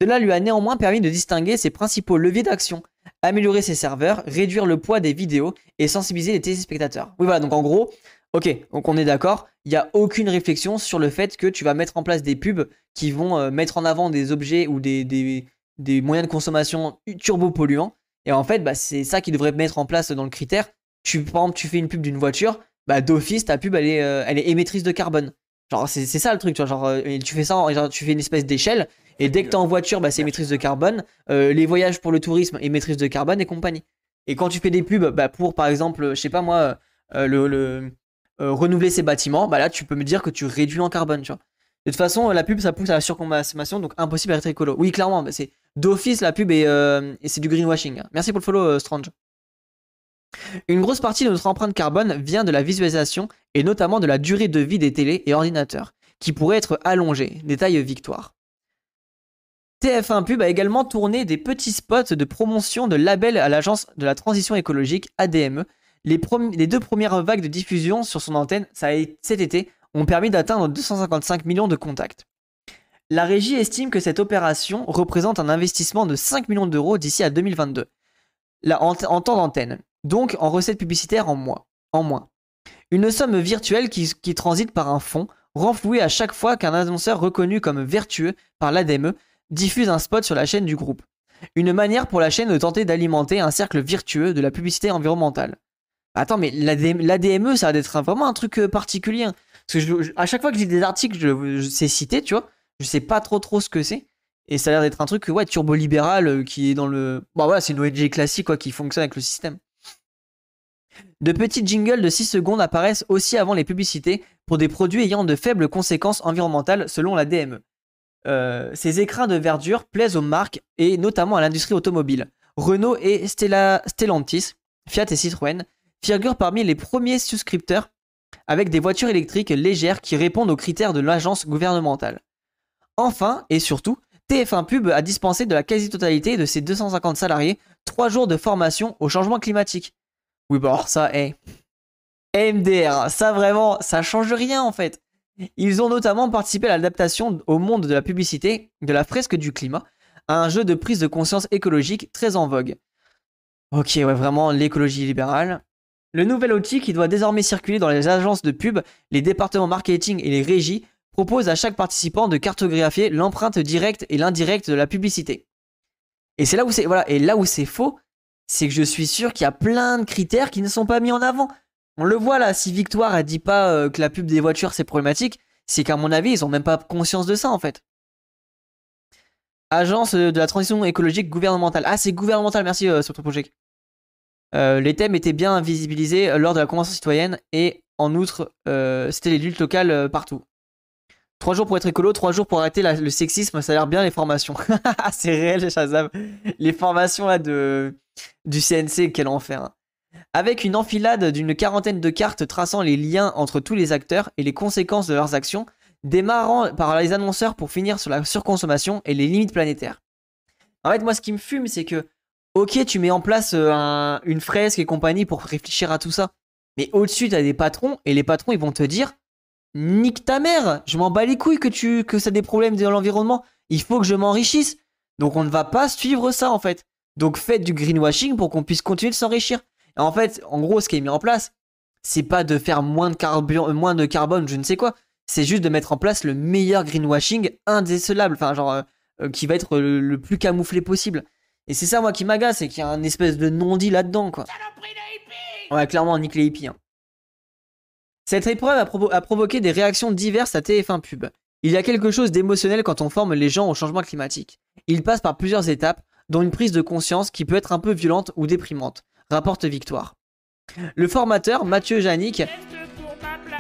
Cela 0.01 0.19
lui 0.19 0.33
a 0.33 0.41
néanmoins 0.41 0.77
permis 0.77 1.01
de 1.01 1.09
distinguer 1.09 1.57
ses 1.57 1.71
principaux 1.71 2.19
leviers 2.19 2.43
d'action, 2.43 2.83
améliorer 3.23 3.63
ses 3.63 3.77
serveurs, 3.77 4.23
réduire 4.27 4.67
le 4.67 4.79
poids 4.79 4.99
des 5.01 5.13
vidéos 5.13 5.55
et 5.79 5.87
sensibiliser 5.87 6.33
les 6.33 6.41
téléspectateurs. 6.41 7.15
Oui, 7.19 7.27
voilà, 7.27 7.41
donc 7.41 7.53
en 7.53 7.63
gros, 7.63 7.93
Ok, 8.35 8.49
donc 8.73 8.89
on 8.89 8.97
est 8.97 9.05
d'accord, 9.05 9.47
il 9.65 9.69
n'y 9.69 9.77
a 9.77 9.89
aucune 9.93 10.29
réflexion 10.29 10.77
sur 10.77 10.99
le 10.99 11.09
fait 11.09 11.37
que 11.37 11.47
tu 11.47 11.63
vas 11.63 11.73
mettre 11.73 11.97
en 11.97 12.03
place 12.03 12.21
des 12.21 12.35
pubs 12.35 12.69
qui 12.93 13.13
vont 13.13 13.39
euh, 13.39 13.53
mettre 13.53 13.79
en 13.79 13.85
avant 13.85 14.11
des 14.11 14.33
objets 14.33 14.67
ou 14.67 14.81
des, 14.81 15.05
des, 15.05 16.03
moyens 16.03 16.27
de 16.27 16.33
consommation 16.33 16.99
turbo-polluants. 17.21 17.95
Et 18.27 18.33
en 18.33 18.43
fait, 18.43 18.65
bah, 18.65 18.75
c'est 18.75 19.05
ça 19.05 19.21
qui 19.21 19.31
devrait 19.31 19.53
mettre 19.53 19.79
en 19.79 19.87
place 19.87 20.11
dans 20.11 20.25
le 20.25 20.31
critère. 20.31 20.69
Tu, 21.05 21.23
par 21.23 21.43
exemple, 21.43 21.57
tu 21.57 21.69
fais 21.69 21.79
une 21.79 21.87
pub 21.87 22.01
d'une 22.01 22.17
voiture, 22.17 22.59
bah, 22.89 23.01
d'office, 23.01 23.45
ta 23.45 23.57
pub, 23.57 23.77
elle 23.77 23.87
est, 23.87 24.03
euh, 24.03 24.25
elle 24.27 24.39
est 24.39 24.49
émettrice 24.49 24.83
de 24.83 24.91
carbone. 24.91 25.33
Genre, 25.71 25.89
c'est 25.89 26.05
ça 26.05 26.33
le 26.33 26.41
truc, 26.41 26.57
tu 26.57 26.63
vois. 26.63 26.69
Genre, 26.69 26.87
euh, 26.87 27.19
tu 27.25 27.37
fais 27.37 27.45
ça, 27.45 27.89
tu 27.89 28.05
fais 28.05 28.13
une 28.13 28.19
espèce 28.19 28.45
d'échelle, 28.45 28.89
et 29.21 29.29
dès 29.29 29.45
que 29.45 29.51
t'es 29.51 29.55
en 29.55 29.69
voiture, 29.69 30.01
bah, 30.01 30.11
c'est 30.11 30.23
émettrice 30.23 30.49
de 30.49 30.57
carbone. 30.57 31.05
les 31.29 31.67
voyages 31.67 32.01
pour 32.01 32.11
le 32.11 32.19
tourisme, 32.19 32.59
émettrice 32.61 32.97
de 32.97 33.07
carbone 33.07 33.41
et 33.41 33.47
compagnie. 33.47 33.85
Et 34.27 34.35
quand 34.35 34.49
tu 34.49 34.59
fais 34.59 34.71
des 34.71 34.83
pubs 34.83 35.11
bah, 35.11 35.29
pour, 35.29 35.55
par 35.55 35.69
exemple, 35.69 36.11
je 36.11 36.21
sais 36.21 36.31
pas 36.31 36.43
moi, 36.43 36.81
le 37.13 37.93
euh, 38.41 38.51
renouveler 38.53 38.91
ses 38.91 39.03
bâtiments, 39.03 39.49
bah 39.49 39.59
là 39.59 39.71
tu 39.71 39.85
peux 39.85 39.95
me 39.95 40.05
dire 40.05 40.23
que 40.23 40.31
tu 40.31 40.47
réduis 40.47 40.81
en 40.81 40.89
carbone. 40.89 41.23
De 41.23 41.91
toute 41.91 41.97
façon, 41.97 42.31
la 42.31 42.45
pub 42.45 42.61
ça 42.61 42.73
pousse 42.73 42.91
à 42.91 42.95
la 42.95 43.01
surconsommation, 43.01 43.79
donc 43.81 43.93
impossible 43.97 44.35
d'être 44.35 44.47
écolo. 44.47 44.75
Oui, 44.79 44.91
clairement, 44.91 45.25
c'est 45.31 45.51
d'office 45.77 46.21
la 46.21 46.33
pub 46.33 46.51
et, 46.51 46.67
euh, 46.67 47.15
c'est 47.25 47.41
du 47.41 47.49
greenwashing. 47.49 48.03
Merci 48.13 48.33
pour 48.33 48.41
le 48.41 48.45
follow, 48.45 48.61
euh, 48.61 48.79
Strange. 48.79 49.11
Une 50.67 50.81
grosse 50.81 51.01
partie 51.01 51.25
de 51.25 51.31
notre 51.31 51.47
empreinte 51.47 51.75
carbone 51.75 52.15
vient 52.15 52.43
de 52.43 52.51
la 52.51 52.63
visualisation 52.63 53.29
et 53.55 53.63
notamment 53.63 54.01
de 54.01 54.07
la 54.07 54.19
durée 54.19 54.49
de 54.49 54.61
vie 54.61 54.79
des 54.79 54.93
télés 54.93 55.23
et 55.27 55.35
ordinateurs, 55.35 55.93
qui 56.19 56.33
pourrait 56.33 56.57
être 56.57 56.81
allongée. 56.85 57.41
Détail 57.45 57.81
victoire. 57.83 58.35
TF1 59.85 60.25
Pub 60.25 60.41
a 60.41 60.49
également 60.49 60.85
tourné 60.85 61.27
des 61.27 61.37
petits 61.37 61.73
spots 61.73 62.15
de 62.15 62.25
promotion 62.25 62.89
de 62.89 62.97
labels 62.97 63.37
à 63.37 63.51
l'agence 63.51 63.87
de 63.99 64.07
la 64.07 64.15
transition 64.15 64.55
écologique 64.55 65.11
ADME 65.19 65.65
les, 66.05 66.67
deux 66.67 66.81
premières 66.81 67.23
vagues 67.23 67.41
de 67.41 67.49
diffusion 67.49 68.03
sur 68.03 68.21
son 68.21 68.35
antenne 68.35 68.67
cet 68.73 69.41
été 69.41 69.71
ont 69.95 70.07
permis 70.07 70.31
d'atteindre 70.31 70.69
255 70.69 71.45
millions 71.45 71.69
de 71.69 71.77
contacts. 71.77 72.27
La 73.11 73.25
régie 73.25 73.55
estime 73.55 73.91
que 73.91 74.01
cette 74.01 74.19
opération 74.19 74.85
représente 74.87 75.39
un 75.39 75.49
investissement 75.49 76.07
de 76.07 76.17
5 76.17 76.49
millions 76.49 76.67
d'euros 76.67 76.99
d'ici 76.99 77.23
à 77.23 77.31
2022, 77.31 77.87
en, 78.71 78.95
temps 78.95 79.37
d'antenne, 79.37 79.79
donc 80.05 80.37
en 80.41 80.51
recettes 80.51 80.79
publicitaires 80.79 81.29
en, 81.29 81.37
moins. 81.37 82.29
Une 82.91 83.11
somme 83.11 83.39
virtuelle 83.39 83.89
qui, 83.89 84.13
qui 84.21 84.35
transite 84.35 84.73
par 84.73 84.89
un 84.89 85.01
fonds, 85.01 85.29
renfloué 85.55 86.01
à 86.01 86.09
chaque 86.09 86.33
fois 86.33 86.57
qu'un 86.57 86.75
annonceur 86.75 87.21
reconnu 87.21 87.61
comme 87.61 87.85
vertueux 87.85 88.35
par 88.59 88.73
l'ADME 88.73 89.13
diffuse 89.51 89.89
un 89.89 89.99
spot 89.99 90.25
sur 90.25 90.35
la 90.35 90.47
chaîne 90.47 90.65
du 90.65 90.77
groupe. 90.77 91.03
Une 91.55 91.73
manière 91.73 92.07
pour 92.07 92.21
la 92.21 92.31
chaîne 92.31 92.49
de 92.49 92.59
tenter 92.59 92.85
d'alimenter 92.85 93.41
un 93.41 93.51
cercle 93.51 93.81
virtueux 93.81 94.35
de 94.35 94.41
la 94.41 94.51
publicité 94.51 94.91
environnementale. 94.91 95.57
Attends, 96.15 96.39
mais 96.39 96.51
l'ADME, 96.51 97.57
ça 97.57 97.73
va 97.73 97.79
être 97.79 98.03
vraiment 98.03 98.27
un 98.27 98.33
truc 98.33 98.59
euh, 98.59 98.69
particulier. 98.69 99.25
Hein. 99.25 99.35
Parce 99.73 99.85
que 99.85 100.13
à 100.17 100.27
chaque 100.27 100.43
fois 100.43 100.53
que 100.53 100.59
j'ai 100.59 100.67
des 100.67 100.83
articles, 100.83 101.19
je, 101.19 101.61
sais 101.63 101.89
citer, 101.89 102.23
tu 102.23 102.35
vois, 102.35 102.49
je 102.81 102.87
sais 102.87 103.01
pas 103.01 103.21
trop 103.21 103.39
trop 103.41 103.61
ce 103.61 103.69
que 103.69 103.83
c'est. 103.83 104.07
Et 104.47 104.59
ça 104.59 104.71
a 104.71 104.73
l'air 104.75 104.83
d'être 104.83 105.01
un 105.01 105.07
truc, 105.07 105.27
ouais, 105.29 105.47
turbo-libéral 105.47 106.29
euh, 106.29 106.45
qui 106.45 106.71
est 106.71 106.75
dans 106.75 106.87
le. 106.87 107.23
Bon, 107.35 107.47
voilà, 107.47 107.61
c'est 107.61 107.73
une 107.73 107.81
ONG 107.81 108.11
classique, 108.11 108.47
quoi, 108.47 108.57
qui 108.57 108.71
fonctionne 108.71 109.03
avec 109.03 109.17
le 109.17 109.23
système. 109.23 109.59
De 111.21 111.33
petits 111.33 111.67
jingles 111.67 112.03
de 112.03 112.09
6 112.09 112.27
secondes 112.27 112.61
apparaissent 112.61 113.05
aussi 113.09 113.37
avant 113.37 113.55
les 113.55 113.65
publicités 113.65 114.23
pour 114.47 114.59
des 114.59 114.69
produits 114.69 115.03
ayant 115.03 115.25
de 115.25 115.35
faibles 115.35 115.69
conséquences 115.69 116.21
environnementales 116.25 116.89
selon 116.89 117.15
la 117.15 117.25
DME. 117.25 117.63
Euh, 118.27 118.71
ces 118.75 119.01
écrins 119.01 119.27
de 119.27 119.35
verdure 119.35 119.85
plaisent 119.85 120.17
aux 120.17 120.23
marques 120.23 120.63
et 120.79 120.97
notamment 120.97 121.37
à 121.37 121.41
l'industrie 121.41 121.75
automobile. 121.75 122.31
Renault 122.57 122.97
et 123.01 123.27
Stellantis, 123.27 124.53
Fiat 124.89 125.07
et 125.11 125.17
Citroën 125.17 125.65
figure 126.05 126.37
parmi 126.37 126.65
les 126.65 126.75
premiers 126.75 127.19
souscripteurs 127.19 127.91
avec 128.47 128.69
des 128.69 128.81
voitures 128.81 129.09
électriques 129.09 129.51
légères 129.51 130.01
qui 130.01 130.17
répondent 130.17 130.51
aux 130.51 130.57
critères 130.57 130.93
de 130.93 131.01
l'agence 131.01 131.47
gouvernementale. 131.47 132.21
Enfin, 132.97 133.45
et 133.51 133.59
surtout, 133.61 133.99
TF1 134.31 134.67
Pub 134.67 134.89
a 134.89 135.03
dispensé 135.03 135.47
de 135.47 135.55
la 135.55 135.63
quasi-totalité 135.63 136.37
de 136.37 136.47
ses 136.47 136.61
250 136.61 137.17
salariés 137.17 137.59
3 137.85 138.09
jours 138.09 138.27
de 138.27 138.37
formation 138.37 138.97
au 139.01 139.09
changement 139.09 139.39
climatique. 139.39 139.95
Oui, 140.51 140.59
bah 140.59 140.85
ça, 140.87 141.13
hey. 141.15 141.35
MDR, 142.35 143.11
ça 143.11 143.33
vraiment, 143.33 143.79
ça 143.81 144.03
change 144.03 144.33
rien 144.33 144.63
en 144.63 144.73
fait. 144.73 145.01
Ils 145.57 145.83
ont 145.83 145.89
notamment 145.89 146.31
participé 146.31 146.69
à 146.69 146.77
l'adaptation 146.77 147.41
au 147.47 147.59
monde 147.59 147.87
de 147.87 147.95
la 147.95 148.03
publicité 148.03 148.71
de 148.83 148.93
la 148.93 149.05
fresque 149.05 149.37
du 149.37 149.53
climat, 149.53 149.85
un 150.29 150.49
jeu 150.49 150.65
de 150.65 150.75
prise 150.75 151.01
de 151.01 151.07
conscience 151.07 151.49
écologique 151.51 152.13
très 152.13 152.37
en 152.37 152.47
vogue. 152.47 152.77
Ok, 153.73 153.93
ouais, 153.97 154.15
vraiment 154.15 154.51
l'écologie 154.51 155.07
libérale. 155.07 155.65
Le 156.15 156.25
nouvel 156.25 156.53
outil 156.53 156.81
qui 156.81 156.93
doit 156.93 157.09
désormais 157.09 157.43
circuler 157.43 157.81
dans 157.81 157.89
les 157.89 158.07
agences 158.07 158.41
de 158.43 158.53
pub, 158.53 158.79
les 159.11 159.21
départements 159.21 159.67
marketing 159.67 160.21
et 160.23 160.31
les 160.31 160.43
régies 160.43 160.87
propose 161.11 161.49
à 161.49 161.57
chaque 161.57 161.75
participant 161.75 162.29
de 162.29 162.37
cartographier 162.37 163.11
l'empreinte 163.11 163.59
directe 163.59 164.07
et 164.09 164.17
l'indirecte 164.17 164.71
de 164.71 164.77
la 164.77 164.87
publicité. 164.87 165.49
Et 166.39 166.47
c'est 166.47 166.57
là 166.57 166.65
où 166.65 166.71
c'est 166.71 166.87
voilà, 166.87 167.09
et 167.11 167.19
là 167.19 167.37
où 167.37 167.45
c'est 167.45 167.65
faux, 167.67 167.99
c'est 168.47 168.69
que 168.69 168.75
je 168.75 168.85
suis 168.85 169.09
sûr 169.09 169.33
qu'il 169.33 169.43
y 169.43 169.49
a 169.49 169.53
plein 169.53 169.99
de 169.99 170.05
critères 170.05 170.53
qui 170.53 170.63
ne 170.63 170.69
sont 170.69 170.87
pas 170.87 171.01
mis 171.01 171.11
en 171.11 171.21
avant. 171.21 171.49
On 171.97 172.05
le 172.05 172.15
voit 172.15 172.39
là, 172.39 172.55
si 172.55 172.73
Victoire 172.73 173.13
a 173.13 173.25
dit 173.25 173.41
pas 173.41 173.73
euh, 173.73 173.91
que 173.91 174.01
la 174.01 174.09
pub 174.09 174.27
des 174.27 174.39
voitures 174.41 174.73
c'est 174.73 174.85
problématique, 174.85 175.41
c'est 175.67 175.83
qu'à 175.83 175.97
mon 175.97 176.13
avis, 176.13 176.31
ils 176.31 176.45
ont 176.45 176.49
même 176.49 176.63
pas 176.63 176.79
conscience 176.79 177.27
de 177.27 177.35
ça 177.35 177.51
en 177.51 177.59
fait. 177.59 177.83
Agence 179.71 180.15
de 180.15 180.39
la 180.39 180.47
transition 180.47 180.85
écologique 180.85 181.29
gouvernementale. 181.29 181.83
Ah, 181.87 181.97
c'est 181.97 182.13
gouvernemental, 182.13 182.63
merci 182.63 182.89
euh, 182.89 183.03
sur 183.03 183.15
ton 183.15 183.23
projet. 183.23 183.53
Euh, 184.55 184.81
les 184.81 184.95
thèmes 184.95 185.15
étaient 185.15 185.33
bien 185.33 185.61
visibilisés 185.61 186.31
euh, 186.31 186.39
lors 186.39 186.55
de 186.55 186.61
la 186.61 186.67
convention 186.67 186.95
citoyenne 186.95 187.39
et 187.53 187.83
en 187.99 188.15
outre, 188.15 188.53
euh, 188.69 189.11
c'était 189.11 189.31
les 189.31 189.39
luttes 189.39 189.59
locales 189.59 190.09
partout. 190.11 190.43
Trois 191.39 191.55
jours 191.55 191.67
pour 191.67 191.77
être 191.77 191.87
écolo, 191.87 192.13
trois 192.13 192.33
jours 192.33 192.47
pour 192.47 192.61
arrêter 192.61 192.83
le 192.83 193.11
sexisme, 193.11 193.61
ça 193.61 193.73
a 193.73 193.75
l'air 193.75 193.87
bien 193.87 194.03
les 194.03 194.11
formations. 194.11 194.55
c'est 195.13 195.31
réel, 195.31 195.71
Shazam. 195.71 196.09
Les 196.59 196.73
formations 196.73 197.27
là 197.27 197.39
de 197.39 197.97
du 198.45 198.61
CNC, 198.61 199.13
quel 199.13 199.29
enfer. 199.29 199.63
Hein. 199.63 199.75
Avec 200.33 200.65
une 200.65 200.77
enfilade 200.77 201.27
d'une 201.27 201.55
quarantaine 201.55 202.01
de 202.01 202.11
cartes 202.11 202.47
traçant 202.47 202.83
les 202.83 202.97
liens 202.97 203.33
entre 203.37 203.61
tous 203.61 203.75
les 203.75 203.93
acteurs 203.93 204.31
et 204.37 204.43
les 204.43 204.55
conséquences 204.55 205.07
de 205.07 205.15
leurs 205.15 205.35
actions, 205.35 205.67
démarrant 206.03 206.73
par 206.75 206.99
les 206.99 207.13
annonceurs 207.13 207.57
pour 207.57 207.71
finir 207.71 207.99
sur 207.99 208.11
la 208.11 208.25
surconsommation 208.25 209.03
et 209.05 209.15
les 209.15 209.27
limites 209.27 209.53
planétaires. 209.53 210.03
En 210.85 210.91
fait, 210.91 211.03
moi, 211.03 211.15
ce 211.15 211.21
qui 211.21 211.33
me 211.33 211.39
fume, 211.39 211.67
c'est 211.67 211.85
que 211.85 212.07
Ok, 212.55 212.85
tu 212.87 213.01
mets 213.01 213.11
en 213.11 213.21
place 213.21 213.53
euh, 213.53 214.19
une 214.25 214.41
fresque 214.41 214.79
et 214.79 214.85
compagnie 214.85 215.27
pour 215.27 215.43
réfléchir 215.43 215.91
à 215.91 215.99
tout 215.99 216.13
ça. 216.13 216.31
Mais 216.77 216.89
au-dessus, 216.93 217.29
tu 217.29 217.35
as 217.35 217.43
des 217.43 217.55
patrons 217.55 217.99
et 218.05 218.15
les 218.15 218.23
patrons, 218.23 218.53
ils 218.53 218.59
vont 218.59 218.71
te 218.71 218.85
dire 218.85 219.13
Nique 219.75 220.25
ta 220.25 220.39
mère, 220.39 220.83
je 220.87 220.97
m'en 220.99 221.11
bats 221.11 221.25
les 221.25 221.37
couilles 221.37 221.59
que, 221.59 221.67
tu, 221.67 222.05
que 222.05 222.21
ça 222.21 222.31
des 222.31 222.43
problèmes 222.43 222.77
dans 222.77 222.91
l'environnement. 222.93 223.45
Il 223.71 223.83
faut 223.83 223.99
que 223.99 224.07
je 224.07 224.15
m'enrichisse. 224.15 224.77
Donc 225.19 225.35
on 225.35 225.43
ne 225.43 225.49
va 225.49 225.65
pas 225.65 225.89
suivre 225.89 226.31
ça 226.31 226.51
en 226.51 226.61
fait. 226.61 226.85
Donc 227.17 227.39
faites 227.39 227.65
du 227.65 227.75
greenwashing 227.75 228.37
pour 228.37 228.51
qu'on 228.51 228.63
puisse 228.63 228.83
continuer 228.83 229.11
de 229.11 229.17
s'enrichir. 229.17 229.61
Et 229.97 230.01
en 230.01 230.13
fait, 230.13 230.41
en 230.49 230.61
gros, 230.61 230.81
ce 230.81 230.89
qui 230.89 230.97
est 230.97 231.01
mis 231.01 231.09
en 231.09 231.19
place, 231.19 231.53
c'est 232.03 232.23
pas 232.23 232.45
de 232.45 232.59
faire 232.59 232.83
moins 232.83 233.11
de, 233.11 233.17
carbone, 233.17 233.73
moins 233.73 233.97
de 233.97 234.07
carbone, 234.07 234.47
je 234.47 234.57
ne 234.57 234.63
sais 234.63 234.77
quoi. 234.77 234.95
C'est 235.27 235.45
juste 235.45 235.63
de 235.63 235.69
mettre 235.69 235.93
en 235.93 235.97
place 235.97 236.23
le 236.23 236.35
meilleur 236.35 236.85
greenwashing 236.85 237.51
indécelable. 237.67 238.35
Enfin, 238.35 238.55
genre, 238.55 238.71
euh, 238.71 238.83
euh, 239.23 239.31
qui 239.31 239.47
va 239.47 239.55
être 239.57 239.79
le 239.79 240.21
plus 240.21 240.39
camouflé 240.39 240.81
possible. 240.81 241.25
Et 241.67 241.75
c'est 241.75 241.87
ça, 241.87 242.01
moi, 242.01 242.13
qui 242.13 242.25
m'agace, 242.25 242.59
c'est 242.59 242.69
qu'il 242.69 242.79
y 242.79 242.83
a 242.83 242.89
un 242.89 243.03
espèce 243.03 243.39
de 243.39 243.49
non-dit 243.49 243.91
là-dedans, 243.91 244.31
quoi. 244.31 244.45
Ouais, 245.71 245.87
clairement, 245.87 246.19
nique 246.19 246.35
les 246.35 246.47
hippies. 246.47 246.69
Hein. 246.69 246.77
Cette 248.27 248.47
épreuve 248.47 248.89
a, 249.13 249.21
provoqué 249.21 249.61
des 249.61 249.73
réactions 249.73 250.13
diverses 250.13 250.55
à 250.55 250.61
TF1 250.61 251.01
Pub. 251.01 251.27
Il 251.63 251.73
y 251.73 251.77
a 251.77 251.83
quelque 251.83 252.11
chose 252.11 252.31
d'émotionnel 252.31 252.83
quand 252.83 253.01
on 253.01 253.09
forme 253.09 253.35
les 253.35 253.49
gens 253.49 253.69
au 253.69 253.75
changement 253.75 254.03
climatique. 254.03 254.61
Il 254.87 255.03
passe 255.03 255.21
par 255.21 255.37
plusieurs 255.37 255.69
étapes, 255.69 256.03
dont 256.29 256.43
une 256.43 256.51
prise 256.51 256.73
de 256.73 256.83
conscience 256.83 257.31
qui 257.31 257.45
peut 257.45 257.57
être 257.57 257.73
un 257.73 257.79
peu 257.79 257.93
violente 257.93 258.31
ou 258.37 258.47
déprimante, 258.47 259.03
rapporte 259.31 259.65
Victoire. 259.65 260.15
Le 260.95 261.09
formateur, 261.09 261.65
Mathieu 261.65 262.01
Janik, 262.01 262.43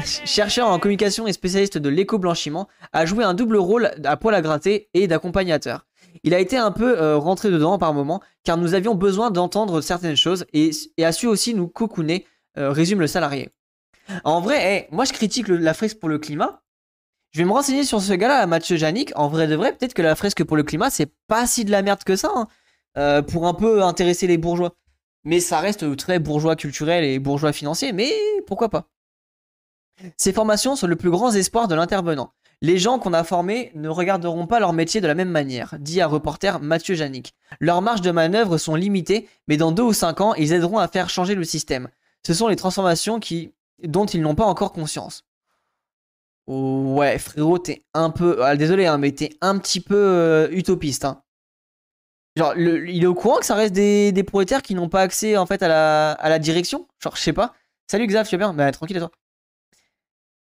chercheur 0.04 0.68
en 0.68 0.78
communication 0.78 1.26
et 1.26 1.32
spécialiste 1.32 1.78
de 1.78 1.88
l'éco-blanchiment, 1.88 2.68
a 2.92 3.04
joué 3.06 3.24
un 3.24 3.34
double 3.34 3.56
rôle 3.56 3.90
à 4.04 4.16
poil 4.16 4.34
à 4.34 4.40
gratter 4.40 4.88
et 4.94 5.06
d'accompagnateur 5.06 5.86
il 6.22 6.34
a 6.34 6.38
été 6.38 6.56
un 6.56 6.70
peu 6.70 6.98
euh, 7.00 7.18
rentré 7.18 7.50
dedans 7.50 7.78
par 7.78 7.92
moment, 7.92 8.22
car 8.44 8.56
nous 8.56 8.74
avions 8.74 8.94
besoin 8.94 9.30
d'entendre 9.30 9.80
certaines 9.80 10.16
choses 10.16 10.46
et, 10.52 10.70
a 11.02 11.12
su 11.12 11.26
aussi 11.26 11.54
nous 11.54 11.68
cocooner, 11.68 12.26
euh, 12.56 12.70
résume 12.70 13.00
le 13.00 13.06
salarié. 13.06 13.50
En 14.22 14.40
vrai, 14.40 14.86
moi 14.92 15.04
je 15.04 15.12
critique 15.12 15.48
la 15.48 15.74
fresque 15.74 15.98
pour 15.98 16.08
le 16.08 16.18
climat. 16.18 16.62
Je 17.32 17.40
vais 17.40 17.46
me 17.46 17.52
renseigner 17.52 17.82
sur 17.84 18.00
ce 18.00 18.12
gars-là, 18.12 18.46
Mathieu 18.46 18.76
Janik. 18.76 19.12
En 19.16 19.28
vrai 19.28 19.48
de 19.48 19.56
vrai, 19.56 19.72
peut-être 19.72 19.94
que 19.94 20.02
la 20.02 20.14
fresque 20.14 20.44
pour 20.44 20.56
le 20.56 20.62
climat, 20.62 20.90
c'est 20.90 21.12
pas 21.26 21.46
si 21.46 21.64
de 21.64 21.70
la 21.72 21.82
merde 21.82 22.04
que 22.04 22.14
ça, 22.14 22.30
hein, 22.32 22.46
euh, 22.96 23.22
pour 23.22 23.48
un 23.48 23.54
peu 23.54 23.82
intéresser 23.82 24.28
les 24.28 24.38
bourgeois. 24.38 24.76
Mais 25.24 25.40
ça 25.40 25.58
reste 25.58 25.96
très 25.96 26.18
bourgeois 26.20 26.54
culturel 26.54 27.02
et 27.02 27.18
bourgeois 27.18 27.52
financier, 27.52 27.92
mais 27.92 28.12
pourquoi 28.46 28.68
pas. 28.68 28.88
Ces 30.16 30.32
formations 30.32 30.76
sont 30.76 30.86
le 30.86 30.96
plus 30.96 31.10
grand 31.10 31.32
espoir 31.32 31.66
de 31.66 31.74
l'intervenant. 31.74 32.32
Les 32.64 32.78
gens 32.78 32.98
qu'on 32.98 33.12
a 33.12 33.24
formés 33.24 33.70
ne 33.74 33.90
regarderont 33.90 34.46
pas 34.46 34.58
leur 34.58 34.72
métier 34.72 35.02
de 35.02 35.06
la 35.06 35.14
même 35.14 35.28
manière, 35.28 35.74
dit 35.80 36.00
un 36.00 36.06
reporter 36.06 36.60
Mathieu 36.60 36.94
Janik. 36.94 37.34
Leurs 37.60 37.82
marges 37.82 38.00
de 38.00 38.10
manœuvre 38.10 38.56
sont 38.56 38.74
limitées, 38.74 39.28
mais 39.48 39.58
dans 39.58 39.70
deux 39.70 39.82
ou 39.82 39.92
cinq 39.92 40.22
ans, 40.22 40.32
ils 40.32 40.54
aideront 40.54 40.78
à 40.78 40.88
faire 40.88 41.10
changer 41.10 41.34
le 41.34 41.44
système. 41.44 41.90
Ce 42.26 42.32
sont 42.32 42.48
les 42.48 42.56
transformations 42.56 43.20
dont 43.82 44.06
ils 44.06 44.22
n'ont 44.22 44.34
pas 44.34 44.46
encore 44.46 44.72
conscience. 44.72 45.26
Ouais, 46.46 47.18
frérot, 47.18 47.58
t'es 47.58 47.84
un 47.92 48.08
peu. 48.08 48.42
Ah, 48.42 48.56
désolé, 48.56 48.86
hein, 48.86 48.96
mais 48.96 49.12
t'es 49.12 49.36
un 49.42 49.58
petit 49.58 49.80
peu 49.80 49.94
euh, 49.94 50.48
utopiste. 50.50 51.04
Hein. 51.04 51.20
Genre, 52.34 52.56
il 52.56 53.02
est 53.02 53.06
au 53.06 53.14
courant 53.14 53.40
que 53.40 53.44
ça 53.44 53.56
reste 53.56 53.74
des, 53.74 54.10
des 54.10 54.24
prolétaires 54.24 54.62
qui 54.62 54.74
n'ont 54.74 54.88
pas 54.88 55.02
accès 55.02 55.36
en 55.36 55.44
fait 55.44 55.62
à 55.62 55.68
la, 55.68 56.12
à 56.12 56.38
direction? 56.38 56.88
Genre, 56.98 57.14
je 57.14 57.20
sais 57.20 57.34
pas. 57.34 57.52
Salut 57.90 58.06
Xav, 58.06 58.26
tu 58.26 58.38
vas 58.38 58.46
bien 58.46 58.54
Bah, 58.54 58.72
tranquille, 58.72 58.96
et 58.96 59.00
toi. 59.00 59.10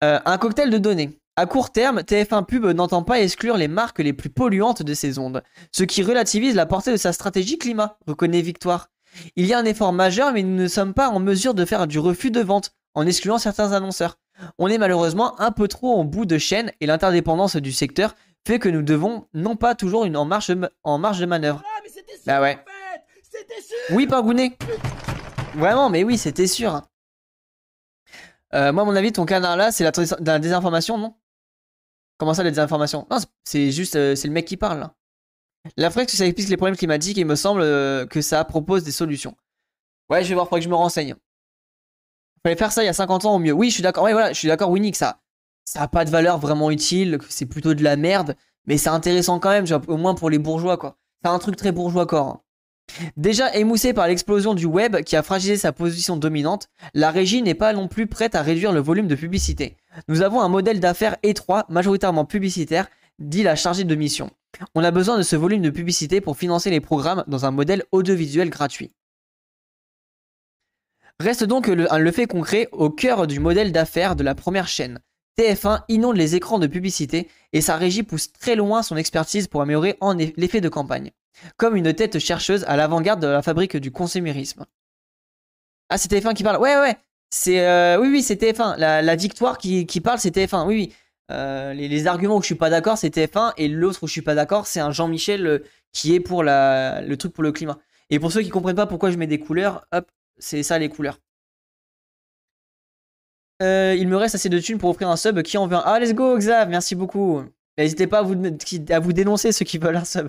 Euh, 0.03 0.19
un 0.25 0.37
cocktail 0.37 0.71
de 0.71 0.79
données. 0.79 1.17
À 1.39 1.47
court 1.47 1.71
terme, 1.71 2.01
TF1 2.01 2.47
Pub 2.47 2.67
n'entend 2.67 3.05
pas 3.05 3.21
exclure 3.21 3.57
les 3.57 3.69
marques 3.69 4.01
les 4.01 4.13
plus 4.13 4.29
polluantes 4.29 4.83
de 4.83 4.93
ses 4.93 5.21
ondes, 5.21 5.45
ce 5.71 5.85
qui 5.85 6.03
relativise 6.03 6.57
la 6.57 6.67
portée 6.67 6.91
de 6.91 6.97
sa 6.97 7.13
stratégie 7.13 7.59
climat, 7.59 7.97
reconnaît 8.09 8.43
Victoire. 8.43 8.91
Il 9.37 9.47
y 9.47 9.55
a 9.55 9.59
un 9.61 9.65
effort 9.65 9.93
majeur, 9.93 10.33
mais 10.33 10.43
nous 10.43 10.57
ne 10.57 10.67
sommes 10.67 10.95
pas 10.95 11.11
en 11.11 11.21
mesure 11.21 11.55
de 11.55 11.65
faire 11.65 11.87
du 11.87 12.01
refus 12.01 12.33
de 12.33 12.41
vente 12.41 12.73
en 12.95 13.07
excluant 13.07 13.39
certains 13.39 13.71
annonceurs. 13.71 14.19
On 14.59 14.67
est 14.67 14.79
malheureusement 14.79 15.41
un 15.41 15.53
peu 15.53 15.69
trop 15.69 15.95
en 15.95 16.03
bout 16.03 16.27
de 16.27 16.39
chaîne 16.39 16.73
et 16.81 16.87
l'interdépendance 16.87 17.55
du 17.55 17.71
secteur 17.71 18.17
fait 18.45 18.59
que 18.59 18.69
nous 18.69 18.83
devons 18.83 19.29
non 19.33 19.55
pas 19.55 19.77
toujours 19.77 20.07
une 20.07 20.17
en 20.17 20.25
marche, 20.25 20.51
en 20.83 20.99
marge 20.99 21.21
de 21.21 21.27
manœuvre. 21.27 21.63
Ah, 21.65 21.81
mais 21.85 21.89
sûr, 21.89 22.03
bah 22.27 22.43
ouais. 22.43 22.59
En 22.59 23.63
sûr 23.63 23.77
oui, 23.97 24.09
Pangounet. 24.09 24.59
Vraiment, 25.55 25.89
mais 25.89 26.03
oui, 26.03 26.19
c'était 26.19 26.49
sûr. 26.49 26.83
Euh, 28.55 28.73
moi, 28.73 28.83
à 28.83 28.87
mon 28.87 28.97
avis, 28.97 29.13
ton 29.13 29.25
canard 29.25 29.57
là, 29.57 29.71
c'est 29.71 29.85
la, 29.85 29.93
la, 30.19 30.39
désinformation, 30.41 30.99
non? 30.99 31.15
Comment 32.19 32.35
ça, 32.35 32.43
la 32.43 32.51
désinformation 32.51 33.07
Non, 33.11 33.19
c'est 33.45 33.71
juste, 33.71 33.97
euh, 33.97 34.15
c'est 34.15 34.29
le 34.29 34.35
mec 34.35 34.45
qui 34.45 34.57
parle. 34.57 34.91
La 35.77 35.91
que 35.91 36.11
ça 36.11 36.27
explique 36.27 36.49
les 36.49 36.57
problèmes 36.57 36.77
climatiques 36.77 37.19
et 37.19 37.23
il 37.23 37.27
me 37.27 37.37
semble 37.37 37.61
euh, 37.63 38.07
que 38.07 38.21
ça 38.21 38.45
propose 38.45 38.85
des 38.85 38.93
solutions. 38.93 39.37
Ouais, 40.11 40.23
je 40.25 40.29
vais 40.29 40.35
voir, 40.35 40.47
faudrait 40.47 40.61
que 40.61 40.65
je 40.65 40.71
me 40.71 40.75
renseigne. 40.75 41.15
Fallait 42.43 42.57
faire 42.57 42.73
ça 42.73 42.83
il 42.83 42.87
y 42.87 42.89
a 42.89 42.95
50 42.95 43.25
ans 43.25 43.35
au 43.35 43.39
mieux. 43.39 43.53
Oui, 43.53 43.69
je 43.69 43.75
suis 43.75 43.83
d'accord. 43.83 44.05
Ouais, 44.05 44.13
voilà, 44.13 44.33
je 44.33 44.39
suis 44.39 44.49
d'accord, 44.49 44.71
Winnie, 44.71 44.93
que 44.93 44.97
ça, 44.97 45.21
ça 45.65 45.83
a 45.83 45.89
pas 45.89 46.05
de 46.05 46.11
valeur 46.11 46.39
vraiment 46.39 46.71
utile, 46.71 47.19
que 47.19 47.27
c'est 47.29 47.47
plutôt 47.47 47.75
de 47.75 47.83
la 47.83 47.97
merde, 47.97 48.37
mais 48.67 48.79
c'est 48.79 48.89
intéressant 48.89 49.39
quand 49.39 49.51
même, 49.51 49.67
au 49.89 49.97
moins 49.97 50.15
pour 50.15 50.31
les 50.31 50.39
bourgeois, 50.39 50.77
quoi. 50.77 50.97
C'est 51.23 51.31
un 51.31 51.39
truc 51.39 51.57
très 51.57 51.73
bourgeois, 51.73 52.07
quoi. 52.07 52.21
Hein. 52.21 52.41
Déjà 53.17 53.55
émoussé 53.55 53.93
par 53.93 54.07
l'explosion 54.07 54.55
du 54.55 54.67
web 54.67 55.03
qui 55.03 55.17
a 55.17 55.23
fragilisé 55.23 55.57
sa 55.57 55.73
position 55.73 56.17
dominante, 56.17 56.69
la 56.95 57.11
régie 57.11 57.43
n'est 57.43 57.55
pas 57.55 57.73
non 57.73 57.89
plus 57.89 58.07
prête 58.07 58.35
à 58.35 58.43
réduire 58.43 58.73
le 58.73 58.81
volume 58.81 59.09
de 59.09 59.15
publicité. 59.15 59.77
Nous 60.09 60.23
avons 60.23 60.41
un 60.41 60.49
modèle 60.49 60.81
d'affaires 60.81 61.17
étroit, 61.23 61.67
majoritairement 61.69 62.25
publicitaire, 62.25 62.89
dit 63.19 63.43
la 63.43 63.57
chargée 63.57 63.85
de 63.85 63.95
mission. 63.95 64.31
On 64.75 64.85
a 64.85 64.91
besoin 64.91 65.19
de 65.19 65.23
ce 65.23 65.37
volume 65.37 65.63
de 65.63 65.71
publicité 65.71 66.21
pour 66.21 66.37
financer 66.37 66.71
les 66.71 66.81
programmes 66.81 67.25
dans 67.27 67.47
un 67.47 67.51
modèle 67.51 67.85
audiovisuel 67.93 68.51
gratuit. 68.51 68.93
Reste 71.21 71.45
donc 71.45 71.67
le, 71.67 72.13
fait 72.13 72.27
concret 72.27 72.69
au 72.71 72.91
cœur 72.91 73.27
du 73.27 73.41
modèle 73.41 73.73
d'affaires 73.73 74.15
de 74.15 74.23
la 74.23 74.37
première 74.37 74.69
chaîne. 74.69 75.01
TF1 75.39 75.83
inonde 75.89 76.17
les 76.17 76.35
écrans 76.35 76.59
de 76.59 76.67
publicité 76.67 77.29
et 77.53 77.61
sa 77.61 77.77
régie 77.77 78.03
pousse 78.03 78.33
très 78.33 78.57
loin 78.57 78.83
son 78.83 78.97
expertise 78.97 79.47
pour 79.47 79.63
améliorer 79.63 79.97
l'effet 80.37 80.61
de 80.61 80.69
campagne. 80.69 81.13
Comme 81.57 81.77
une 81.77 81.95
tête 81.95 82.19
chercheuse 82.19 82.65
à 82.67 82.77
l'avant-garde 82.77 83.23
de 83.23 83.29
la 83.29 83.43
fabrique 83.43 83.77
du 83.77 83.93
consumérisme. 83.93 84.67
Ah, 85.91 85.97
c'est 85.97 86.11
TF1 86.11 86.35
qui 86.35 86.43
parle. 86.43 86.61
Ouais, 86.61 86.77
ouais. 86.77 86.97
C'est 87.31 87.61
euh, 87.61 88.01
oui, 88.01 88.09
oui, 88.09 88.23
c'est 88.23 88.41
TF1. 88.43 88.77
La, 88.77 89.17
victoire 89.17 89.59
qui, 89.59 89.87
qui 89.87 90.01
parle, 90.01 90.19
c'est 90.19 90.35
TF1. 90.35 90.67
Oui, 90.67 90.75
oui. 90.75 90.95
Euh, 91.31 91.73
les, 91.73 92.07
arguments 92.07 92.37
où 92.37 92.41
je 92.41 92.47
suis 92.47 92.55
pas 92.55 92.71
d'accord, 92.71 92.99
c'est 92.99 93.15
TF1, 93.15 93.53
et 93.59 93.69
l'autre 93.69 94.03
où 94.03 94.07
je 94.07 94.13
suis 94.13 94.23
pas 94.23 94.35
d'accord, 94.35 94.67
c'est 94.67 94.81
un 94.81 94.91
Jean-Michel 94.91 95.47
euh, 95.47 95.59
qui 95.93 96.15
est 96.15 96.21
pour 96.21 96.43
le 96.43 97.15
truc 97.15 97.33
pour 97.33 97.45
le 97.45 97.53
climat. 97.53 97.79
Et 98.11 98.19
pour 98.19 98.33
ceux 98.33 98.43
qui 98.43 98.49
comprennent 98.49 98.77
pas 98.77 98.87
pourquoi 98.87 99.11
je 99.11 99.19
mets 99.19 99.27
des 99.27 99.39
couleurs, 99.39 99.87
hop, 99.93 100.11
c'est 100.39 100.63
ça 100.63 100.79
les 100.79 100.89
couleurs. 100.89 101.19
Euh, 103.63 103.97
il 103.99 104.09
me 104.09 104.17
reste 104.17 104.35
assez 104.35 104.49
de 104.49 104.59
thunes 104.59 104.79
pour 104.79 104.91
offrir 104.91 105.09
un 105.09 105.17
sub. 105.17 105.43
Qui 105.43 105.59
en 105.59 105.67
veut 105.67 105.77
un 105.77 105.83
Ah, 105.85 105.99
let's 105.99 106.15
go, 106.15 106.37
Xav, 106.39 106.69
merci 106.69 106.95
beaucoup. 106.95 107.43
N'hésitez 107.77 108.07
pas 108.07 108.19
à 108.19 109.01
vous, 109.01 109.13
dénoncer 109.13 109.53
ceux 109.53 109.65
qui 109.65 109.79
veulent 109.79 109.97
un 109.97 110.05
sub. 110.05 110.29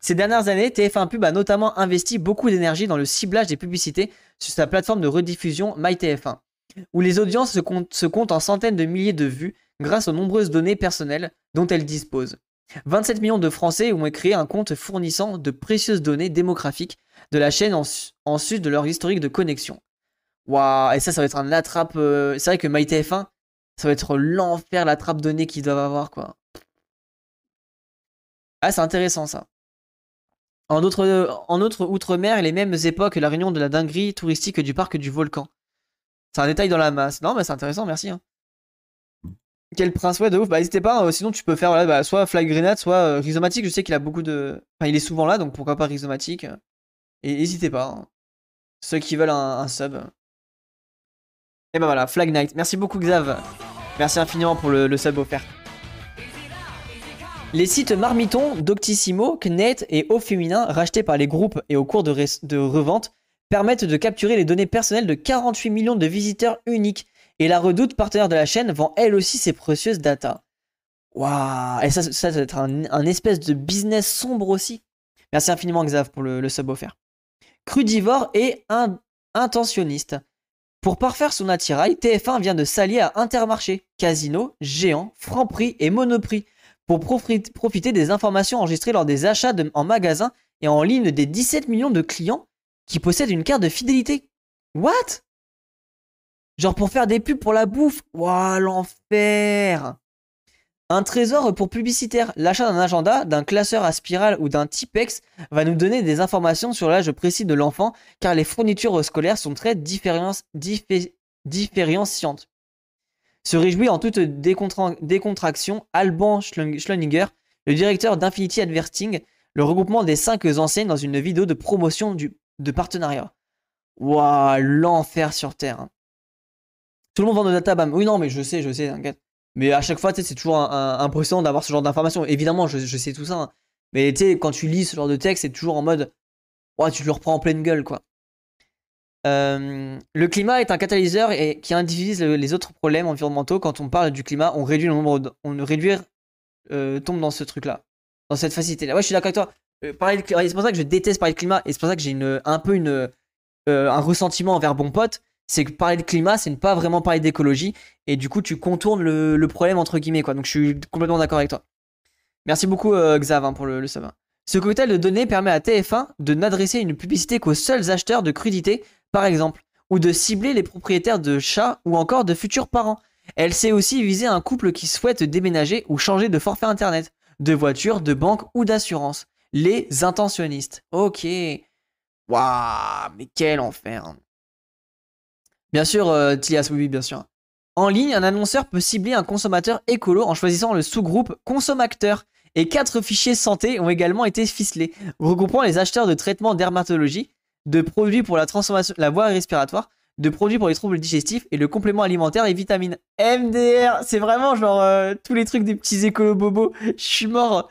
Ces 0.00 0.14
dernières 0.14 0.48
années, 0.48 0.68
TF1 0.68 1.08
Pub 1.08 1.24
a 1.24 1.32
notamment 1.32 1.78
investi 1.78 2.18
beaucoup 2.18 2.50
d'énergie 2.50 2.86
dans 2.86 2.98
le 2.98 3.06
ciblage 3.06 3.46
des 3.46 3.56
publicités 3.56 4.12
sur 4.38 4.52
sa 4.52 4.66
plateforme 4.66 5.00
de 5.00 5.08
rediffusion 5.08 5.76
MyTF1, 5.78 6.36
où 6.92 7.00
les 7.00 7.18
audiences 7.18 7.52
se 7.52 8.06
comptent 8.06 8.32
en 8.32 8.40
centaines 8.40 8.76
de 8.76 8.84
milliers 8.84 9.14
de 9.14 9.24
vues 9.24 9.54
grâce 9.80 10.08
aux 10.08 10.12
nombreuses 10.12 10.50
données 10.50 10.76
personnelles 10.76 11.32
dont 11.54 11.66
elle 11.66 11.84
dispose. 11.84 12.36
27 12.84 13.20
millions 13.22 13.38
de 13.38 13.50
Français 13.50 13.92
ont 13.92 14.10
créé 14.10 14.34
un 14.34 14.46
compte 14.46 14.74
fournissant 14.74 15.38
de 15.38 15.50
précieuses 15.50 16.02
données 16.02 16.28
démographiques 16.28 16.98
de 17.32 17.38
la 17.38 17.50
chaîne 17.50 17.74
en, 17.74 18.38
sus 18.38 18.60
de 18.60 18.70
leur 18.70 18.86
historique 18.86 19.20
de 19.20 19.28
connexion. 19.28 19.80
Waouh, 20.48 20.92
et 20.94 21.00
ça, 21.00 21.12
ça 21.12 21.20
va 21.20 21.26
être 21.26 21.36
un 21.36 21.52
attrape. 21.52 21.92
Euh, 21.96 22.38
c'est 22.38 22.50
vrai 22.50 22.58
que 22.58 22.66
MyTF1, 22.68 23.26
ça 23.76 23.88
va 23.88 23.92
être 23.92 24.16
l'enfer, 24.16 24.84
l'attrape 24.84 25.20
données 25.20 25.46
qu'ils 25.46 25.62
doivent 25.62 25.78
avoir, 25.78 26.10
quoi. 26.10 26.36
Ah, 28.62 28.72
c'est 28.72 28.80
intéressant 28.80 29.26
ça. 29.26 29.46
En 30.68 30.82
autre, 30.82 31.44
en 31.48 31.60
autre 31.60 31.86
outre-mer, 31.86 32.42
les 32.42 32.52
mêmes 32.52 32.74
époques, 32.84 33.16
la 33.16 33.28
réunion 33.28 33.50
de 33.52 33.60
la 33.60 33.68
dinguerie 33.68 34.12
touristique 34.14 34.60
du 34.60 34.74
parc 34.74 34.96
du 34.96 35.10
volcan. 35.10 35.48
C'est 36.34 36.42
un 36.42 36.46
détail 36.46 36.68
dans 36.68 36.76
la 36.76 36.90
masse. 36.90 37.22
Non, 37.22 37.34
mais 37.34 37.44
c'est 37.44 37.52
intéressant, 37.52 37.86
merci. 37.86 38.10
Hein. 38.10 38.20
Quel 39.76 39.92
prince, 39.92 40.18
ouais, 40.20 40.30
de 40.30 40.38
ouf. 40.38 40.48
Bah, 40.48 40.58
n'hésitez 40.58 40.80
pas. 40.80 41.04
Euh, 41.04 41.12
sinon, 41.12 41.30
tu 41.30 41.44
peux 41.44 41.56
faire 41.56 41.72
bah, 41.86 42.02
soit 42.04 42.26
Fly 42.26 42.46
Grenade, 42.46 42.78
soit 42.78 42.96
euh, 42.96 43.20
Rhizomatic. 43.20 43.64
Je 43.64 43.70
sais 43.70 43.82
qu'il 43.82 43.94
a 43.94 43.98
beaucoup 43.98 44.22
de. 44.22 44.62
Enfin, 44.80 44.88
il 44.88 44.96
est 44.96 45.00
souvent 45.00 45.26
là, 45.26 45.38
donc 45.38 45.54
pourquoi 45.54 45.76
pas 45.76 45.86
Rhizomatic. 45.86 46.46
Et 47.22 47.36
n'hésitez 47.36 47.70
pas. 47.70 47.86
Hein. 47.86 48.06
Ceux 48.80 48.98
qui 48.98 49.16
veulent 49.16 49.30
un, 49.30 49.68
sub. 49.68 49.98
Et 51.74 51.78
bah 51.78 51.86
voilà, 51.86 52.06
Flag 52.06 52.30
Knight. 52.30 52.54
Merci 52.54 52.78
beaucoup, 52.78 52.98
Xav. 52.98 53.42
Merci 53.98 54.18
infiniment 54.18 54.56
pour 54.56 54.70
le, 54.70 54.96
sub 54.96 55.18
offert. 55.18 55.42
Les 57.52 57.66
sites 57.66 57.92
Marmiton, 57.92 58.54
Doctissimo, 58.56 59.36
Knet 59.36 59.86
et 59.90 60.06
Au 60.08 60.18
Féminin, 60.18 60.64
rachetés 60.64 61.02
par 61.02 61.18
les 61.18 61.26
groupes 61.26 61.60
et 61.68 61.76
au 61.76 61.84
cours 61.84 62.04
de, 62.04 62.56
revente, 62.56 63.14
permettent 63.50 63.84
de 63.84 63.96
capturer 63.98 64.36
les 64.36 64.46
données 64.46 64.66
personnelles 64.66 65.06
de 65.06 65.14
48 65.14 65.70
millions 65.70 65.96
de 65.96 66.06
visiteurs 66.06 66.58
uniques 66.64 67.06
et 67.38 67.48
la 67.48 67.60
Redoute, 67.60 67.94
partenaire 67.94 68.28
de 68.28 68.34
la 68.34 68.46
chaîne, 68.46 68.72
vend 68.72 68.94
elle 68.96 69.14
aussi 69.14 69.36
ses 69.36 69.52
précieuses 69.52 69.98
data. 69.98 70.42
Waouh 71.14 71.82
Et 71.82 71.90
ça, 71.90 72.02
ça, 72.02 72.30
doit 72.30 72.42
être 72.42 72.58
un, 72.58 73.06
espèce 73.06 73.40
de 73.40 73.52
business 73.52 74.10
sombre 74.10 74.48
aussi. 74.48 74.82
Merci 75.32 75.50
infiniment 75.50 75.84
Xav 75.84 76.10
pour 76.10 76.22
le, 76.22 76.48
sub 76.48 76.70
offert. 76.70 76.96
Crudivore 77.66 78.30
et 78.32 78.64
un, 78.70 78.98
intentionniste. 79.34 80.16
Pour 80.80 80.96
parfaire 80.96 81.32
son 81.32 81.48
attirail, 81.48 81.94
TF1 81.94 82.40
vient 82.40 82.54
de 82.54 82.64
s'allier 82.64 83.00
à 83.00 83.12
Intermarché, 83.16 83.84
Casino, 83.96 84.54
Géant, 84.60 85.12
Franprix 85.16 85.76
et 85.80 85.90
Monoprix 85.90 86.46
pour 86.86 87.00
profiter 87.00 87.92
des 87.92 88.10
informations 88.10 88.58
enregistrées 88.60 88.92
lors 88.92 89.04
des 89.04 89.26
achats 89.26 89.52
en 89.74 89.84
magasin 89.84 90.32
et 90.60 90.68
en 90.68 90.82
ligne 90.82 91.10
des 91.10 91.26
17 91.26 91.68
millions 91.68 91.90
de 91.90 92.00
clients 92.00 92.46
qui 92.86 93.00
possèdent 93.00 93.30
une 93.30 93.44
carte 93.44 93.62
de 93.62 93.68
fidélité. 93.68 94.30
What? 94.74 95.22
Genre 96.56 96.74
pour 96.74 96.90
faire 96.90 97.06
des 97.06 97.20
pubs 97.20 97.38
pour 97.38 97.52
la 97.52 97.66
bouffe? 97.66 98.00
Waouh, 98.14 98.60
l'enfer 98.60 99.96
Un 100.90 101.02
trésor 101.02 101.54
pour 101.54 101.68
publicitaire. 101.68 102.32
L'achat 102.36 102.70
d'un 102.70 102.78
agenda, 102.78 103.26
d'un 103.26 103.44
classeur 103.44 103.84
à 103.84 103.92
spirale 103.92 104.38
ou 104.40 104.48
d'un 104.48 104.66
Tipex 104.66 105.20
va 105.50 105.64
nous 105.64 105.74
donner 105.74 106.02
des 106.02 106.20
informations 106.20 106.72
sur 106.72 106.88
l'âge 106.88 107.12
précis 107.12 107.44
de 107.44 107.52
l'enfant 107.52 107.92
car 108.20 108.34
les 108.34 108.44
fournitures 108.44 109.04
scolaires 109.04 109.36
sont 109.36 109.52
très 109.52 109.74
différenciantes. 109.74 112.48
Se 113.44 113.58
réjouit 113.58 113.90
en 113.90 113.98
toute 113.98 114.18
décontraction 114.18 115.86
Alban 115.92 116.40
Schleninger, 116.40 117.26
le 117.66 117.74
directeur 117.74 118.16
d'Infinity 118.16 118.62
Adverting, 118.62 119.20
le 119.52 119.64
regroupement 119.64 120.04
des 120.04 120.16
cinq 120.16 120.46
enseignes 120.46 120.88
dans 120.88 120.96
une 120.96 121.20
vidéo 121.20 121.44
de 121.44 121.54
promotion 121.54 122.14
de 122.14 122.70
partenariat. 122.70 123.34
Waouh, 123.98 124.62
l'enfer 124.62 125.34
sur 125.34 125.54
Terre. 125.54 125.80
Hein. 125.80 125.90
Tout 127.14 127.22
le 127.22 127.26
monde 127.26 127.36
vend 127.36 127.44
de 127.44 127.52
data, 127.52 127.74
bam. 127.74 127.92
Oui, 127.92 128.06
non, 128.06 128.16
mais 128.16 128.30
je 128.30 128.40
sais, 128.40 128.62
je 128.62 128.72
sais, 128.72 128.88
t'inquiète. 128.88 129.20
Mais 129.58 129.72
à 129.72 129.80
chaque 129.80 129.98
fois, 129.98 130.12
c'est 130.14 130.36
toujours 130.36 130.56
impressionnant 130.56 131.42
d'avoir 131.42 131.64
ce 131.64 131.72
genre 131.72 131.82
d'informations. 131.82 132.24
Évidemment, 132.24 132.68
je, 132.68 132.78
sais 132.96 133.12
tout 133.12 133.24
ça. 133.24 133.34
Hein. 133.34 133.50
Mais 133.92 134.12
tu 134.12 134.24
sais, 134.24 134.38
quand 134.38 134.52
tu 134.52 134.68
lis 134.68 134.84
ce 134.84 134.94
genre 134.94 135.08
de 135.08 135.16
texte, 135.16 135.42
c'est 135.42 135.50
toujours 135.50 135.76
en 135.76 135.82
mode. 135.82 136.12
Ouais, 136.78 136.92
tu 136.92 137.02
le 137.02 137.10
reprends 137.10 137.34
en 137.34 137.40
pleine 137.40 137.64
gueule, 137.64 137.82
quoi. 137.82 138.02
Euh, 139.26 139.98
le 140.14 140.28
climat 140.28 140.60
est 140.60 140.70
un 140.70 140.78
catalyseur 140.78 141.32
et 141.32 141.58
qui 141.58 141.74
indivise 141.74 142.22
les 142.22 142.54
autres 142.54 142.72
problèmes 142.72 143.08
environnementaux. 143.08 143.58
Quand 143.58 143.80
on 143.80 143.88
parle 143.88 144.12
du 144.12 144.22
climat, 144.22 144.52
on 144.54 144.62
réduit 144.62 144.86
le 144.86 144.94
nombre. 144.94 145.18
De, 145.18 145.32
on 145.42 145.56
réduire 145.64 146.04
euh, 146.70 147.00
tombe 147.00 147.18
dans 147.18 147.32
ce 147.32 147.42
truc-là, 147.42 147.82
dans 148.30 148.36
cette 148.36 148.52
facilité-là. 148.52 148.94
Ouais, 148.94 149.02
je 149.02 149.06
suis 149.06 149.12
d'accord 149.12 149.32
avec 149.34 149.34
toi. 149.34 149.52
Euh, 149.84 150.46
c'est 150.46 150.54
pour 150.54 150.62
ça 150.62 150.70
que 150.70 150.78
je 150.78 150.82
déteste 150.82 151.18
parler 151.18 151.32
de 151.32 151.38
climat 151.38 151.62
et 151.64 151.72
c'est 151.72 151.80
pour 151.80 151.88
ça 151.88 151.96
que 151.96 152.02
j'ai 152.02 152.16
un 152.44 152.58
peu 152.60 152.76
une, 152.76 153.10
un 153.66 154.00
ressentiment 154.00 154.54
envers 154.54 154.76
bon 154.76 154.92
pote 154.92 155.20
c'est 155.48 155.64
que 155.64 155.72
parler 155.72 155.96
de 155.96 156.02
climat, 156.02 156.38
c'est 156.38 156.50
ne 156.50 156.56
pas 156.56 156.74
vraiment 156.74 157.00
parler 157.00 157.20
d'écologie. 157.20 157.74
Et 158.06 158.16
du 158.16 158.28
coup, 158.28 158.42
tu 158.42 158.56
contournes 158.58 159.02
le, 159.02 159.48
problème, 159.48 159.78
entre 159.78 159.98
guillemets, 159.98 160.22
quoi. 160.22 160.34
Donc, 160.34 160.44
je 160.44 160.50
suis 160.50 160.80
complètement 160.92 161.18
d'accord 161.18 161.38
avec 161.38 161.50
toi. 161.50 161.64
Merci 162.46 162.66
beaucoup, 162.66 162.94
euh, 162.94 163.18
Xav, 163.18 163.44
hein, 163.44 163.52
pour 163.52 163.66
le, 163.66 163.80
le 163.80 163.88
Ce 163.88 164.58
cocktail 164.58 164.90
de 164.90 164.96
données 164.96 165.26
permet 165.26 165.50
à 165.50 165.58
TF1 165.58 166.08
de 166.18 166.34
n'adresser 166.34 166.78
une 166.78 166.94
publicité 166.94 167.40
qu'aux 167.40 167.54
seuls 167.54 167.90
acheteurs 167.90 168.22
de 168.22 168.30
crudités, 168.30 168.84
par 169.10 169.24
exemple, 169.24 169.62
ou 169.90 169.98
de 169.98 170.12
cibler 170.12 170.52
les 170.52 170.62
propriétaires 170.62 171.18
de 171.18 171.38
chats 171.38 171.80
ou 171.86 171.96
encore 171.96 172.24
de 172.24 172.34
futurs 172.34 172.68
parents. 172.68 173.00
Elle 173.36 173.54
sait 173.54 173.72
aussi 173.72 174.02
viser 174.02 174.26
un 174.26 174.40
couple 174.40 174.72
qui 174.72 174.86
souhaite 174.86 175.22
déménager 175.22 175.84
ou 175.88 175.98
changer 175.98 176.28
de 176.28 176.38
forfait 176.38 176.66
internet, 176.66 177.12
de 177.40 177.54
voiture, 177.54 178.00
de 178.00 178.14
banque 178.14 178.42
ou 178.54 178.64
d'assurance. 178.64 179.26
Les 179.54 180.04
intentionnistes. 180.04 180.82
Ok. 180.92 181.26
Waouh, 182.28 183.12
mais 183.16 183.28
quel 183.34 183.60
enfer. 183.60 184.14
Bien 185.72 185.84
sûr, 185.84 186.08
euh, 186.08 186.36
Tilias, 186.36 186.70
bien 186.72 187.02
sûr. 187.02 187.24
En 187.76 187.88
ligne, 187.88 188.14
un 188.14 188.22
annonceur 188.22 188.66
peut 188.66 188.80
cibler 188.80 189.12
un 189.12 189.22
consommateur 189.22 189.82
écolo 189.86 190.24
en 190.24 190.34
choisissant 190.34 190.74
le 190.74 190.82
sous-groupe 190.82 191.36
consommateur. 191.44 192.24
Et 192.54 192.68
quatre 192.68 193.02
fichiers 193.02 193.34
santé 193.34 193.78
ont 193.78 193.88
également 193.88 194.24
été 194.24 194.44
ficelés, 194.46 194.92
regroupant 195.20 195.62
les 195.62 195.78
acheteurs 195.78 196.06
de 196.06 196.14
traitements 196.14 196.54
dermatologie, 196.54 197.30
de 197.66 197.82
produits 197.82 198.22
pour 198.22 198.36
la 198.36 198.46
transformation, 198.46 198.94
la 198.98 199.10
voie 199.10 199.26
respiratoire, 199.26 199.90
de 200.16 200.28
produits 200.28 200.58
pour 200.58 200.68
les 200.68 200.74
troubles 200.74 200.98
digestifs 200.98 201.46
et 201.52 201.56
le 201.56 201.68
complément 201.68 202.02
alimentaire 202.02 202.46
et 202.46 202.54
vitamines. 202.54 202.96
MDR, 203.20 204.00
c'est 204.02 204.18
vraiment 204.18 204.56
genre 204.56 204.80
euh, 204.80 205.14
tous 205.22 205.34
les 205.34 205.44
trucs 205.44 205.62
des 205.62 205.76
petits 205.76 206.04
écolos 206.04 206.34
bobos. 206.34 206.72
Je 206.82 206.92
suis 206.96 207.28
mort. 207.28 207.68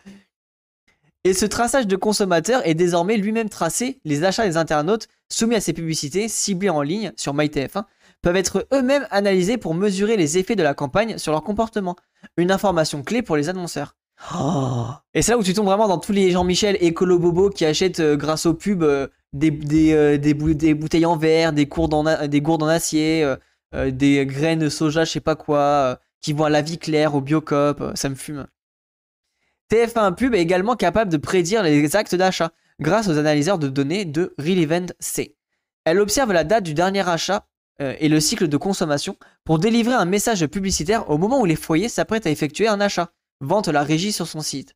Et 1.28 1.34
ce 1.34 1.46
traçage 1.46 1.88
de 1.88 1.98
consommateurs 1.98 2.66
est 2.66 2.74
désormais 2.74 3.18
lui-même 3.18 3.50
tracé. 3.50 4.00
Les 4.06 4.24
achats 4.24 4.48
des 4.48 4.56
internautes 4.56 5.10
soumis 5.28 5.56
à 5.56 5.60
ces 5.60 5.74
publicités 5.74 6.30
ciblées 6.30 6.70
en 6.70 6.82
ligne 6.82 7.12
sur 7.18 7.36
MyTF1 7.36 7.84
peuvent 8.22 8.38
être 8.38 8.66
eux-mêmes 8.74 9.06
analysés 9.12 9.58
pour 9.58 9.74
mesurer 9.74 10.16
les 10.16 10.38
effets 10.38 10.56
de 10.56 10.64
la 10.64 10.74
campagne 10.74 11.18
sur 11.18 11.34
leur 11.34 11.44
comportement. 11.44 11.98
Une 12.38 12.50
information 12.50 13.04
clé 13.04 13.24
pour 13.24 13.36
les 13.36 13.50
annonceurs. 13.50 13.98
Oh. 14.34 14.86
Et 15.14 15.22
c'est 15.22 15.34
là 15.34 15.38
où 15.38 15.44
tu 15.44 15.54
tombes 15.54 15.66
vraiment 15.66 15.90
dans 15.90 15.98
tous 15.98 16.14
les 16.14 16.32
Jean-Michel 16.32 16.78
écolo 16.80 17.20
bobo 17.20 17.50
qui 17.50 17.66
achètent 17.66 18.00
euh, 18.00 18.16
grâce 18.16 18.46
aux 18.46 18.54
pubs 18.54 18.84
euh, 18.84 19.08
des, 19.34 19.52
des, 20.18 20.34
bouteilles 20.34 21.06
en 21.06 21.18
verre, 21.18 21.52
des, 21.52 21.66
gourdes 21.66 21.94
en, 21.94 22.68
acier, 22.68 23.36
des 23.74 24.26
graines 24.26 24.70
soja, 24.70 25.04
je 25.04 25.12
sais 25.12 25.20
pas 25.20 25.36
quoi, 25.36 26.00
qui 26.22 26.32
vont 26.32 26.46
à 26.46 26.50
la 26.50 26.62
vie 26.62 26.78
claire, 26.78 27.16
au 27.16 27.20
biocop, 27.20 27.84
ça 27.96 28.08
me 28.08 28.16
fume. 28.16 28.48
TF1 29.72 30.16
Pub 30.16 30.34
est 30.34 30.42
également 30.42 30.76
capable 30.76 31.12
de 31.12 31.18
prédire 31.18 31.64
les 31.64 31.96
actes 31.96 32.16
d'achat 32.16 32.52
grâce 32.80 33.08
aux 33.08 33.18
analyseurs 33.18 33.60
de 33.60 33.68
données 33.68 34.06
de 34.06 34.34
Relevant 34.38 34.88
C. 35.00 35.36
Elle 35.86 36.00
observe 36.00 36.32
la 36.32 36.44
date 36.44 36.64
du 36.64 36.74
dernier 36.74 37.08
achat 37.08 37.48
euh, 37.82 37.96
et 38.00 38.10
le 38.10 38.20
cycle 38.20 38.48
de 38.48 38.58
consommation 38.58 39.18
pour 39.44 39.60
délivrer 39.60 39.94
un 39.94 40.06
message 40.06 40.46
publicitaire 40.48 41.10
au 41.10 41.18
moment 41.18 41.40
où 41.42 41.46
les 41.46 41.56
foyers 41.56 41.90
s'apprêtent 41.90 42.28
à 42.28 42.30
effectuer 42.30 42.68
un 42.68 42.82
achat. 42.82 43.12
Vente 43.40 43.68
la 43.68 43.84
régie 43.84 44.12
sur 44.12 44.28
son 44.28 44.42
site. 44.42 44.74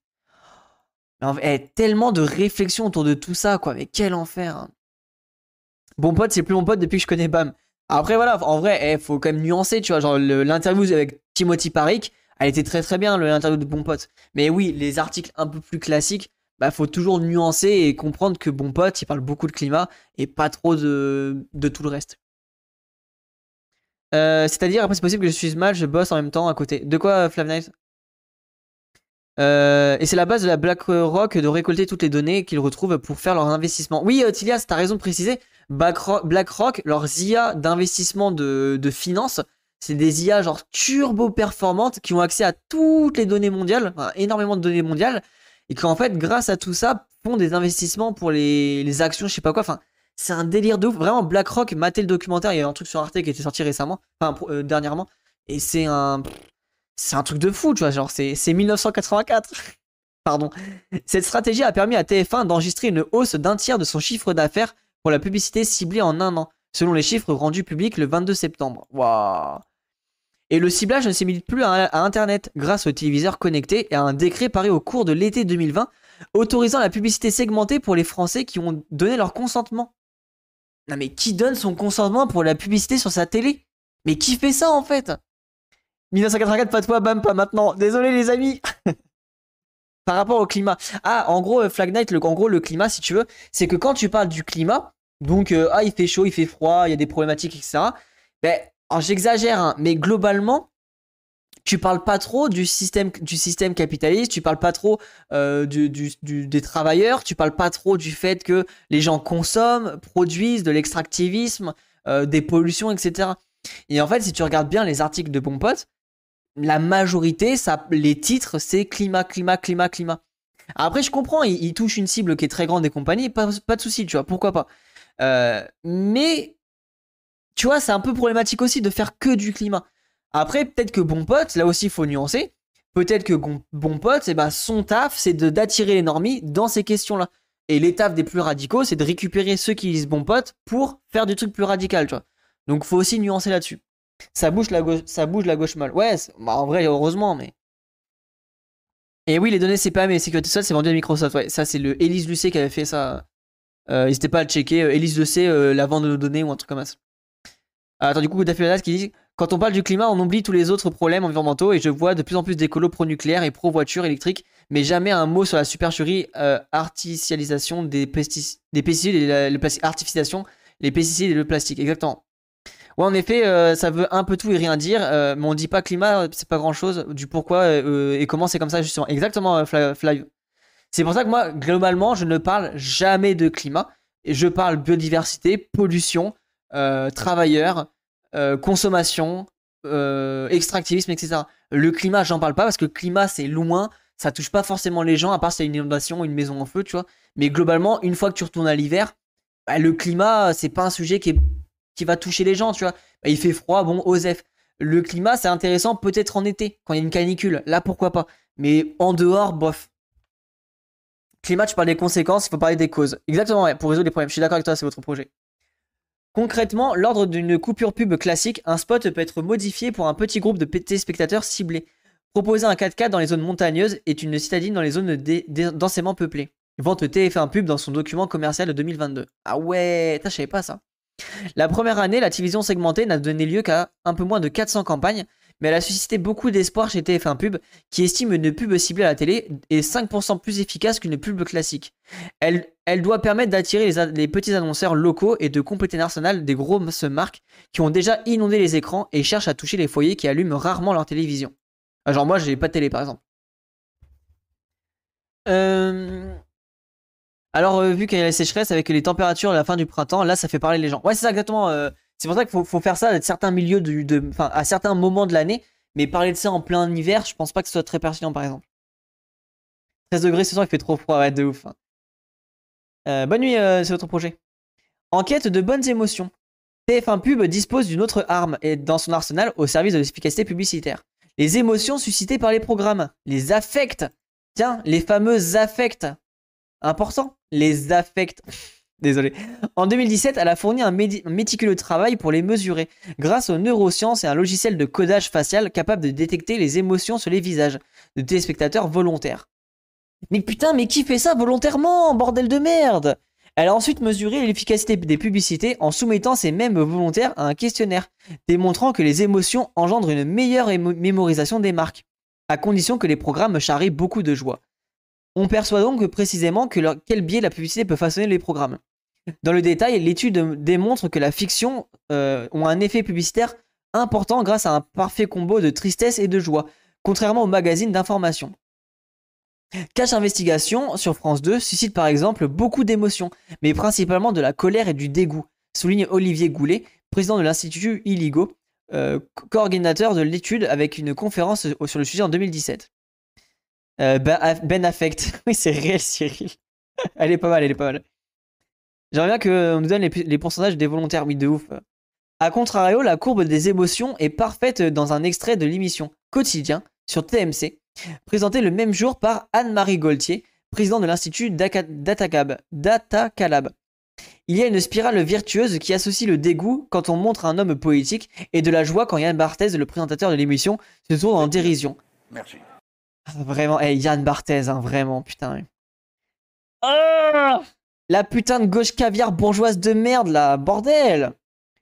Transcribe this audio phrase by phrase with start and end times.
[1.22, 3.76] Il y a tellement de réflexions autour de tout ça, quoi.
[3.76, 4.58] Mais quel enfer.
[4.58, 4.70] Hein.
[5.98, 7.54] Bon pote, c'est plus mon pote depuis que je connais Bam.
[7.90, 10.00] Après, voilà, en vrai, il eh, faut quand même nuancer, tu vois.
[10.00, 12.12] Genre, l'interview avec Timothy Parik,
[12.42, 14.10] elle était très très bien, l'interview de Bon Pote.
[14.34, 18.50] Mais oui, les articles un peu plus classiques, bah faut toujours nuancer et comprendre que
[18.50, 22.18] Bon Pote, il parle beaucoup de climat et pas trop de, tout le reste.
[24.16, 26.54] Euh, c'est-à-dire, après, c'est possible que je suis mal, je bosse en même temps à
[26.56, 26.80] côté.
[26.80, 27.72] De quoi, Flav Knight?
[29.40, 32.98] Euh, et c'est la base de la BlackRock de récolter toutes les données qu'ils retrouvent
[32.98, 34.04] pour faire leurs investissements.
[34.04, 35.40] Oui, euh, Tilias, t'as raison de préciser.
[35.70, 39.42] BlackRock, leurs IA d'investissement de, de finances,
[39.82, 44.56] c'est des IA genre turbo performantes qui ont accès à toutes les données mondiales, énormément
[44.56, 45.24] de données mondiales,
[45.70, 49.34] et qui en fait, grâce à tout ça, font des investissements pour les, actions, je
[49.34, 49.62] sais pas quoi.
[49.62, 49.80] Enfin,
[50.16, 50.96] c'est un délire de ouf.
[50.96, 53.64] Vraiment, BlackRock, maté le documentaire, il y a un truc sur Arte qui était sorti
[53.64, 55.08] récemment, enfin euh, dernièrement,
[55.48, 56.22] et c'est un,
[56.96, 57.92] c'est un truc de fou, tu vois.
[57.92, 59.52] Genre, c'est 1984.
[60.24, 60.52] Pardon.
[61.08, 64.76] Cette stratégie a permis à TF1 d'enregistrer une hausse d'un tiers de son chiffre d'affaires
[65.02, 68.86] pour la publicité ciblée en un an, selon les chiffres rendus publics le 22 septembre.
[68.92, 69.60] Waouh
[70.52, 74.14] et le ciblage ne s'imite plus à, Internet grâce aux téléviseurs connectés et à un
[74.14, 75.88] décret paru au cours de l'été 2020
[76.34, 79.96] autorisant la publicité segmentée pour les Français qui ont donné leur consentement.
[80.90, 83.66] Non mais qui donne son consentement pour la publicité sur sa télé?
[84.06, 85.12] Mais qui fait ça en fait?
[86.12, 87.74] 1984, pas toi, bam, pas maintenant.
[87.74, 88.62] Désolé les amis.
[90.06, 90.78] Par rapport au climat.
[91.04, 93.68] Ah, en gros, euh, Flag Night, le, en gros, le climat, si tu veux, c'est
[93.68, 96.88] que quand tu parles du climat, donc, euh, ah, il fait chaud, il fait froid,
[96.88, 97.92] il y a des problématiques, etc.
[98.44, 98.60] Ben,
[98.92, 100.70] alors j'exagère, hein, mais globalement,
[101.64, 105.00] tu parles pas trop du système, du système capitaliste, tu parles pas trop
[105.32, 105.90] euh, du,
[106.22, 111.74] des travailleurs, tu parles pas trop du fait que les gens consomment, produisent de l'extractivisme,
[112.08, 113.30] euh, des pollutions, etc.
[113.90, 115.88] Et en fait, si tu regardes bien les articles de Bon Pote,
[116.56, 120.22] la majorité, ça, les titres, c'est climat, climat, climat, climat.
[120.76, 123.76] Après, je comprends, il, touche une cible qui est très grande des compagnies, pas, pas
[123.76, 124.68] de souci, tu vois, pourquoi pas.
[125.22, 126.56] Euh, mais
[127.56, 129.86] tu vois, c'est un peu problématique aussi de faire que du climat.
[130.34, 132.54] Après, peut-être que bon pote, là aussi, il faut nuancer.
[132.94, 137.30] Peut-être que bon pote, eh ben, son taf, c'est d'attirer les normies dans ces questions-là.
[137.68, 141.26] Et l'étape des plus radicaux, c'est de récupérer ceux qui disent bon pote pour faire
[141.26, 142.26] du truc plus radical, tu vois.
[142.68, 143.80] Donc, faut aussi nuancer là-dessus.
[144.34, 145.92] Ça bouge la gauche, ça bouge la gauche mal.
[145.94, 147.54] Ouais, bah, en vrai, heureusement, mais.
[149.28, 151.36] Et oui, les données CPM et sécurité sociale, c'est vendu à Microsoft.
[151.36, 153.26] Ouais, ça, c'est le Elise Lucet qui avait fait ça.
[153.90, 154.84] Euh, n'hésitez pas à le checker.
[154.84, 156.96] Euh, Elise Lucet, euh, la vente de nos données ou un truc comme ça.
[158.04, 160.52] Euh, attends, du coup, Daffy qui dit Quand on parle du climat, on oublie tous
[160.52, 164.06] les autres problèmes environnementaux et je vois de plus en plus d'écolos pro-nucléaire et pro-voitures
[164.06, 168.12] électriques, mais jamais un mot sur la supercherie euh, artificialisation des, des
[168.82, 169.60] pesticides et le
[170.84, 172.26] les pesticides et le plastique, exactement.
[172.98, 175.02] Ouais, en effet, euh, ça veut un peu tout et rien dire,
[175.38, 178.72] mais on dit pas climat, c'est pas grand chose, du pourquoi et comment c'est comme
[178.72, 179.08] ça, justement.
[179.08, 180.26] Exactement, Fly.
[180.90, 183.90] C'est pour ça que moi, globalement, je ne parle jamais de climat.
[184.26, 186.41] Je parle biodiversité, pollution, euh,
[186.74, 187.88] travailleurs,
[188.34, 189.46] euh, consommation,
[189.86, 191.42] euh, extractivisme, etc.
[191.70, 195.04] Le climat, j'en parle pas parce que le climat, c'est loin, ça touche pas forcément
[195.04, 197.06] les gens, à part c'est une inondation, une maison en feu, tu vois.
[197.36, 199.14] Mais globalement, une fois que tu retournes à l'hiver,
[199.68, 201.38] bah, le climat, c'est pas un sujet qui,
[201.96, 202.94] qui va toucher les gens, tu vois.
[203.24, 204.44] Bah, il fait froid, bon, Osef.
[204.80, 207.64] Le climat, c'est intéressant peut-être en été, quand il y a une canicule.
[207.66, 208.28] Là, pourquoi pas.
[208.58, 209.90] Mais en dehors, bof.
[211.44, 213.20] Climat, tu parles des conséquences, il faut parler des causes.
[213.28, 214.30] Exactement, ouais, pour résoudre les problèmes.
[214.30, 215.32] Je suis d'accord avec toi, c'est votre projet.
[216.34, 220.58] Concrètement, l'ordre d'une coupure pub classique, un spot peut être modifié pour un petit groupe
[220.58, 221.86] de téléspectateurs ciblés.
[222.34, 226.54] Proposer un 4K dans les zones montagneuses est une citadine dans les zones densément peuplées.
[226.78, 229.26] Vente TF1 Pub dans son document commercial de 2022.
[229.44, 230.80] Ah ouais, je savais pas ça.
[231.58, 234.86] La première année, la télévision segmentée n'a donné lieu qu'à un peu moins de 400
[234.86, 235.26] campagnes,
[235.62, 237.58] mais elle a suscité beaucoup d'espoir chez TF1 Pub,
[237.90, 241.94] qui estime une pub ciblée à la télé est 5% plus efficace qu'une pub classique.
[242.40, 242.66] Elle,
[243.02, 247.42] doit permettre d'attirer les, petits annonceurs locaux et de compléter l'arsenal des grosses marques
[247.72, 250.94] qui ont déjà inondé les écrans et cherchent à toucher les foyers qui allument rarement
[250.94, 251.54] leur télévision.
[252.06, 253.22] Ah, genre moi, j'ai pas de télé par exemple.
[255.48, 256.36] Euh...
[257.54, 259.86] Alors, euh, vu qu'il y a la sécheresse avec les températures à la fin du
[259.86, 261.02] printemps, là, ça fait parler les gens.
[261.04, 261.70] Ouais, c'est ça exactement.
[261.70, 261.90] Euh,
[262.22, 263.82] c'est pour ça qu'il faut, faire ça à certains milieux,
[264.38, 265.64] à certains moments de l'année.
[265.96, 268.32] Mais parler de ça en plein hiver, je pense pas que ce soit très pertinent,
[268.32, 268.68] par exemple.
[270.12, 271.66] 13 degrés ce soir, il fait trop froid, ouais, de ouf.
[271.66, 271.74] Hein.
[273.08, 274.38] Euh, bonne nuit, c'est votre projet.
[275.10, 276.30] Enquête de bonnes émotions.
[276.88, 281.04] TF1 Pub dispose d'une autre arme et dans son arsenal au service de l'efficacité publicitaire.
[281.40, 283.10] Les émotions suscitées par les programmes.
[283.26, 284.06] Les affects.
[284.54, 286.06] Tiens, les fameux affects.
[286.82, 288.42] Important les affects.
[289.02, 289.34] Désolé.
[289.76, 292.88] En 2017, elle a fourni un, méticuleux travail pour les mesurer,
[293.18, 297.32] grâce aux neurosciences et un logiciel de codage facial capable de détecter les émotions sur
[297.32, 297.80] les visages
[298.16, 299.50] de téléspectateurs volontaires.
[300.30, 303.18] Mais putain, mais qui fait ça volontairement, bordel de merde?
[303.56, 308.08] Elle a ensuite mesuré l'efficacité des publicités en soumettant ces mêmes volontaires à un questionnaire,
[308.48, 312.06] démontrant que les émotions engendrent une meilleure mémorisation des marques,
[312.50, 314.62] à condition que les programmes charrient beaucoup de joie.
[315.36, 318.78] On perçoit donc précisément que quel biais la publicité peut façonner les programmes.
[319.44, 323.56] Dans le détail, l'étude démontre que la fiction euh, a un effet publicitaire
[323.94, 326.68] important grâce à un parfait combo de tristesse et de joie,
[327.04, 328.54] contrairement aux magazines d'information.
[329.94, 333.30] Cache Investigation sur France 2 suscite par exemple beaucoup d'émotions,
[333.62, 335.46] mais principalement de la colère et du dégoût,
[335.76, 338.58] souligne Olivier Goulet, président de l'Institut Illigo,
[338.94, 339.20] euh,
[339.50, 342.92] coordinateur de l'étude avec une conférence sur le sujet en 2017.
[344.02, 345.42] Euh, ben, ben Affect.
[345.48, 346.50] oui, c'est réel, Cyril.
[347.16, 348.04] elle est pas mal, elle est pas mal.
[349.12, 351.68] J'aimerais bien qu'on nous donne les, pourcentages des volontaires, oui, de ouf.
[352.40, 357.26] A contrario, la courbe des émotions est parfaite dans un extrait de l'émission Quotidien sur
[357.26, 357.80] TMC,
[358.26, 362.58] présenté le même jour par Anne-Marie Gaultier, présidente de l'Institut Datacab.
[362.72, 363.72] Datacalab.
[364.48, 367.76] Il y a une spirale virtueuse qui associe le dégoût quand on montre un homme
[367.76, 370.78] poétique et de la joie quand Yann Barthez, le présentateur de l'émission,
[371.10, 371.98] se tourne en dérision.
[372.32, 372.58] Merci.
[373.26, 375.64] Ah, vraiment, hey, Yann Barthez, hein, vraiment, putain.
[376.82, 377.62] Ah
[378.12, 381.32] la putain de gauche caviar bourgeoise de merde, là, bordel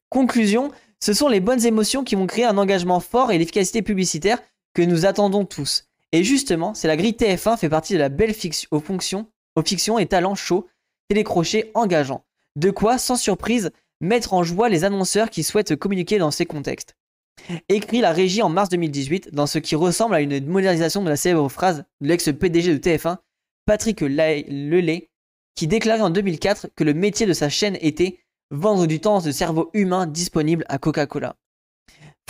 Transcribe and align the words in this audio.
Conclusion, 0.10 0.72
ce 1.00 1.12
sont 1.12 1.28
les 1.28 1.40
bonnes 1.40 1.66
émotions 1.66 2.04
qui 2.04 2.14
vont 2.14 2.28
créer 2.28 2.46
un 2.46 2.60
engagement 2.60 3.00
fort 3.00 3.32
et 3.32 3.40
l'efficacité 3.40 3.82
publicitaire 3.82 4.38
que 4.76 4.84
nous 4.84 5.08
attendons 5.08 5.44
tous. 5.44 5.86
Et 6.12 6.24
justement, 6.24 6.76
c'est 6.76 6.88
la 6.88 6.98
grille 6.98 7.16
TF1 7.20 7.58
fait 7.58 7.68
partie 7.68 7.94
de 7.94 7.98
la 7.98 8.10
belle 8.10 8.36
fiction 8.36 8.68
aux 8.70 8.80
fonctions, 8.80 9.26
aux 9.56 9.64
fictions 9.64 9.98
et 9.98 10.06
talents 10.06 10.36
chauds, 10.36 10.68
télécrochés 11.08 11.72
engageants. 11.74 12.24
De 12.56 12.70
quoi, 12.70 13.00
sans 13.00 13.16
surprise, 13.16 13.72
mettre 14.00 14.36
en 14.36 14.44
joie 14.44 14.70
les 14.70 14.84
annonceurs 14.84 15.32
qui 15.32 15.42
souhaitent 15.42 15.76
communiquer 15.78 16.20
dans 16.20 16.30
ces 16.30 16.46
contextes 16.46 16.96
écrit 17.70 18.02
la 18.02 18.12
régie 18.12 18.44
en 18.44 18.50
mars 18.50 18.70
2018 18.70 19.34
dans 19.34 19.48
ce 19.48 19.58
qui 19.58 19.76
ressemble 19.76 20.14
à 20.14 20.22
une 20.22 20.46
modernisation 20.46 21.02
de 21.02 21.10
la 21.10 21.16
célèbre 21.16 21.50
phrase 21.50 21.86
de 22.02 22.08
l'ex-PDG 22.08 22.78
de 22.78 22.78
TF1, 22.78 23.18
Patrick 23.66 24.02
Lelay, 24.02 25.10
qui 25.56 25.68
déclarait 25.68 26.02
en 26.02 26.10
2004 26.10 26.70
que 26.76 26.84
le 26.84 26.94
métier 26.94 27.26
de 27.26 27.34
sa 27.34 27.50
chaîne 27.50 27.78
était 27.82 28.20
vendre 28.52 28.86
du 28.86 29.00
temps 29.00 29.22
de 29.22 29.32
cerveau 29.32 29.70
humain 29.74 30.08
disponible 30.08 30.66
à 30.70 30.78
Coca-Cola. 30.78 31.36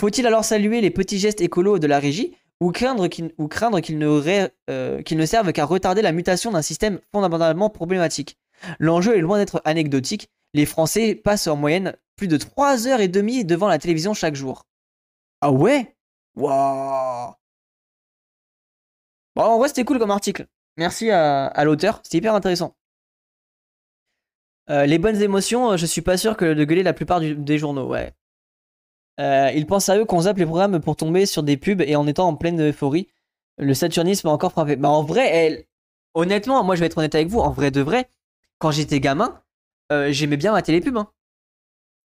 Faut-il 0.00 0.26
alors 0.26 0.44
saluer 0.44 0.80
les 0.80 0.90
petits 0.90 1.18
gestes 1.18 1.40
écolos 1.40 1.78
de 1.78 1.86
la 1.86 1.98
régie 1.98 2.36
ou 2.60 2.72
craindre 2.72 3.08
qu'ils 3.08 3.28
ne, 3.38 4.50
euh, 4.70 5.02
ne 5.10 5.26
servent 5.26 5.52
qu'à 5.52 5.64
retarder 5.64 6.02
la 6.02 6.12
mutation 6.12 6.50
d'un 6.50 6.62
système 6.62 7.00
fondamentalement 7.12 7.70
problématique? 7.70 8.38
L'enjeu 8.78 9.16
est 9.16 9.20
loin 9.20 9.38
d'être 9.38 9.62
anecdotique, 9.64 10.30
les 10.52 10.66
Français 10.66 11.14
passent 11.14 11.46
en 11.46 11.56
moyenne 11.56 11.96
plus 12.16 12.28
de 12.28 12.36
3 12.36 12.86
heures 12.86 13.00
et 13.00 13.08
demie 13.08 13.44
devant 13.44 13.68
la 13.68 13.78
télévision 13.78 14.12
chaque 14.14 14.34
jour. 14.34 14.66
Ah 15.40 15.50
ouais? 15.50 15.96
Waouh 16.36 17.34
Bon, 19.36 19.42
en 19.42 19.58
vrai, 19.58 19.68
c'était 19.68 19.84
cool 19.84 19.98
comme 19.98 20.10
article. 20.10 20.46
Merci 20.76 21.10
à, 21.10 21.64
l'auteur, 21.64 22.00
c'était 22.02 22.18
hyper 22.18 22.34
intéressant. 22.34 22.76
Euh, 24.70 24.86
les 24.86 24.98
bonnes 24.98 25.20
émotions, 25.20 25.72
euh, 25.72 25.76
je 25.76 25.84
suis 25.84 26.00
pas 26.00 26.16
sûr 26.16 26.36
que 26.36 26.54
de 26.54 26.64
gueuler 26.64 26.84
la 26.84 26.92
plupart 26.92 27.20
des 27.20 27.58
journaux, 27.58 27.88
ouais. 27.88 28.14
Euh, 29.18 29.50
ils 29.54 29.66
pensent 29.66 29.88
à 29.88 29.98
eux 29.98 30.04
qu'on 30.04 30.22
zappe 30.22 30.38
les 30.38 30.46
programmes 30.46 30.80
pour 30.80 30.96
tomber 30.96 31.26
sur 31.26 31.42
des 31.42 31.56
pubs 31.56 31.82
et 31.82 31.96
en 31.96 32.06
étant 32.06 32.28
en 32.28 32.36
pleine 32.36 32.60
euphorie, 32.68 33.08
le 33.58 33.74
saturnisme 33.74 34.28
a 34.28 34.30
encore 34.30 34.52
frappé. 34.52 34.76
Bah 34.76 34.88
en 34.88 35.02
vrai, 35.02 35.28
elle... 35.28 35.64
honnêtement, 36.14 36.62
moi 36.64 36.76
je 36.76 36.80
vais 36.80 36.86
être 36.86 36.98
honnête 36.98 37.14
avec 37.14 37.28
vous, 37.28 37.40
en 37.40 37.50
vrai 37.50 37.70
de 37.70 37.80
vrai, 37.80 38.08
quand 38.58 38.70
j'étais 38.70 39.00
gamin, 39.00 39.42
j'aimais 39.90 40.36
bien 40.36 40.52
ma 40.52 40.62
télépub. 40.62 40.96
Hein. 40.96 41.10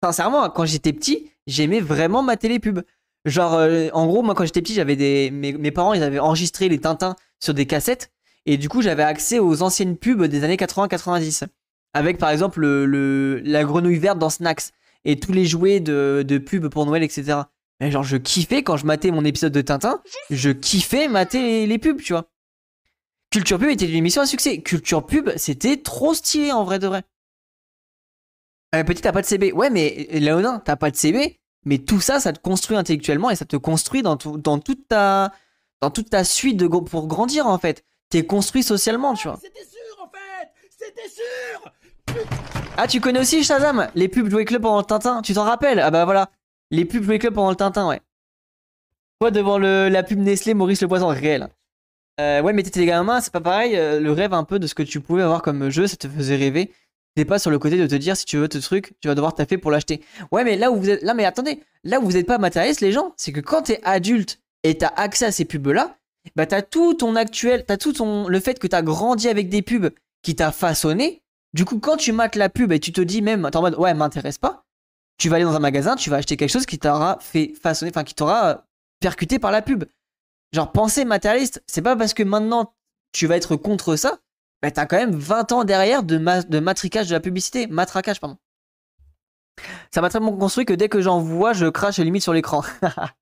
Sincèrement, 0.04 0.50
quand 0.50 0.66
j'étais 0.66 0.92
petit, 0.92 1.32
j'aimais 1.48 1.80
vraiment 1.80 2.24
ma 2.24 2.36
télépub. 2.36 2.82
Genre, 3.26 3.54
en 3.94 4.08
gros, 4.08 4.24
moi 4.24 4.36
quand 4.36 4.46
j'étais 4.46 4.62
petit, 4.62 4.74
j'avais 4.74 4.96
des. 4.96 5.32
Mes, 5.32 5.72
parents, 5.72 5.94
ils 5.94 6.04
avaient 6.04 6.20
enregistré 6.20 6.68
les 6.68 6.80
Tintins 6.80 7.16
sur 7.40 7.54
des 7.54 7.66
cassettes. 7.66 8.12
Et 8.46 8.58
du 8.58 8.70
coup, 8.70 8.82
j'avais 8.82 9.04
accès 9.04 9.40
aux 9.40 9.62
anciennes 9.62 9.98
pubs 9.98 10.24
des 10.24 10.44
années 10.44 10.58
80-90. 10.58 11.48
Avec 11.96 12.20
par 12.20 12.30
exemple 12.30 12.60
le, 12.60 13.42
la 13.44 13.64
grenouille 13.64 13.98
verte 13.98 14.20
dans 14.20 14.30
Snacks. 14.30 14.72
Et 15.04 15.20
tous 15.20 15.32
les 15.32 15.46
jouets 15.46 15.80
de, 15.80 16.24
de 16.28 16.38
pubs 16.38 16.68
pour 16.68 16.86
Noël, 16.86 17.04
etc. 17.04 17.42
Mais 17.80 17.92
genre, 17.92 18.04
je 18.04 18.18
kiffais 18.18 18.64
quand 18.64 18.78
je 18.78 18.86
matais 18.86 19.12
mon 19.12 19.26
épisode 19.26 19.54
de 19.54 19.62
Tintin. 19.62 20.02
Je 20.30 20.50
kiffais 20.50 21.08
mater 21.08 21.66
les, 21.68 21.78
pubs, 21.78 22.02
tu 22.02 22.14
vois. 22.14 22.30
Culture 23.32 23.60
Pub 23.60 23.70
était 23.70 23.88
une 23.88 23.96
émission 23.96 24.22
à 24.22 24.26
succès. 24.26 24.62
Culture 24.62 25.06
Pub, 25.06 25.30
c'était 25.36 25.78
trop 25.78 26.14
stylé 26.14 26.52
en 26.52 26.64
vrai 26.64 26.80
de 26.80 26.88
vrai. 26.88 27.04
Euh, 28.74 28.84
petit, 28.84 29.02
t'as 29.02 29.12
pas 29.12 29.22
de 29.22 29.28
CB. 29.28 29.52
Ouais, 29.52 29.70
mais 29.70 30.08
Léonin, 30.12 30.60
t'as 30.60 30.76
pas 30.76 30.90
de 30.92 30.96
CB 30.96 31.40
mais 31.66 31.80
tout 31.80 32.00
ça, 32.00 32.20
ça 32.20 32.32
te 32.32 32.40
construit 32.40 32.78
intellectuellement 32.78 33.32
et 33.32 33.36
ça 33.36 33.46
te 33.46 33.58
construit 33.58 34.04
dans, 34.04 34.16
dans, 34.16 34.60
toute, 34.60 34.88
ta, 34.88 35.34
dans 35.82 35.90
toute 35.90 36.12
ta 36.12 36.24
suite 36.24 36.64
pour 36.68 37.08
grandir 37.08 37.48
en 37.48 37.58
fait. 37.58 37.84
T'es 38.10 38.26
construit 38.26 38.64
socialement, 38.64 39.16
tu 39.16 39.28
vois. 39.28 39.40
C'était 39.42 39.66
sûr 39.66 40.04
en 40.04 40.10
fait 40.10 40.52
C'était 40.70 41.10
sûr 41.10 41.74
Ah, 42.78 42.88
tu 42.88 43.00
connais 43.00 43.20
aussi 43.20 43.44
Shazam 43.44 43.88
Les 43.96 44.08
pubs 44.08 44.30
Jouet 44.30 44.46
Club 44.46 44.62
pendant 44.62 44.80
le 44.80 44.86
Tintin, 44.86 45.22
tu 45.22 45.34
t'en 45.34 45.44
rappelles? 45.44 45.80
Ah 45.80 45.92
bah 45.92 46.06
voilà. 46.06 46.30
Les 46.72 46.86
pubs 46.86 47.04
Jouet 47.04 47.20
Club 47.20 47.34
pendant 47.34 47.50
le 47.50 47.56
Tintin, 47.56 47.88
ouais. 47.88 48.02
Toi 49.22 49.32
devant 49.32 49.58
le, 49.58 49.88
la 49.88 50.04
pub 50.04 50.20
Nestlé, 50.20 50.54
Maurice 50.54 50.82
le 50.82 50.88
Poisson, 50.88 51.08
réel. 51.08 51.48
Euh, 52.20 52.42
ouais, 52.42 52.54
mais 52.54 52.64
t'étais 52.64 52.86
gamin, 52.86 53.22
c'est 53.22 53.32
pas 53.32 53.42
pareil. 53.42 53.76
Euh, 53.76 54.00
le 54.00 54.12
rêve 54.12 54.34
un 54.34 54.44
peu 54.44 54.60
de 54.60 54.68
ce 54.68 54.76
que 54.76 54.84
tu 54.84 55.00
pouvais 55.00 55.22
avoir 55.22 55.42
comme 55.42 55.70
jeu, 55.70 55.88
ça 55.88 55.96
te 55.98 56.08
faisait 56.08 56.36
rêver. 56.36 56.72
t'es 57.16 57.26
pas 57.26 57.40
sur 57.40 57.52
le 57.52 57.60
côté 57.60 57.78
de 57.78 57.88
te 57.88 57.96
dire 57.96 58.18
si 58.18 58.26
tu 58.26 58.38
veux 58.38 58.48
ce 58.52 58.58
truc, 58.60 58.94
tu 59.02 59.08
vas 59.08 59.16
devoir 59.16 59.34
taffer 59.34 59.58
pour 59.58 59.72
l'acheter. 59.72 60.02
Ouais, 60.32 60.44
mais 60.44 60.58
là 60.58 60.72
où 60.72 60.76
vous 60.78 60.90
êtes, 60.90 61.02
là, 61.02 61.14
mais 61.14 61.26
attendez, 61.26 61.62
là 61.84 62.00
où 62.00 62.04
vous 62.04 62.18
êtes 62.18 62.28
pas 62.28 62.38
matérialiste, 62.38 62.82
les 62.82 62.92
gens, 62.92 63.14
c'est 63.18 63.32
que 63.32 63.40
quand 63.42 63.64
t'es 63.64 63.80
adulte 63.84 64.40
et 64.64 64.78
t'as 64.78 64.92
accès 64.96 65.26
à 65.26 65.32
ces 65.32 65.46
pubs-là, 65.46 65.98
bah 66.36 66.46
t'as 66.46 66.62
tout 66.62 66.94
ton 66.94 67.16
actuel, 67.16 67.66
t'as 67.66 67.78
tout 67.78 67.94
ton, 67.94 68.28
le 68.28 68.40
fait 68.40 68.60
que 68.60 68.68
t'as 68.68 68.82
grandi 68.82 69.30
avec 69.30 69.50
des 69.50 69.62
pubs 69.62 69.92
qui 70.24 70.36
t'a 70.36 70.52
façonné. 70.52 71.22
Du 71.56 71.64
coup, 71.64 71.80
quand 71.80 71.96
tu 71.96 72.12
mates 72.12 72.36
la 72.36 72.50
pub 72.50 72.74
et 72.74 72.82
tu 72.82 72.92
te 72.92 73.00
dis 73.00 73.22
même, 73.22 73.48
t'es 73.50 73.56
en 73.56 73.62
mode, 73.62 73.76
ouais, 73.76 73.94
m'intéresse 73.94 74.38
pas, 74.38 74.66
tu 75.18 75.30
vas 75.30 75.38
aller 75.38 75.46
dans 75.46 75.56
un 75.56 75.60
magasin, 75.60 75.96
tu 75.96 76.10
vas 76.10 76.18
acheter 76.18 76.36
quelque 76.36 76.52
chose 76.52 76.66
qui 76.66 76.78
t'aura 76.78 77.18
fait 77.22 77.54
façonner, 77.62 77.92
enfin, 77.92 78.04
qui 78.04 78.14
t'aura 78.14 78.66
percuté 79.00 79.40
par 79.40 79.52
la 79.54 79.62
pub. 79.62 79.86
Genre, 80.52 80.70
penser 80.70 81.06
matérialiste, 81.06 81.64
c'est 81.66 81.82
pas 81.82 81.96
parce 81.96 82.14
que 82.14 82.24
maintenant 82.24 82.74
tu 83.14 83.26
vas 83.26 83.38
être 83.38 83.56
contre 83.56 83.96
ça, 83.96 84.20
bah 84.62 84.70
t'as 84.70 84.86
quand 84.86 84.98
même 84.98 85.16
20 85.16 85.54
ans 85.54 85.64
derrière 85.64 86.04
de, 86.04 86.18
de 86.18 86.60
matricage 86.60 87.08
de 87.08 87.14
la 87.14 87.22
publicité, 87.22 87.68
matraquage, 87.68 88.20
pardon. 88.20 88.38
Ça 89.94 90.02
m'a 90.02 90.10
tellement 90.10 90.36
construit 90.36 90.66
que 90.66 90.74
dès 90.74 90.90
que 90.90 91.00
j'en 91.00 91.22
vois, 91.22 91.54
je 91.54 91.68
crache 91.68 92.00
limite 92.00 92.24
sur 92.24 92.34
l'écran. 92.34 92.64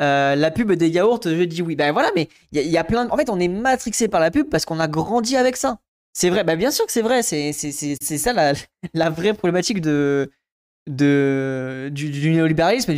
Euh, 0.00 0.34
la 0.34 0.50
pub 0.50 0.72
des 0.72 0.88
yaourts, 0.88 1.20
je 1.24 1.44
dis 1.44 1.62
oui. 1.62 1.76
Ben 1.76 1.92
voilà, 1.92 2.10
mais 2.16 2.28
il 2.50 2.66
y, 2.66 2.78
a 2.78 2.82
plein. 2.82 3.08
En 3.10 3.16
fait, 3.16 3.30
on 3.30 3.38
est 3.38 3.46
matrixé 3.46 4.08
par 4.08 4.20
la 4.20 4.32
pub 4.32 4.48
parce 4.48 4.64
qu'on 4.64 4.80
a 4.80 4.88
grandi 4.88 5.36
avec 5.36 5.56
ça. 5.56 5.78
C'est 6.12 6.30
vrai, 6.30 6.44
bah 6.44 6.56
bien 6.56 6.70
sûr 6.70 6.86
que 6.86 6.92
c'est 6.92 7.02
vrai. 7.02 7.22
C'est 7.22 7.52
ça 7.52 8.32
la, 8.32 8.52
la 8.94 9.10
vraie 9.10 9.34
problématique 9.34 9.80
de, 9.80 10.30
de, 10.86 11.90
du, 11.92 12.30
néolibéralisme 12.30 12.94